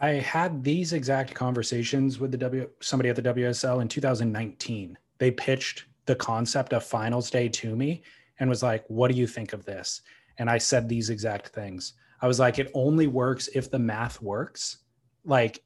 [0.00, 4.98] I had these exact conversations with the W somebody at the WSL in 2019.
[5.18, 8.02] They pitched the concept of finals day to me
[8.38, 10.02] and was like, What do you think of this?
[10.38, 11.94] and I said these exact things.
[12.20, 14.78] I was like, it only works if the math works.
[15.24, 15.62] Like,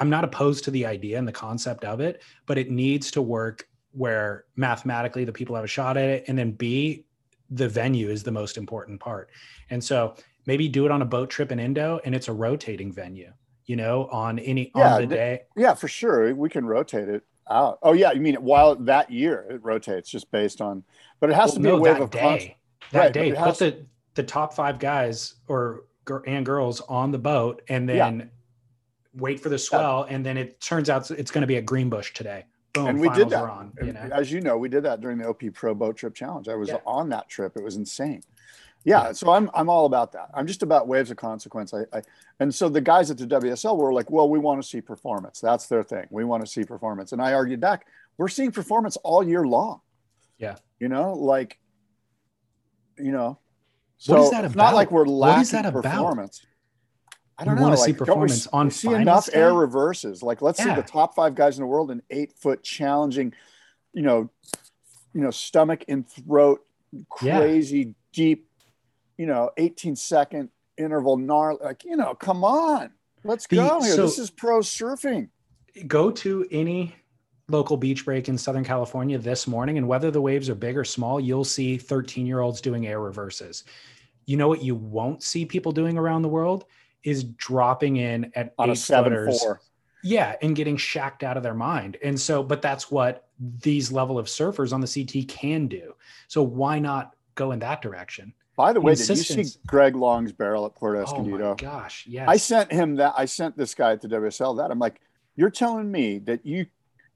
[0.00, 3.22] I'm not opposed to the idea and the concept of it, but it needs to
[3.22, 6.24] work where mathematically the people have a shot at it.
[6.26, 7.04] And then B,
[7.50, 9.30] the venue is the most important part.
[9.68, 12.92] And so maybe do it on a boat trip in Indo and it's a rotating
[12.92, 13.32] venue,
[13.66, 15.42] you know, on any yeah, on the day.
[15.56, 16.34] Yeah, for sure.
[16.34, 17.78] We can rotate it out.
[17.82, 20.84] Oh yeah, you mean while that year it rotates just based on,
[21.18, 22.56] but it has well, to be no, a wave of day.
[22.92, 23.84] that right, day, put the
[24.14, 25.84] the top five guys or
[26.26, 28.24] and girls on the boat and then yeah.
[29.14, 30.14] Wait for the swell yeah.
[30.14, 33.08] and then it turns out it's going to be a Greenbush today Boom, and we
[33.10, 34.08] did that on, you know?
[34.12, 36.68] as you know we did that during the op pro boat trip challenge i was
[36.68, 36.76] yeah.
[36.86, 38.22] on that trip it was insane
[38.84, 40.30] yeah, so I'm I'm all about that.
[40.32, 41.74] I'm just about waves of consequence.
[41.74, 42.00] I, I,
[42.38, 45.40] and so the guys at the WSL were like, well, we want to see performance.
[45.40, 46.06] That's their thing.
[46.10, 47.12] We want to see performance.
[47.12, 47.86] And I argued back,
[48.16, 49.82] we're seeing performance all year long.
[50.38, 50.56] Yeah.
[50.78, 51.58] You know, like,
[52.98, 53.38] you know,
[53.98, 54.56] so what is that about?
[54.56, 55.82] not like we're lacking what is that about?
[55.82, 56.46] performance.
[57.40, 57.68] I don't you know.
[57.68, 60.22] Want to like, see performance we, on we see enough air reverses.
[60.22, 60.74] Like let's yeah.
[60.74, 63.32] see the top five guys in the world in eight foot challenging,
[63.94, 64.28] you know,
[65.14, 66.60] you know, stomach and throat,
[67.08, 67.92] crazy yeah.
[68.12, 68.48] deep,
[69.16, 71.58] you know, 18 second interval gnarly.
[71.64, 72.90] Like, you know, come on.
[73.24, 73.94] Let's the, go here.
[73.94, 75.30] So this is pro surfing.
[75.86, 76.94] Go to any
[77.48, 80.84] local beach break in Southern California this morning, and whether the waves are big or
[80.84, 83.64] small, you'll see 13 year olds doing air reverses.
[84.26, 86.66] You know what you won't see people doing around the world
[87.02, 89.42] is dropping in at on eight a seven footers.
[89.42, 89.60] four.
[90.02, 91.98] Yeah, and getting shacked out of their mind.
[92.02, 95.94] And so, but that's what these level of surfers on the CT can do.
[96.28, 98.32] So why not go in that direction?
[98.56, 101.44] By the way, did you see Greg Long's barrel at Puerto Escondido?
[101.44, 102.26] Oh my gosh, yes.
[102.28, 103.14] I sent him that.
[103.16, 104.70] I sent this guy at the WSL that.
[104.70, 105.00] I'm like,
[105.36, 106.66] you're telling me that you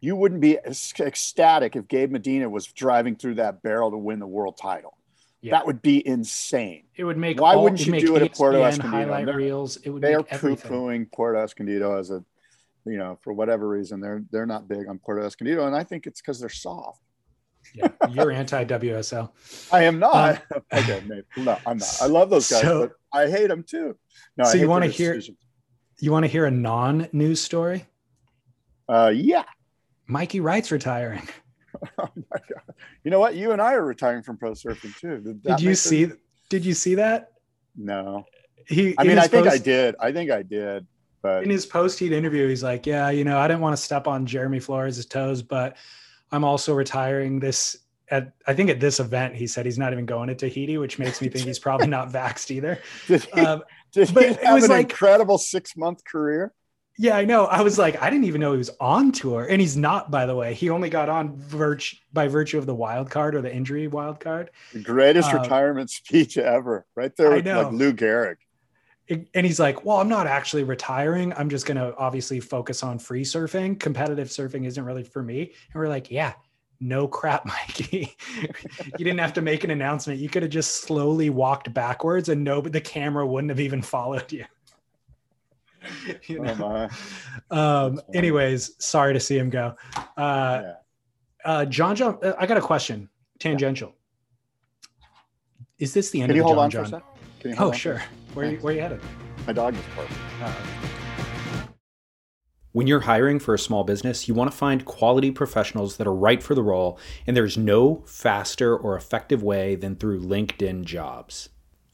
[0.01, 4.27] you wouldn't be ecstatic if Gabe Medina was driving through that barrel to win the
[4.27, 4.97] world title.
[5.45, 5.51] Yeah.
[5.51, 6.85] That would be insane.
[6.97, 7.39] It would make.
[7.39, 9.27] Why all, wouldn't you do it at Puerto Escondido?
[9.27, 9.77] They're, reels.
[9.77, 10.01] It would.
[10.01, 12.25] They are poo pooing Puerto Escondido as a,
[12.87, 16.07] you know, for whatever reason they're they're not big on Puerto Escondido, and I think
[16.07, 17.03] it's because they're soft.
[17.75, 19.33] yeah, you're anti WSL.
[19.71, 20.43] I am not.
[20.51, 21.27] Um, okay, maybe.
[21.37, 21.99] no, I'm not.
[22.01, 23.99] I love those guys, so, but I hate them too.
[24.39, 25.21] No, so you want to to hear?
[26.01, 27.85] You want to hear a non-news story?
[28.89, 29.45] Uh, yeah.
[30.07, 31.29] Mikey Wright's retiring.
[31.99, 32.75] oh my god!
[33.03, 33.35] You know what?
[33.35, 35.19] You and I are retiring from pro surfing too.
[35.19, 36.07] Did, did you see?
[36.07, 36.19] Sense?
[36.49, 37.33] Did you see that?
[37.77, 38.25] No.
[38.67, 38.95] He.
[38.99, 39.95] I mean, I think post, I did.
[40.01, 40.87] I think I did.
[41.23, 44.07] But in his post-heat interview, he's like, "Yeah, you know, I didn't want to step
[44.07, 45.77] on Jeremy Flores' toes, but
[46.31, 47.77] I'm also retiring this
[48.11, 50.99] at I think at this event he said he's not even going to Tahiti, which
[50.99, 52.79] makes me think he's probably not vaxxed either.
[53.07, 53.63] Did he, um,
[53.93, 56.53] did he have it was an like, incredible six month career?
[56.97, 57.47] Yeah, I know.
[57.47, 60.11] I was like, I didn't even know he was on tour, and he's not.
[60.11, 63.43] By the way, he only got on virtue by virtue of the wild card or
[63.43, 64.51] the injury wild card.
[64.73, 68.37] The greatest um, retirement speech ever, right there, with, like Lou Gehrig
[69.09, 71.33] and he's like, "Well, I'm not actually retiring.
[71.35, 73.79] I'm just going to obviously focus on free surfing.
[73.79, 76.33] Competitive surfing isn't really for me." And we're like, "Yeah,
[76.81, 78.17] no crap, Mikey.
[78.99, 80.21] you didn't have to make an announcement.
[80.21, 84.33] You could have just slowly walked backwards, and no, the camera wouldn't have even followed
[84.33, 84.45] you."
[86.27, 86.89] you oh, know?
[87.51, 89.75] Oh um, anyways, sorry to see him go.
[90.17, 90.73] Uh, yeah.
[91.45, 93.09] uh, John, John, uh, I got a question.
[93.39, 93.95] Tangential.
[95.01, 95.07] Yeah.
[95.79, 97.03] Is this the end Can of the John John?
[97.59, 98.03] oh, sure.
[98.35, 99.01] Where you, where you headed?
[99.47, 100.21] My dog is perfect.
[102.73, 106.15] When you're hiring for a small business, you want to find quality professionals that are
[106.15, 111.51] right for the role, and there's no faster or effective way than through LinkedIn jobs.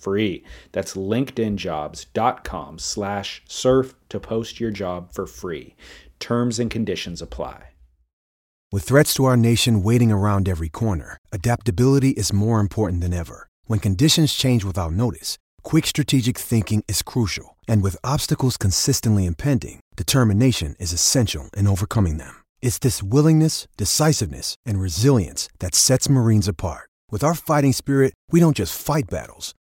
[0.00, 0.44] free.
[0.72, 5.74] That's linkedinjobs.com slash surf to post your job for free.
[6.18, 7.64] Terms and conditions apply.
[8.72, 13.48] With threats to our nation waiting around every corner, adaptability is more important than ever.
[13.64, 17.56] When conditions change without notice, quick strategic thinking is crucial.
[17.66, 22.44] And with obstacles consistently impending, determination is essential in overcoming them.
[22.62, 26.88] It's this willingness, decisiveness, and resilience that sets Marines apart.
[27.10, 29.54] With our fighting spirit, we don't just fight battles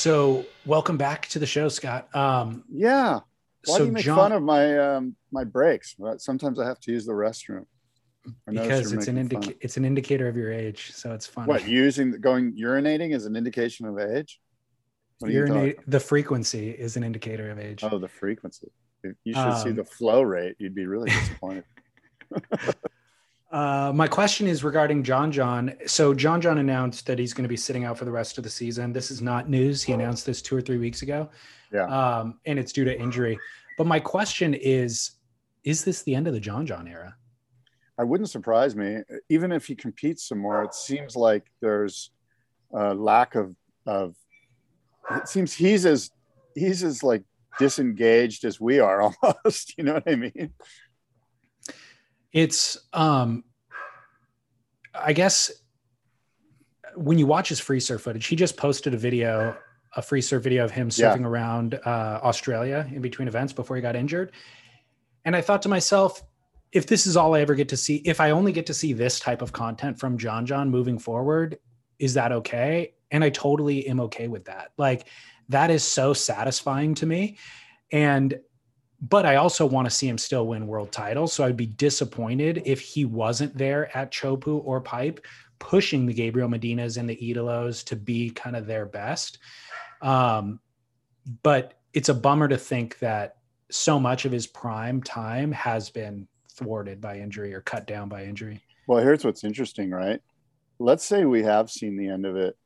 [0.00, 2.08] So, welcome back to the show, Scott.
[2.16, 3.20] Um, yeah.
[3.66, 5.94] Why so do you make John, fun of my um, my breaks?
[6.16, 7.66] Sometimes I have to use the restroom.
[8.50, 11.44] Because it's an indica- it's an indicator of your age, so it's fun.
[11.44, 14.40] What using going urinating is an indication of age?
[15.20, 17.84] Urinate the frequency is an indicator of age.
[17.84, 18.72] Oh, the frequency.
[19.04, 20.56] You should um, see the flow rate.
[20.58, 21.64] You'd be really disappointed.
[23.50, 25.74] Uh, my question is regarding John John.
[25.86, 28.44] So John John announced that he's going to be sitting out for the rest of
[28.44, 28.92] the season.
[28.92, 29.82] This is not news.
[29.82, 31.28] He announced this two or three weeks ago.
[31.72, 31.86] Yeah.
[31.86, 33.38] Um, and it's due to injury.
[33.76, 35.12] But my question is,
[35.64, 37.16] is this the end of the John John era?
[37.98, 38.98] I wouldn't surprise me.
[39.28, 42.10] Even if he competes some more, it seems like there's
[42.72, 43.54] a lack of
[43.86, 44.14] of.
[45.10, 46.10] It seems he's as
[46.54, 47.24] he's as like
[47.58, 49.76] disengaged as we are almost.
[49.76, 50.54] You know what I mean?
[52.32, 53.44] It's um
[54.94, 55.50] I guess
[56.94, 59.56] when you watch his free surf footage, he just posted a video,
[59.96, 61.26] a free surf video of him surfing yeah.
[61.26, 64.32] around uh, Australia in between events before he got injured.
[65.24, 66.22] And I thought to myself,
[66.72, 68.92] if this is all I ever get to see, if I only get to see
[68.92, 71.58] this type of content from John John moving forward,
[71.98, 72.94] is that okay?
[73.10, 74.70] And I totally am okay with that.
[74.76, 75.06] Like
[75.48, 77.38] that is so satisfying to me.
[77.90, 78.38] And
[79.00, 81.32] but I also want to see him still win world titles.
[81.32, 85.24] So I'd be disappointed if he wasn't there at Chopu or Pipe,
[85.58, 89.38] pushing the Gabriel Medinas and the Italos to be kind of their best.
[90.02, 90.60] Um,
[91.42, 93.36] but it's a bummer to think that
[93.70, 98.24] so much of his prime time has been thwarted by injury or cut down by
[98.24, 98.60] injury.
[98.86, 100.20] Well, here's what's interesting, right?
[100.78, 102.56] Let's say we have seen the end of it.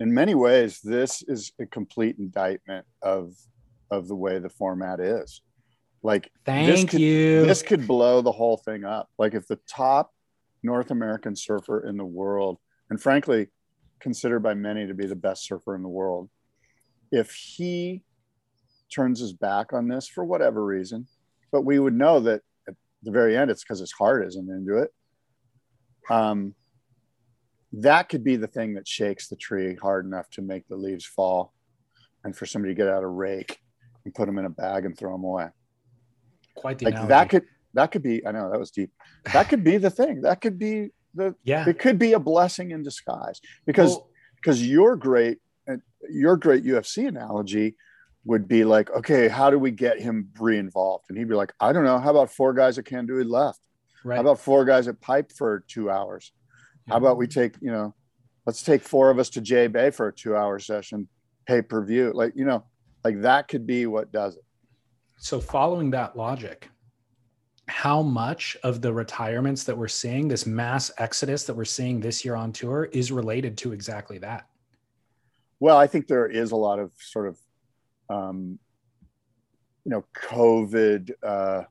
[0.00, 3.34] In many ways, this is a complete indictment of
[3.90, 5.42] of the way the format is.
[6.02, 7.44] Like, thank this could, you.
[7.44, 9.10] This could blow the whole thing up.
[9.18, 10.12] Like, if the top
[10.62, 13.48] North American surfer in the world, and frankly,
[14.00, 16.30] considered by many to be the best surfer in the world,
[17.12, 18.02] if he
[18.92, 21.06] turns his back on this for whatever reason,
[21.52, 24.78] but we would know that at the very end, it's because his heart isn't into
[24.78, 24.90] it.
[26.08, 26.54] Um,
[27.72, 31.04] that could be the thing that shakes the tree hard enough to make the leaves
[31.04, 31.52] fall
[32.24, 33.58] and for somebody to get out a rake
[34.04, 35.48] and put them in a bag and throw them away.
[36.60, 37.08] Quite the like analogy.
[37.08, 37.44] that could
[37.74, 38.90] that could be I know that was deep.
[39.32, 40.20] That could be the thing.
[40.22, 41.68] That could be the yeah.
[41.68, 45.38] It could be a blessing in disguise because Well- because your great
[45.68, 45.76] uh,
[46.08, 47.76] your great UFC analogy
[48.24, 51.06] would be like, okay, how do we get him re-involved?
[51.08, 51.98] And he'd be like, I don't know.
[51.98, 53.60] How about four guys at Kandui left?
[54.04, 54.16] Right.
[54.16, 56.32] How about four guys at Pipe for two hours?
[56.88, 57.94] How about we take, you know,
[58.46, 61.08] let's take four of us to J Bay for a two hour session,
[61.46, 62.12] pay per view.
[62.14, 62.64] Like, you know,
[63.04, 64.44] like that could be what does it.
[65.22, 66.70] So, following that logic,
[67.68, 72.24] how much of the retirements that we're seeing, this mass exodus that we're seeing this
[72.24, 74.48] year on tour, is related to exactly that?
[75.60, 77.38] Well, I think there is a lot of sort of,
[78.08, 78.58] um,
[79.84, 81.64] you know, COVID uh,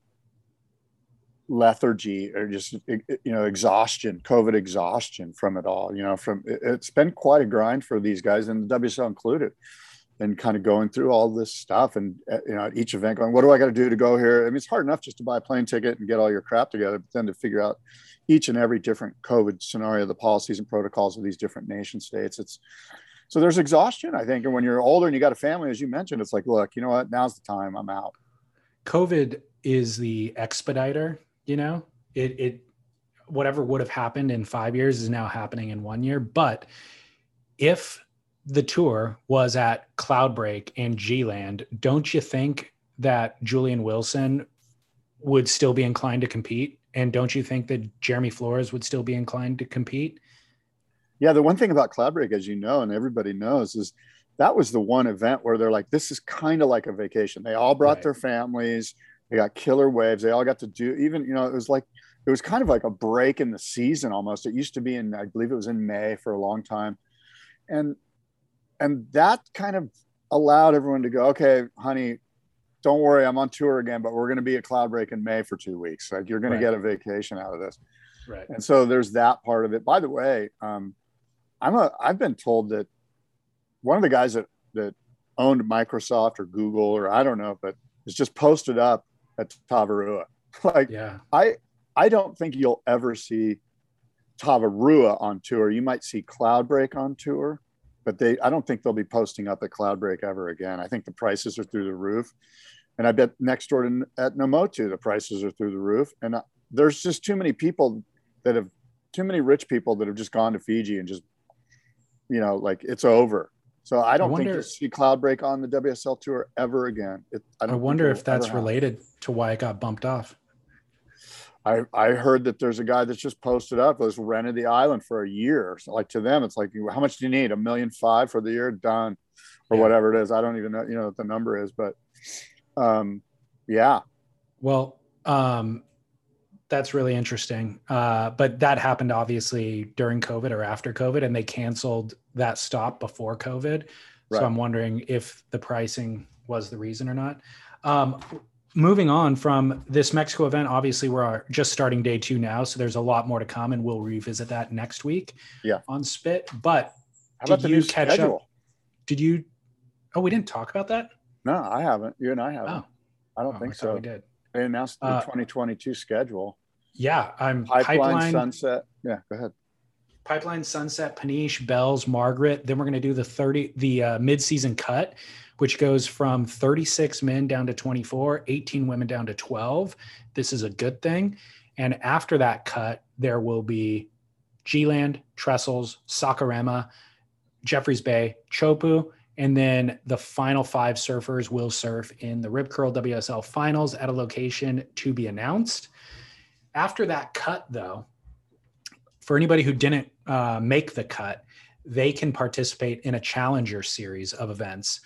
[1.48, 5.96] lethargy or just you know exhaustion, COVID exhaustion from it all.
[5.96, 9.08] You know, from it, it's been quite a grind for these guys, and the WSL
[9.08, 9.54] included,
[10.20, 13.20] and kind of going through all this stuff, and uh, you know, at each event
[13.20, 14.46] going, what do I got to do to go here?
[14.46, 16.42] I mean, it's hard enough just to buy a plane ticket and get all your
[16.42, 17.80] crap together, but then to figure out
[18.28, 22.38] each and every different COVID scenario, the policies and protocols of these different nation states,
[22.38, 22.60] it's
[23.30, 24.44] so there's exhaustion, I think.
[24.46, 26.76] And when you're older and you got a family, as you mentioned, it's like, look,
[26.76, 27.12] you know what?
[27.12, 27.78] Now's the time.
[27.78, 28.16] I'm out.
[28.86, 32.64] COVID is the expediter, you know, it, it,
[33.28, 36.20] whatever would have happened in five years is now happening in one year.
[36.20, 36.66] But
[37.60, 38.04] if
[38.46, 44.46] the tour was at Cloudbreak and G Land, don't you think that Julian Wilson
[45.22, 46.80] would still be inclined to compete?
[46.94, 50.20] And don't you think that Jeremy Flores would still be inclined to compete?
[51.20, 53.94] Yeah, the one thing about Cloudbreak, as you know, and everybody knows, is
[54.38, 57.44] that was the one event where they're like, this is kind of like a vacation.
[57.44, 58.04] They all brought Right.
[58.04, 58.96] their families.
[59.30, 60.24] They got killer waves.
[60.24, 61.84] They all got to do even, you know, it was like
[62.26, 64.46] it was kind of like a break in the season almost.
[64.46, 66.98] It used to be in, I believe it was in May for a long time.
[67.68, 67.96] And
[68.80, 69.90] and that kind of
[70.32, 72.18] allowed everyone to go, okay, honey,
[72.84, 75.42] don't worry, I'm on tour again, but we're going to be at Cloudbreak in May
[75.44, 76.12] for two weeks.
[76.12, 76.60] Like you're going Right.
[76.60, 77.78] to get a vacation out of this.
[78.28, 78.48] Right.
[78.50, 79.84] And so there's that part of it.
[79.84, 80.94] By the way, um,
[81.62, 82.88] I'm a I've been told that
[83.82, 84.96] one of the guys that that
[85.38, 87.76] owned Microsoft or Google or I don't know, but
[88.06, 89.06] is just posted up
[89.40, 90.26] at Tavarua.
[90.64, 91.20] like Yeah.
[91.34, 91.56] I
[91.98, 93.58] I don't think you'll ever see
[94.40, 95.70] Tavarua on tour.
[95.70, 97.60] You might see Cloudbreak on tour,
[98.10, 100.80] but they I don't think they'll be posting up at Cloudbreak ever again.
[100.80, 102.34] I think the prices are through the roof.
[102.98, 106.12] And I bet next door to at Namotu, the prices are through the roof.
[106.24, 106.42] And uh,
[106.72, 108.04] there's just too many people
[108.46, 108.68] that have
[109.14, 111.22] too many rich people that have just gone to Fiji and just,
[112.30, 113.52] you know, like it's over.
[113.84, 117.24] So I don't think wonder- you'll see Cloudbreak on the WSL tour ever again.
[117.32, 120.36] It, I, I, think wonder if that's related to why it got bumped off.
[121.66, 125.04] I, I heard that there's a guy that's just posted up was rented the island
[125.04, 125.78] for a year.
[125.80, 127.52] So like to them, it's like, how much do you need?
[127.52, 128.72] A million five for the year?
[128.72, 129.18] Done.
[129.70, 129.84] Or Yeah.
[129.84, 130.32] whatever it is.
[130.32, 131.96] I don't even know, you know, what the number is, but
[132.78, 133.22] um,
[133.68, 134.00] yeah.
[134.62, 135.84] Well, um,
[136.70, 137.80] that's really interesting.
[137.90, 143.00] Uh, but that happened obviously during COVID or after COVID, and they canceled that stop
[143.00, 143.84] before COVID.
[144.30, 144.40] Right.
[144.40, 147.42] So I'm wondering if the pricing was the reason or not.
[147.84, 148.20] Um,
[148.80, 152.96] moving on from this Mexico event, obviously we're just starting day two now, so there's
[152.96, 155.34] a lot more to come, and we'll revisit that next week.
[155.64, 155.80] Yeah.
[155.88, 156.50] on Spit.
[156.62, 156.94] But
[157.40, 158.36] How about did the you new catch schedule?
[158.38, 158.48] up?
[159.06, 159.44] Did you?
[160.16, 161.10] Oh, we didn't talk about that.
[161.46, 162.16] No, I haven't.
[162.20, 162.72] You and I haven't.
[162.72, 162.86] Oh,
[163.38, 163.94] I don't Oh, think I so.
[163.96, 164.24] We did.
[164.54, 166.58] They announced the Uh, 2022 schedule.
[166.94, 168.84] Yeah, I'm Pipeline, pipeline Sunset.
[169.04, 169.52] Yeah, go ahead.
[170.26, 172.66] Pipeline, Sunset, Peniche, Bells, Margaret.
[172.68, 175.14] Then we're going to do the 30, the uh, mid-season cut,
[175.60, 179.96] which goes from 36 men down to 24, 18 women down to 12.
[180.34, 181.38] This is a good thing.
[181.78, 184.10] And after that cut, there will be
[184.66, 186.90] G-Land, Trestles, Saquarema,
[187.64, 192.92] Jeffreys Bay, Chopu, and then the final five surfers will surf in the Rip Curl
[192.92, 195.88] WSL finals at a location to be announced.
[196.76, 198.06] After that cut, though,
[199.22, 201.46] for anybody who didn't uh, make the cut,
[201.86, 205.00] they can participate in a challenger series of events.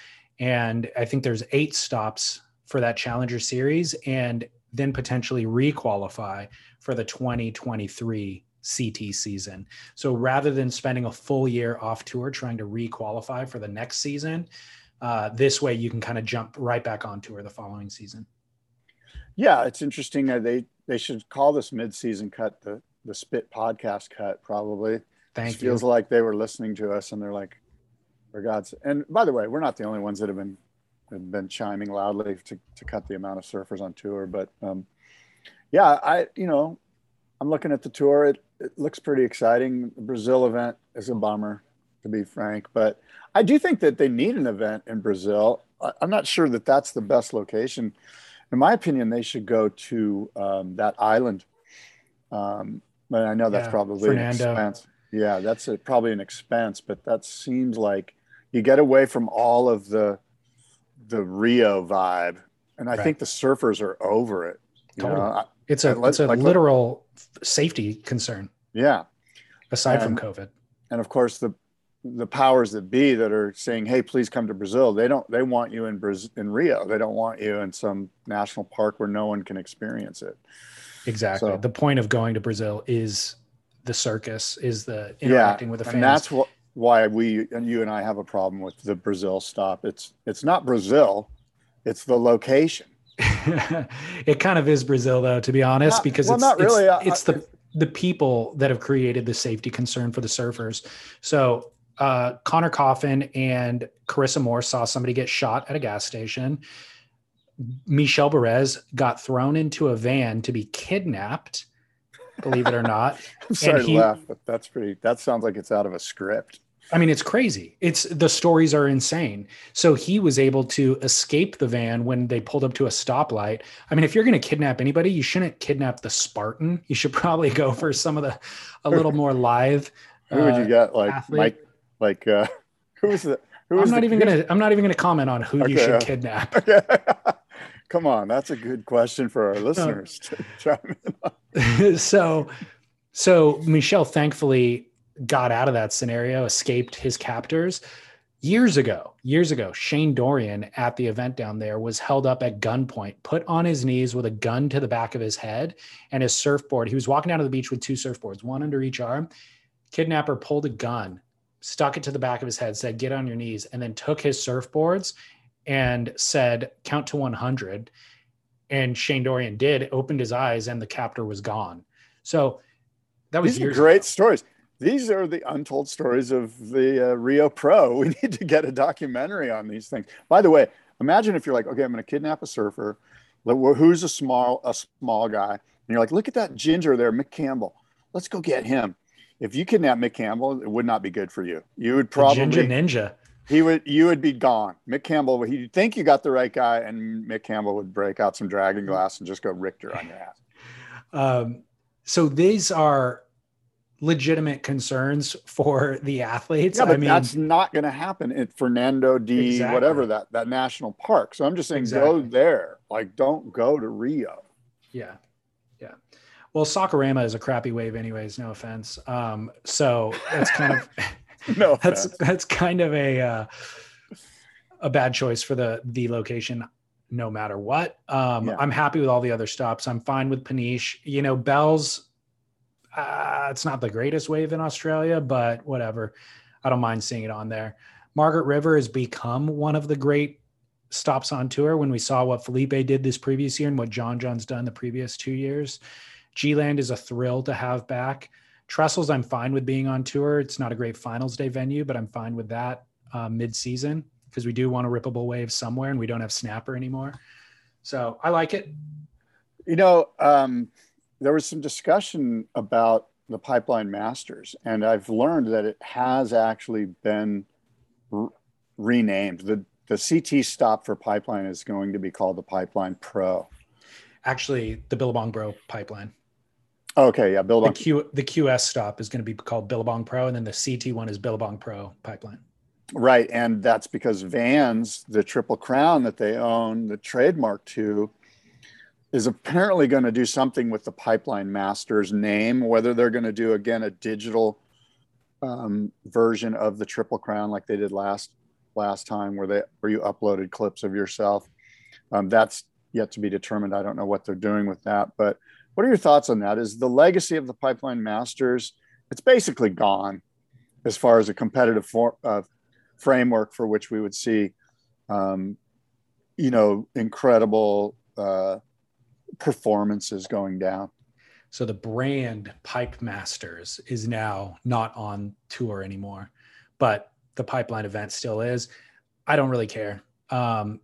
[0.44, 6.50] And I think there's eight stops for that challenger series and then potentially requalify
[6.82, 9.66] for the 2023 CT season.
[9.96, 14.00] So rather than spending a full year off tour trying to requalify for the next
[14.00, 14.50] season,
[15.02, 18.26] uh, this way you can kind of jump right back on tour the following season.
[19.38, 20.26] Yeah, it's interesting.
[20.26, 25.00] They they should call this mid-season cut the the Spit podcast cut probably.
[25.36, 25.70] Thank it you.
[25.70, 27.58] Feels like they were listening to us and they're like,
[28.34, 28.74] for God's.
[28.84, 30.58] And by the way, we're not the only ones that have been
[31.12, 34.86] have been chiming loudly to to cut the amount of surfers on tour, but um,
[35.72, 36.80] yeah, I you know
[37.40, 38.26] I'm looking at the tour.
[38.26, 39.92] It, it looks pretty exciting.
[39.96, 41.64] The Brazil event is a bummer,
[42.02, 43.00] to be frank, but
[43.36, 45.64] I do think that they need an event in Brazil.
[45.80, 47.94] I, I'm not sure that that's the best location.
[48.52, 51.46] In my opinion, they should go to um, that island.
[52.32, 54.44] Um, but I know that's Yeah, probably Fernando.
[54.46, 54.88] an expense.
[55.12, 58.16] Yeah, that's a, probably an expense, but that seems like
[58.54, 60.20] you get away from all of the
[61.10, 62.38] the Rio vibe,
[62.78, 63.04] and I Right.
[63.04, 64.60] think the surfers are over it.
[64.96, 65.20] You Totally.
[65.20, 67.06] know, It's a it's a like, literal
[67.44, 69.04] safety concern yeah.
[69.72, 70.48] aside from COVID.
[70.92, 71.54] and of course the
[72.06, 75.42] the powers that be that are saying hey please come to brazil they don't they
[75.42, 79.08] want you in Brazil, in rio they don't want you in some national park where
[79.08, 80.38] no one can experience it
[81.06, 81.50] Exactly.
[81.52, 83.36] So- the point of going to Brazil is
[83.86, 85.94] the circus, is the interacting with the fans.
[85.96, 89.40] and that's what why we and you and i have a problem with the brazil
[89.40, 91.30] stop it's it's not brazil
[91.86, 92.88] it's the location
[94.26, 96.72] it kind of is Brazil, though, to be honest, Not- because well, it's, not it's-
[96.76, 96.90] really.
[96.90, 97.46] I- it's, the
[97.76, 100.84] the people that have created the safety concern for the surfers.
[101.22, 106.60] So uh, Conner Coffin and Carissa Moore saw somebody get shot at a gas station.
[107.86, 111.66] Michel Bourez got thrown into a van to be kidnapped.
[112.42, 113.20] Believe it or not,
[113.50, 116.00] i'm sorry he- to laugh but that's pretty that sounds like it's out of a
[116.00, 116.62] script
[116.92, 117.76] I mean, it's crazy.
[117.82, 119.48] It's the stories are insane.
[119.74, 123.62] So he was able to escape the van when they pulled up to a stoplight.
[123.90, 126.84] I mean, if you're going to kidnap anybody, you shouldn't kidnap the Spartan.
[126.88, 128.38] You should probably go for some of the
[128.84, 129.92] a little more live.
[130.30, 131.38] who would you uh, get like athlete.
[131.38, 131.68] mike
[132.00, 132.48] like uh
[132.96, 134.46] who was the who was I'm not the, even gonna.
[134.50, 136.56] I'm not even gonna comment on who you should uh, kidnap.
[136.70, 136.82] Okay.
[137.90, 140.18] Come on, that's a good question for our listeners.
[140.20, 141.98] to chime in on.
[141.98, 142.48] so,
[143.12, 144.88] so Michel thankfully
[145.26, 147.82] got out of that scenario, escaped his captors.
[148.42, 152.60] Years ago, years ago, Shane Dorian at the event down there was held up at
[152.60, 155.76] gunpoint, put on his knees with a gun to the back of his head
[156.12, 156.90] and his surfboard.
[156.90, 159.30] He was walking down to the beach with two surfboards, one under each arm.
[159.92, 161.22] Kidnapper pulled a gun,
[161.62, 163.94] stuck it to the back of his head, said, Get on your knees, and then
[163.94, 165.14] took his surfboards
[165.66, 167.92] and said, Count to 100.
[168.70, 171.86] And Shane Dorian did, opened his eyes, and the captor was gone.
[172.24, 172.60] So
[173.32, 174.04] that was These are great ago.
[174.04, 174.44] stories.
[174.84, 177.98] These are the untold stories of the uh, Rio Pro.
[177.98, 180.06] We need to get a documentary on these things.
[180.30, 180.68] By the way,
[181.00, 182.98] imagine if you're like, okay, I'm going to kidnap a surfer.
[183.46, 185.52] Who's a small a small guy?
[185.52, 187.76] And you're like, look at that ginger there, Mick Campbell.
[188.14, 188.96] Let's go get him.
[189.40, 191.64] If you kidnap Mick Campbell, it would not be good for you.
[191.76, 193.14] You would The Ginger probably Ninja.
[193.50, 194.76] he would you would be gone.
[194.88, 198.38] Mick Campbell, he'd think you got the right guy, and Mick Campbell would break out
[198.38, 200.40] some dragon glass and just go Richter on your ass.
[201.16, 201.62] Um,
[202.06, 203.22] so these are
[204.04, 206.78] legitimate concerns for the athletes.
[206.78, 209.52] Yeah, but I mean, that's not going to happen at Fernando D.
[209.52, 209.74] Exactly.
[209.74, 211.34] whatever that that national park.
[211.34, 212.22] So I'm just saying, Exactly.
[212.24, 212.80] go there.
[212.90, 214.44] Like, don't go to Rio.
[214.92, 215.16] yeah,
[215.82, 215.94] yeah.
[216.54, 218.38] Well, Saquarema is a crappy wave, anyways.
[218.38, 219.00] No offense.
[219.08, 220.90] Um, so that's kind of
[221.58, 222.18] No, that's offense.
[222.20, 223.46] that's kind of a uh,
[224.82, 226.64] a bad choice for the the location
[227.10, 228.56] no matter what um Yeah.
[228.58, 232.10] i'm happy with all the other stops i'm fine with peniche you know bell's
[232.96, 236.14] uh, it's not the greatest wave in australia but whatever
[236.64, 237.76] i don't mind seeing it on there
[238.16, 240.40] margaret river has become one of the great
[240.90, 244.20] stops on tour when we saw what filipe did this previous year and what john
[244.20, 245.80] john's done the previous two years
[246.36, 248.30] g-land is a thrill to have back
[248.68, 250.40] Trestles, I'm fine with being on tour.
[250.40, 254.46] It's not a great finals day venue, but I'm fine with that uh, mid-season because
[254.46, 257.14] we do want a rippable wave somewhere, and we don't have snapper anymore.
[257.84, 258.74] So I like it.
[259.68, 260.70] You know, um,
[261.24, 266.86] there was some discussion about the Pipeline Masters, and I've learned that it has actually
[266.86, 267.46] been
[268.12, 268.28] re-
[268.78, 269.42] renamed.
[269.42, 273.48] The the CT stop for Pipeline is going to be called the Pipeline Pro.
[274.26, 276.14] Actually, the Billabong Pro pipeline.
[276.96, 277.74] Okay, yeah, Billabong.
[277.74, 280.52] The Q the QS stop is going to be called Billabong Pro, and then the
[280.54, 282.40] CT one is Billabong Pro pipeline.
[282.94, 288.12] Right, and that's because Vans, the Triple Crown that they own, the trademark to,
[289.14, 292.60] is apparently going to do something with the Pipeline Masters name.
[292.62, 294.60] Whether they're going to do again a digital
[295.44, 298.32] um, version of the Triple Crown like they did last
[298.76, 301.48] last time, where they where you uploaded clips of yourself,
[302.12, 303.74] um, that's yet to be determined.
[303.76, 305.38] I don't know what they're doing with that, but
[305.76, 306.58] what are your thoughts on that?
[306.58, 308.74] Is the legacy of the Pipeline Masters?
[309.12, 310.22] It's basically gone
[310.86, 312.42] as far as a competitive for, uh,
[312.98, 314.52] framework for which we would see,
[315.10, 315.58] um,
[316.38, 318.58] you know, incredible uh,
[319.40, 320.90] performances going down.
[321.50, 326.32] So the brand Pipe Masters is now not on tour anymore,
[326.80, 328.70] but the pipeline event still is.
[329.28, 330.04] I don't really care.
[330.30, 330.80] Um,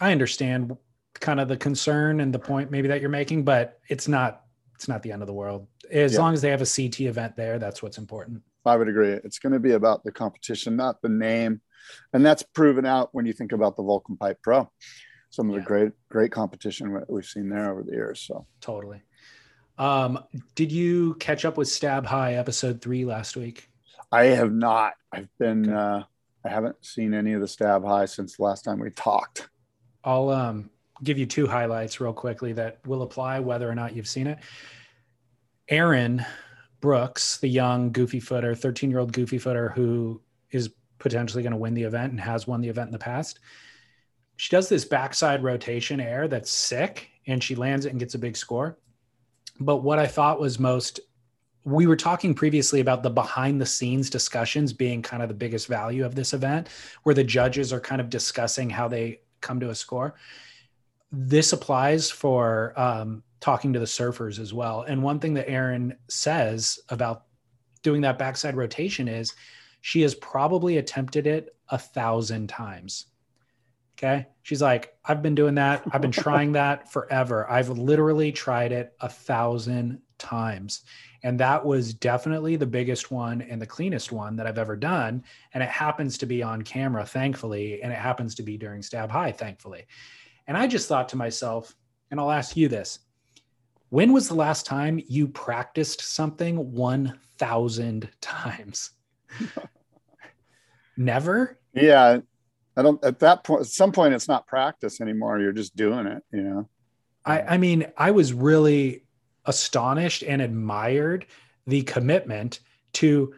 [0.00, 0.76] I understand
[1.14, 4.42] kind of the concern and the point maybe that you're making, but it's not
[4.74, 5.66] it's not the end of the world.
[5.90, 6.20] As yeah.
[6.20, 8.42] long as they have a CT event there, that's what's important.
[8.66, 9.12] I would agree.
[9.12, 11.62] It's going to be about the competition, not the name.
[12.12, 14.70] And that's proven out when you think about the Volcom Pipe Pro.
[15.36, 15.60] Some of yeah.
[15.60, 18.20] the great, great competition we've seen there over the years.
[18.20, 19.02] So totally.
[19.76, 20.18] Um,
[20.54, 23.68] did you catch up with Stab High episode three last week?
[24.10, 24.94] I have not.
[25.12, 25.76] I've been okay.
[25.76, 26.02] uh
[26.42, 29.50] I haven't seen any of the Stab High since the last time we talked.
[30.04, 30.70] I'll um
[31.04, 34.38] give you two highlights real quickly that will apply whether or not you've seen it.
[35.68, 36.24] Erin
[36.80, 41.58] Brooks, the young goofy footer, 13 year old goofy footer who is potentially going to
[41.58, 43.38] win the event and has won the event in the past.
[44.36, 48.18] She does this backside rotation air that's sick and she lands it and gets a
[48.18, 48.78] big score.
[49.58, 51.00] But what I thought was most,
[51.64, 55.66] we were talking previously about the behind the scenes discussions being kind of the biggest
[55.66, 56.68] value of this event,
[57.02, 60.14] where the judges are kind of discussing how they come to a score.
[61.10, 64.82] This applies for um, talking to the surfers as well.
[64.82, 67.24] And one thing that Erin says about
[67.82, 69.34] doing that backside rotation is
[69.80, 73.06] she has probably attempted it a thousand times.
[73.98, 74.26] Okay.
[74.42, 75.82] She's like, I've been doing that.
[75.90, 77.50] I've been trying that forever.
[77.50, 80.82] I've literally tried it a thousand times.
[81.22, 85.24] And that was definitely the biggest one and the cleanest one that I've ever done.
[85.54, 87.82] And it happens to be on camera, thankfully.
[87.82, 89.86] And it happens to be during Stab High, thankfully.
[90.46, 91.74] And I just thought to myself,
[92.10, 93.00] and I'll ask you this
[93.88, 98.90] when was the last time you practiced something 1000 times
[100.96, 102.18] never yeah
[102.76, 106.06] i don't at that point at some point it's not practice anymore you're just doing
[106.06, 106.68] it you know
[107.24, 109.04] i i mean i was really
[109.44, 111.26] astonished and admired
[111.66, 112.60] the commitment
[112.92, 113.34] to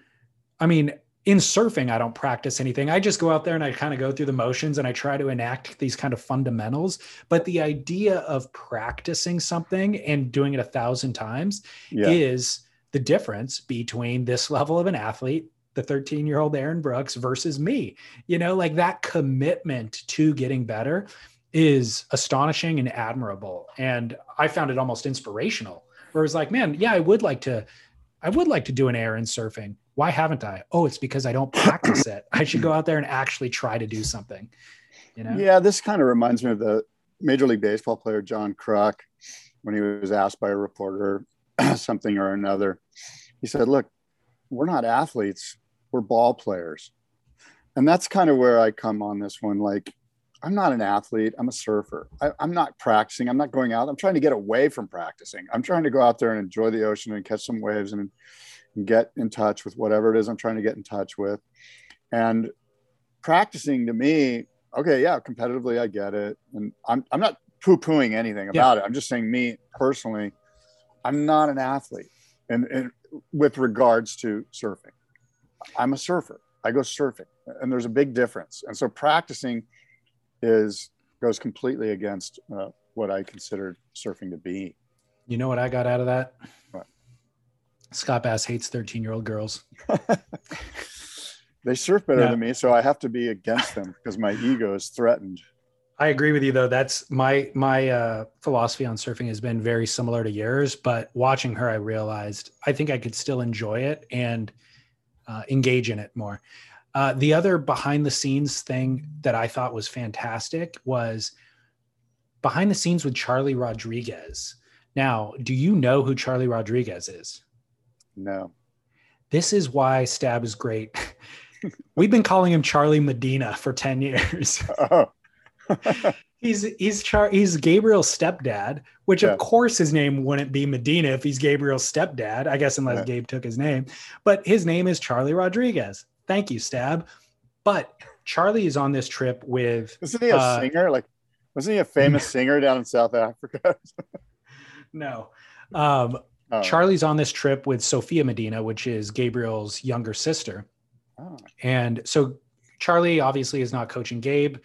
[0.60, 0.92] i mean
[1.28, 2.88] in surfing, I don't practice anything.
[2.88, 4.92] I just go out there and I kind of go through the motions and I
[4.92, 7.00] try to enact these kind of fundamentals.
[7.28, 12.08] But the idea of practicing something and doing it a thousand times yeah.
[12.08, 12.60] is
[12.92, 17.58] the difference between this level of an athlete, the 13 year old Erin Brooks, versus
[17.58, 17.96] me.
[18.26, 21.06] You know, like that commitment to getting better
[21.52, 23.66] is astonishing and admirable.
[23.78, 25.84] And I found it almost inspirational.
[26.12, 27.66] Where it was like, man, yeah, I would like to,
[28.22, 30.62] I would like to do an air in surfing why haven't I?
[30.70, 32.24] Oh, it's because I don't practice it.
[32.32, 34.48] I should go out there and actually try to do something.
[35.16, 35.36] You know?
[35.36, 36.84] Yeah, this kind of reminds me of the
[37.20, 38.94] Major League Baseball player John Kruk
[39.62, 41.24] when he was asked by a reporter
[41.74, 42.78] something or another.
[43.40, 43.86] He said, "Look,
[44.50, 45.56] we're not athletes.
[45.92, 46.92] We're ball players."
[47.76, 49.58] And that's kind of where I come on this one.
[49.58, 49.94] Like,
[50.42, 51.34] I'm not an athlete.
[51.38, 52.08] I'm a surfer.
[52.20, 53.28] I, am not practicing.
[53.28, 53.88] I'm not going out.
[53.88, 55.46] I'm trying to get away from practicing.
[55.52, 58.10] I'm trying to go out there and enjoy the ocean and catch some waves and
[58.84, 61.40] get in touch with whatever it is I'm trying to get in touch with.
[62.12, 62.50] And
[63.22, 64.46] practicing to me,
[64.76, 66.38] okay, yeah, competitively, I get it.
[66.54, 68.82] And I'm, I'm not poo pooing anything about yeah.
[68.82, 68.86] it.
[68.86, 70.32] I'm just saying, me personally,
[71.04, 72.10] I'm not an athlete.
[72.48, 72.90] And, and
[73.32, 74.92] with regards to surfing,
[75.76, 76.40] I'm a surfer.
[76.64, 77.26] I go surfing,
[77.60, 78.64] and there's a big difference.
[78.66, 79.62] And so practicing
[80.42, 80.90] is
[81.20, 84.76] goes completely against uh, what I consider surfing to be.
[85.26, 86.34] You know what I got out of that?
[87.92, 89.64] Scott Bass hates 13 year old girls.
[91.64, 92.30] they surf better yeah.
[92.30, 95.40] than me, so I have to be against them because my ego is threatened.
[95.98, 96.68] I agree with you though.
[96.68, 100.76] That's my my uh, philosophy on surfing has been very similar to yours.
[100.76, 104.52] But watching her, I realized I think I could still enjoy it and
[105.28, 106.40] uh, engage in it more.
[106.94, 111.32] Uh, the other behind the scenes thing that I thought was fantastic was
[112.42, 114.56] behind the scenes with Charlie Rodrigues.
[114.96, 117.44] Now, do you know who Charlie Rodrigues is?
[118.16, 118.52] No.
[119.30, 120.90] This is why Stab is great.
[121.94, 124.62] We've been calling him Charlie Medina for 10 years.
[124.90, 125.12] Oh.
[126.38, 129.30] He's he's Char he's Gabriel's stepdad, which yeah.
[129.30, 132.46] of course his name wouldn't be Medina if he's Gabriel's stepdad.
[132.46, 133.86] I guess unless Gabe took his name,
[134.22, 136.06] but his name is Charlie Rodrigues.
[136.28, 137.08] Thank you, Stab.
[137.64, 139.98] But Charlie is on this trip with.
[140.00, 140.90] Isn't he a uh, singer?
[140.90, 141.06] Like,
[141.54, 143.76] wasn't he a famous singer down in South Africa?
[144.92, 145.30] no.
[145.74, 146.18] Um,
[146.52, 146.62] oh.
[146.62, 150.66] Charlie's on this trip with Sophia Medina, which is Gabriel's younger sister.
[151.18, 151.36] Oh.
[151.62, 152.36] And so
[152.78, 154.58] Charlie obviously is not coaching Gabe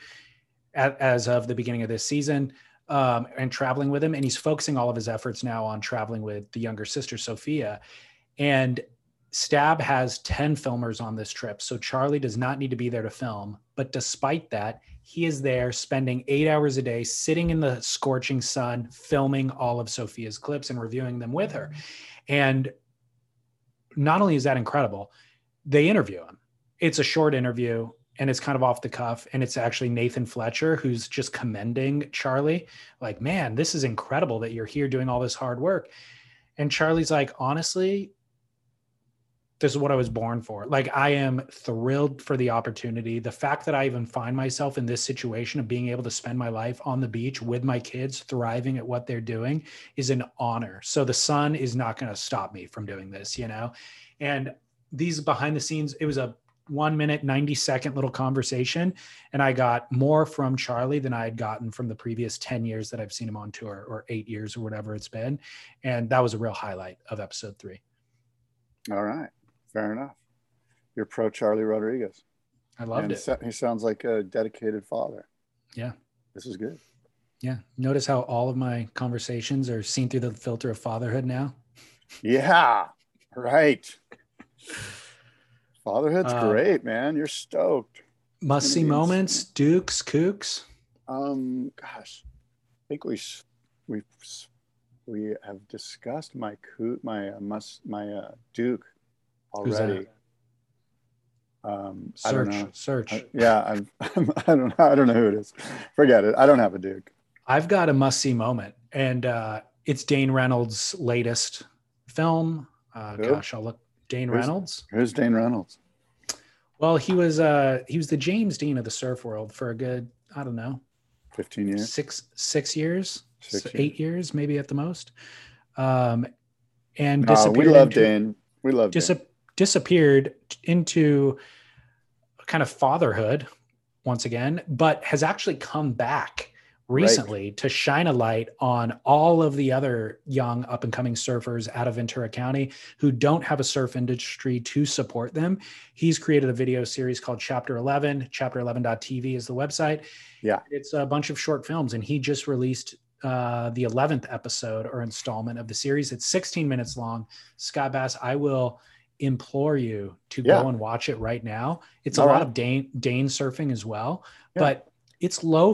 [0.74, 2.54] at, as of the beginning of this season
[2.90, 4.16] um, and traveling with him.
[4.16, 7.80] And he's focusing all of his efforts now on traveling with the younger sister, Sophia.
[8.38, 8.80] And
[9.32, 11.62] Stab has 10 filmers on this trip.
[11.62, 13.58] So Charlie does not need to be there to film.
[13.76, 18.42] But despite that, he is there spending eight hours a day sitting in the scorching
[18.42, 21.72] sun, filming all of Sophia's clips and reviewing them with her.
[22.28, 22.72] And
[23.96, 25.12] not only is that incredible,
[25.66, 26.38] they interview him.
[26.80, 27.90] It's a short interview
[28.20, 32.10] and it's kind of off the cuff and it's actually Nathan Fletcher who's just commending
[32.12, 32.68] Charlie.
[33.02, 35.90] Like man this is incredible that you're here doing all this hard work.
[36.58, 38.12] And Charlie's like honestly
[39.64, 40.66] this is what I was born for.
[40.66, 43.20] Like I am thrilled for the opportunity.
[43.20, 46.38] The fact that I even find myself in this situation of being able to spend
[46.38, 49.64] my life on the beach with my kids thriving at what they're doing
[49.96, 50.82] is an honor.
[50.84, 53.72] So the sun is not going to stop me from doing this you know?
[54.20, 54.54] And
[54.92, 56.36] these behind the scenes it was a
[56.68, 58.94] one minute, 90 second little conversation.
[59.34, 62.90] And I got more from Charlie than I had gotten from the previous 10 years
[62.90, 65.40] that I've seen him on tour or eight years or whatever it's been.
[65.84, 67.82] And that was a real highlight of episode three.
[68.92, 69.30] All right.
[69.72, 70.16] Fair enough.
[70.96, 72.24] You're pro Charlie Rodrigues.
[72.80, 73.40] I loved and it.
[73.44, 75.28] He sounds like a dedicated father.
[75.76, 75.92] Yeah.
[76.34, 76.80] This is good.
[77.42, 77.58] Yeah.
[77.78, 81.56] Notice how all of my conversations are seen through the filter of fatherhood now.
[82.22, 82.88] Yeah.
[83.36, 83.90] Right.
[85.84, 87.16] Fatherhood's uh, great, man.
[87.16, 88.02] You're stoked.
[88.42, 90.64] Must see moments, Dukes, Kooks.
[91.08, 93.20] Um, gosh, I think we
[93.88, 94.02] we
[95.06, 98.86] we have discussed my coot my uh, must my uh, Duke
[99.54, 100.08] already.
[101.66, 102.70] Um, search, I don't know.
[102.74, 103.14] Search.
[103.14, 104.86] I, yeah, I'm, I'm, I don't know.
[104.86, 105.54] I don't know who it is.
[105.96, 106.36] Forget it.
[106.38, 107.12] I don't have a Duke.
[107.48, 111.64] I've got a must see moment, and uh, it's Dane Reynolds' latest
[112.08, 112.68] film.
[112.94, 113.80] Uh, gosh, I'll look.
[114.14, 114.84] Dane who's, Reynolds.
[114.92, 115.80] Who's Dane Reynolds?
[116.78, 119.76] Well, he was uh he was the James Dean of the surf world for a
[119.76, 120.80] good I don't know,
[121.32, 123.76] fifteen years, six six years, six years.
[123.76, 125.14] eight years maybe at the most.
[125.78, 126.28] Um,
[127.00, 127.58] and disappeared.
[127.58, 128.36] we love into, Dane.
[128.62, 129.12] We love dis-
[129.56, 130.36] disappeared
[130.66, 131.40] into
[132.46, 133.48] kind of fatherhood
[134.04, 136.53] once again, but has actually come back
[136.88, 137.58] recently right.
[137.58, 141.88] to shine a light on all of the other young up and coming surfers out
[141.88, 145.60] of Ventura County who don't have a surf industry to support them.
[145.94, 148.30] He's created a video series called Chapter 11.
[148.32, 150.04] Chapter11.tv is the website.
[150.42, 150.60] Yeah.
[150.70, 155.02] It's a bunch of short films, and he just released uh, the 11th episode or
[155.02, 156.12] installment of the series.
[156.12, 157.26] It's 16 minutes long.
[157.56, 158.82] Scott Bass, I will
[159.20, 160.62] implore you to yeah.
[160.62, 161.80] go and watch it right now.
[162.04, 162.40] It's all a right.
[162.40, 164.60] lot of Dane, Dane surfing as well, yeah.
[164.60, 164.92] but
[165.22, 165.74] it's lo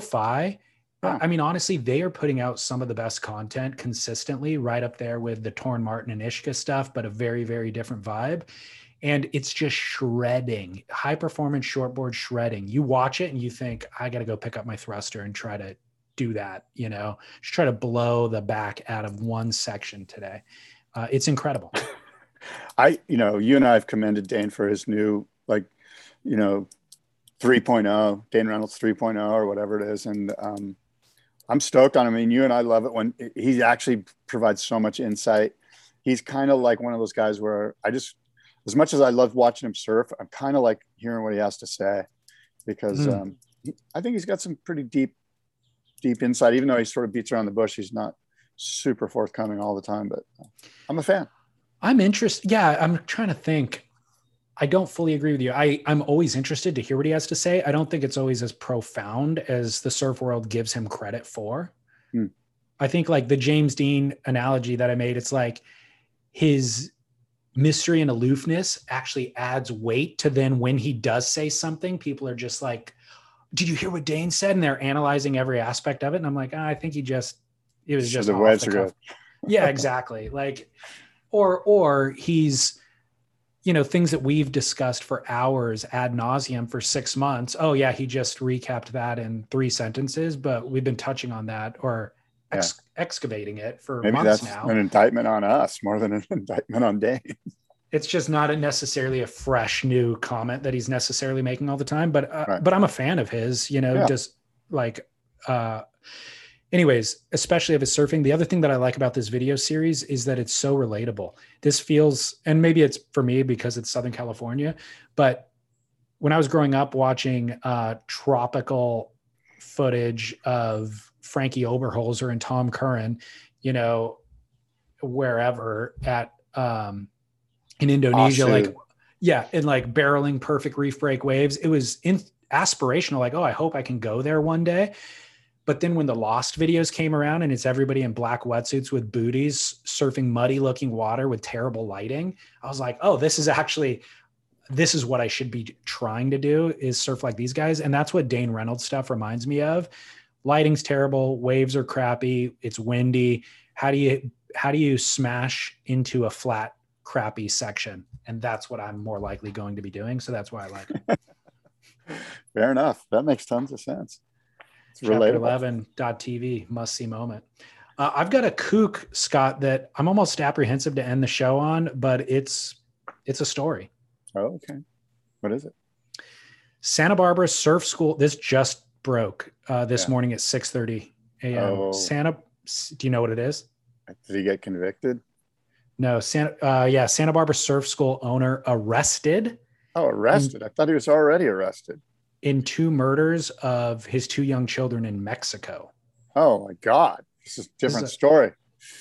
[1.03, 1.17] yeah.
[1.21, 4.97] I mean, honestly, they are putting out some of the best content consistently, right up
[4.97, 8.43] there with the Torren Martyn and Ishka stuff, but a very, very different vibe.
[9.01, 12.67] And it's just shredding, high performance shortboard shredding.
[12.67, 15.33] You watch it and you think, I got to go pick up my thruster and
[15.33, 15.75] try to
[16.17, 20.43] do that, you know, just try to blow the back out of one section today.
[20.93, 21.71] Uh, it's incredible.
[22.77, 25.63] I, you know, you and I have commended Dane for his new, like,
[26.25, 26.67] you know,
[27.39, 30.05] 3.0, Dane Reynolds 3.0 or whatever it is.
[30.05, 30.75] And, um,
[31.49, 32.13] I'm stoked on him.
[32.13, 35.53] I mean, you and I love it when he actually provides so much insight.
[36.03, 38.15] He's kind of like one of those guys where I just,
[38.67, 41.39] as much as I love watching him surf, I'm kind of like hearing what he
[41.39, 42.03] has to say
[42.65, 43.21] because mm.
[43.21, 45.15] um, he, I think he's got some pretty deep,
[46.01, 46.53] deep insight.
[46.53, 48.13] Even though he sort of beats around the bush, he's not
[48.55, 50.07] super forthcoming all the time.
[50.07, 50.23] But
[50.87, 51.27] I'm a fan.
[51.81, 52.51] I'm interested.
[52.51, 53.88] Yeah, I'm trying to think.
[54.61, 55.51] I don't fully agree with you.
[55.51, 57.63] I, I'm always interested to hear what he has to say.
[57.63, 61.71] I don't think it's always as profound as the surf world gives him credit for.
[62.11, 62.27] Hmm.
[62.79, 65.61] I think like the James Dean analogy that I made, it's like
[66.31, 66.91] his
[67.55, 72.35] mystery and aloofness actually adds weight to then when he does say something, people are
[72.35, 72.93] just like,
[73.53, 74.51] Did you hear what Dane said?
[74.51, 76.17] And they're analyzing every aspect of it.
[76.17, 77.37] And I'm like, oh, I think he just
[77.87, 78.93] it was just the words good.
[79.47, 80.29] yeah, exactly.
[80.29, 80.69] Like
[81.31, 82.78] or or he's
[83.63, 87.91] you know things that we've discussed for hours ad nauseum for six months oh yeah
[87.91, 92.13] he just recapped that in three sentences but we've been touching on that or
[92.51, 93.01] ex- yeah.
[93.01, 94.67] excavating it for maybe months that's now.
[94.69, 97.21] an indictment on us more than an indictment on dane
[97.91, 101.85] it's just not a necessarily a fresh new comment that he's necessarily making all the
[101.85, 102.63] time but uh, right.
[102.63, 104.05] but i'm a fan of his you know yeah.
[104.05, 104.35] just
[104.69, 105.07] like
[105.47, 105.81] uh
[106.71, 110.03] anyways, especially if it's surfing, the other thing that I like about this video series
[110.03, 111.35] is that it's so relatable.
[111.61, 114.75] This feels, and maybe it's for me because it's Southern California,
[115.15, 115.49] but
[116.19, 119.13] when I was growing up watching uh, tropical
[119.59, 123.19] footage of Frankie Oberholzer and Tom Curren,
[123.61, 124.19] you know,
[125.01, 127.07] wherever at um,
[127.79, 128.75] in Indonesia, like
[129.21, 131.57] yeah, in like barreling perfect reef break waves.
[131.57, 132.21] It was in
[132.51, 134.93] aspirational, like, oh, I hope I can go there one day.
[135.69, 139.11] But then when the Lost videos came around and it's everybody in black wetsuits with
[139.11, 144.01] booties surfing muddy looking water with terrible lighting, I was like, oh, this is actually
[144.71, 147.81] this is what I should be trying to do is surf like these guys.
[147.81, 149.89] And that's what Dane Reynolds stuff reminds me of.
[150.43, 153.43] Lighting's terrible, waves are crappy, it's windy.
[153.75, 156.73] How do you how do you smash into a flat,
[157.03, 158.05] crappy section?
[158.25, 160.19] And that's what I'm more likely going to be doing.
[160.19, 161.19] So that's why I like it.
[162.55, 163.05] Fair enough.
[163.11, 164.19] That makes tons of sense.
[165.01, 165.85] Chapter relatable.
[165.95, 167.43] 11.tv must see moment.
[167.97, 171.89] Uh, I've got a kook, Scott, that I'm almost apprehensive to end the show on,
[171.95, 172.75] but it's
[173.25, 173.91] it's a story.
[174.35, 174.79] Oh, okay.
[175.41, 175.73] What is it?
[176.81, 178.15] Santa Barbara Surf School.
[178.15, 180.11] This just broke uh, this Yeah.
[180.11, 181.11] morning at 6:30
[181.43, 181.57] a.m.
[181.77, 181.91] Oh.
[181.91, 182.37] Santa.
[182.97, 183.65] Do you know what it is?
[184.27, 185.19] Did he get convicted?
[185.97, 186.55] No, Santa.
[186.65, 189.59] Uh, yeah, Santa Barbara Surf School owner arrested
[189.95, 190.63] Oh, arrested.
[190.63, 191.99] I thought he was already arrested.
[192.41, 195.91] In two murders of his two young children in Mexico.
[196.35, 197.23] Oh my God.
[197.43, 198.51] This is a This is different a- story.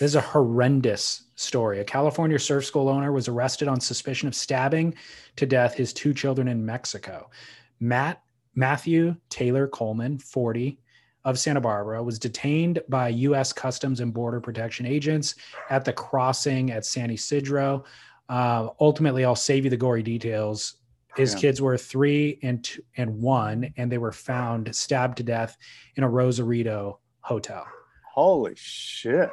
[0.01, 1.79] This is a horrendous story.
[1.79, 4.95] A California surf school owner was arrested on suspicion of stabbing
[5.37, 7.31] to death his two children in Mexico.
[7.79, 8.21] Matt
[8.57, 10.81] Matthew Taylor Coleman, 40,
[11.25, 13.53] of Santa Barbara, was detained by U.S.
[13.53, 15.37] Customs and Border Protection agents
[15.71, 17.85] at the crossing at San Ysidro.
[18.29, 20.75] Uh, ultimately, I'll save you the gory details.
[21.19, 21.41] His Yeah.
[21.41, 25.59] kids were three and two, and one, and they were found stabbed to death
[25.97, 27.67] in a Rosarito hotel.
[28.13, 29.31] Holy shit.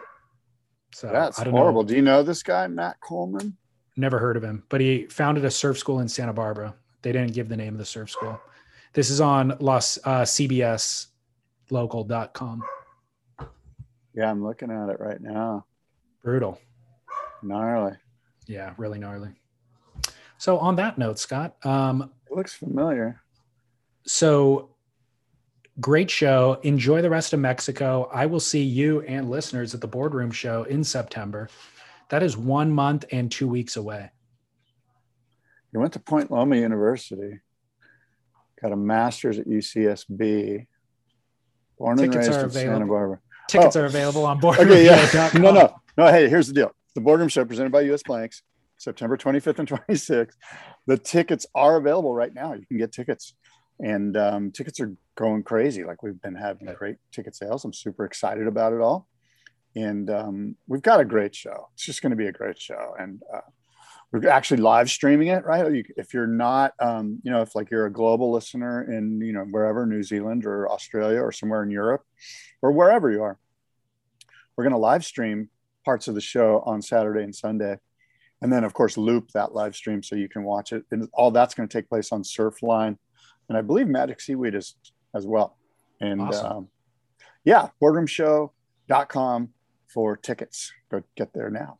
[0.94, 1.60] So That's don't know.
[1.60, 1.84] horrible.
[1.84, 3.56] Do you know this guy, Matt Coleman?
[3.98, 6.74] Never heard of him, but he founded a surf school in Santa Barbara.
[7.02, 8.40] They didn't give the name of the surf school.
[8.94, 11.08] This is on Los uh, CBS
[11.70, 12.64] local.com.
[14.14, 15.66] Yeah, I'm looking at it right now.
[16.24, 16.60] Brutal.
[17.44, 17.94] Gnarly.
[18.48, 19.30] Yeah, really gnarly.
[20.38, 23.22] So on that note, Scott, um, It looks familiar.
[24.06, 24.70] so
[25.80, 26.60] great show.
[26.64, 28.10] Enjoy the rest of Mexico.
[28.14, 31.50] I will see you and listeners at the boardroom show in September.
[32.10, 34.12] That is one month and two weeks away.
[35.72, 37.40] He went to Point Loma University,
[38.62, 40.66] got a master's at UCSB,
[41.78, 42.88] born and Tickets raised are in Santa available.
[42.96, 43.20] Barbara.
[43.50, 43.82] Tickets Oh.
[43.82, 44.60] are available on board.
[44.60, 45.30] Okay, yeah.
[45.40, 46.08] No, no, no.
[46.08, 46.72] Hey, here's the deal.
[46.94, 48.42] The boardroom show presented by US Blanks,
[48.86, 50.36] September 25th and 26th.
[50.86, 52.54] The tickets are available right now.
[52.54, 53.34] You can get tickets.
[53.80, 55.84] And um, tickets are going crazy.
[55.84, 57.66] Like we've been having great ticket sales.
[57.66, 59.08] I'm super excited about it all.
[59.76, 61.70] And um, we've got a great show.
[61.74, 62.96] It's just going to be a great show.
[62.98, 63.42] And uh,
[64.12, 65.84] we're actually live streaming it, right?
[65.98, 69.44] If you're not, um, you know, if like you're a global listener in, you know,
[69.52, 72.06] wherever, New Zealand or Australia or somewhere in Europe
[72.62, 73.38] or wherever you are,
[74.56, 75.50] we're going to live stream
[75.84, 77.78] parts of the show on Saturday and Sunday.
[78.42, 80.84] And then, of course, loop that live stream so you can watch it.
[80.92, 82.98] And all that's going to take place on Surfline.
[83.50, 84.76] And I believe Magic Seaweed is
[85.16, 85.58] as well.
[86.02, 86.52] And Awesome.
[86.52, 86.68] um,
[87.44, 89.50] yeah, boardroomshow.com
[89.88, 90.74] for tickets.
[90.90, 91.78] Go get there now.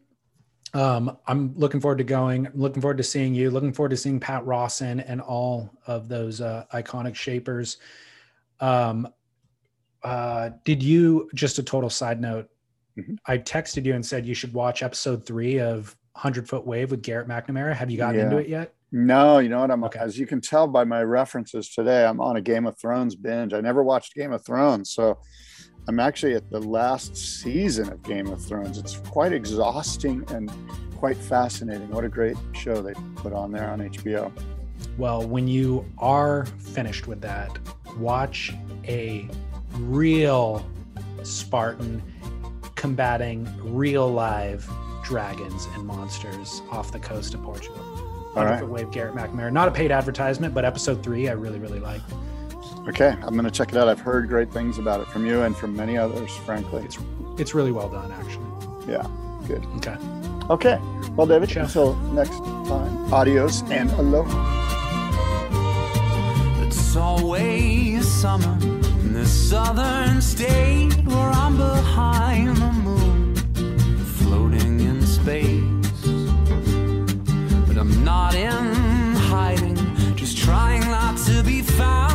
[0.74, 2.48] Um, I'm looking forward to going.
[2.48, 3.50] I'm looking forward to seeing you.
[3.50, 7.78] Looking forward to seeing Pat Rawson and all of those uh, iconic shapers.
[8.60, 9.08] Um,
[10.04, 12.50] uh, did you just a total side note?
[12.98, 13.18] Mhm.
[13.26, 17.02] I texted you and said you should watch episode three of Hundred Foot Wave with
[17.02, 17.74] Garrett McNamara.
[17.74, 18.26] Have you gotten Yeah.
[18.26, 18.74] into it yet?
[18.92, 19.72] No, you know what?
[19.72, 20.00] I'm Okay.
[20.00, 23.54] as you can tell by my references today, I'm on a Game of Thrones binge.
[23.54, 25.18] I never watched Game of Thrones, so
[25.88, 28.78] I'm actually at the last season of Game of Thrones.
[28.78, 30.50] It's quite exhausting and
[30.96, 31.90] quite fascinating.
[31.92, 34.32] What a great show they put on there on HBO.
[34.98, 37.50] Well, when you are finished with that,
[37.98, 38.54] watch
[38.88, 39.28] a
[39.80, 40.66] real
[41.24, 42.02] Spartan
[42.76, 44.70] combating real live
[45.06, 47.80] dragons and monsters off the coast of Portugal.
[48.36, 48.68] All Hundred right.
[48.68, 49.52] Wave Garrett McNamara.
[49.52, 52.02] Not a paid advertisement, but episode three I really, really like.
[52.88, 53.88] Okay, I'm going to check it out.
[53.88, 56.84] I've heard great things about it from you and from many others, frankly.
[56.84, 56.98] It's
[57.38, 58.92] it's really well done, actually.
[58.92, 59.08] Yeah,
[59.48, 59.66] good.
[59.78, 59.96] Okay.
[60.50, 60.80] Okay,
[61.16, 61.64] well, David, Ciao.
[61.64, 64.54] until next time, adios and aloha.
[66.68, 72.58] It's always summer in this southern state where I'm behind
[78.06, 79.76] not in hiding,
[80.16, 82.15] just trying not to be found.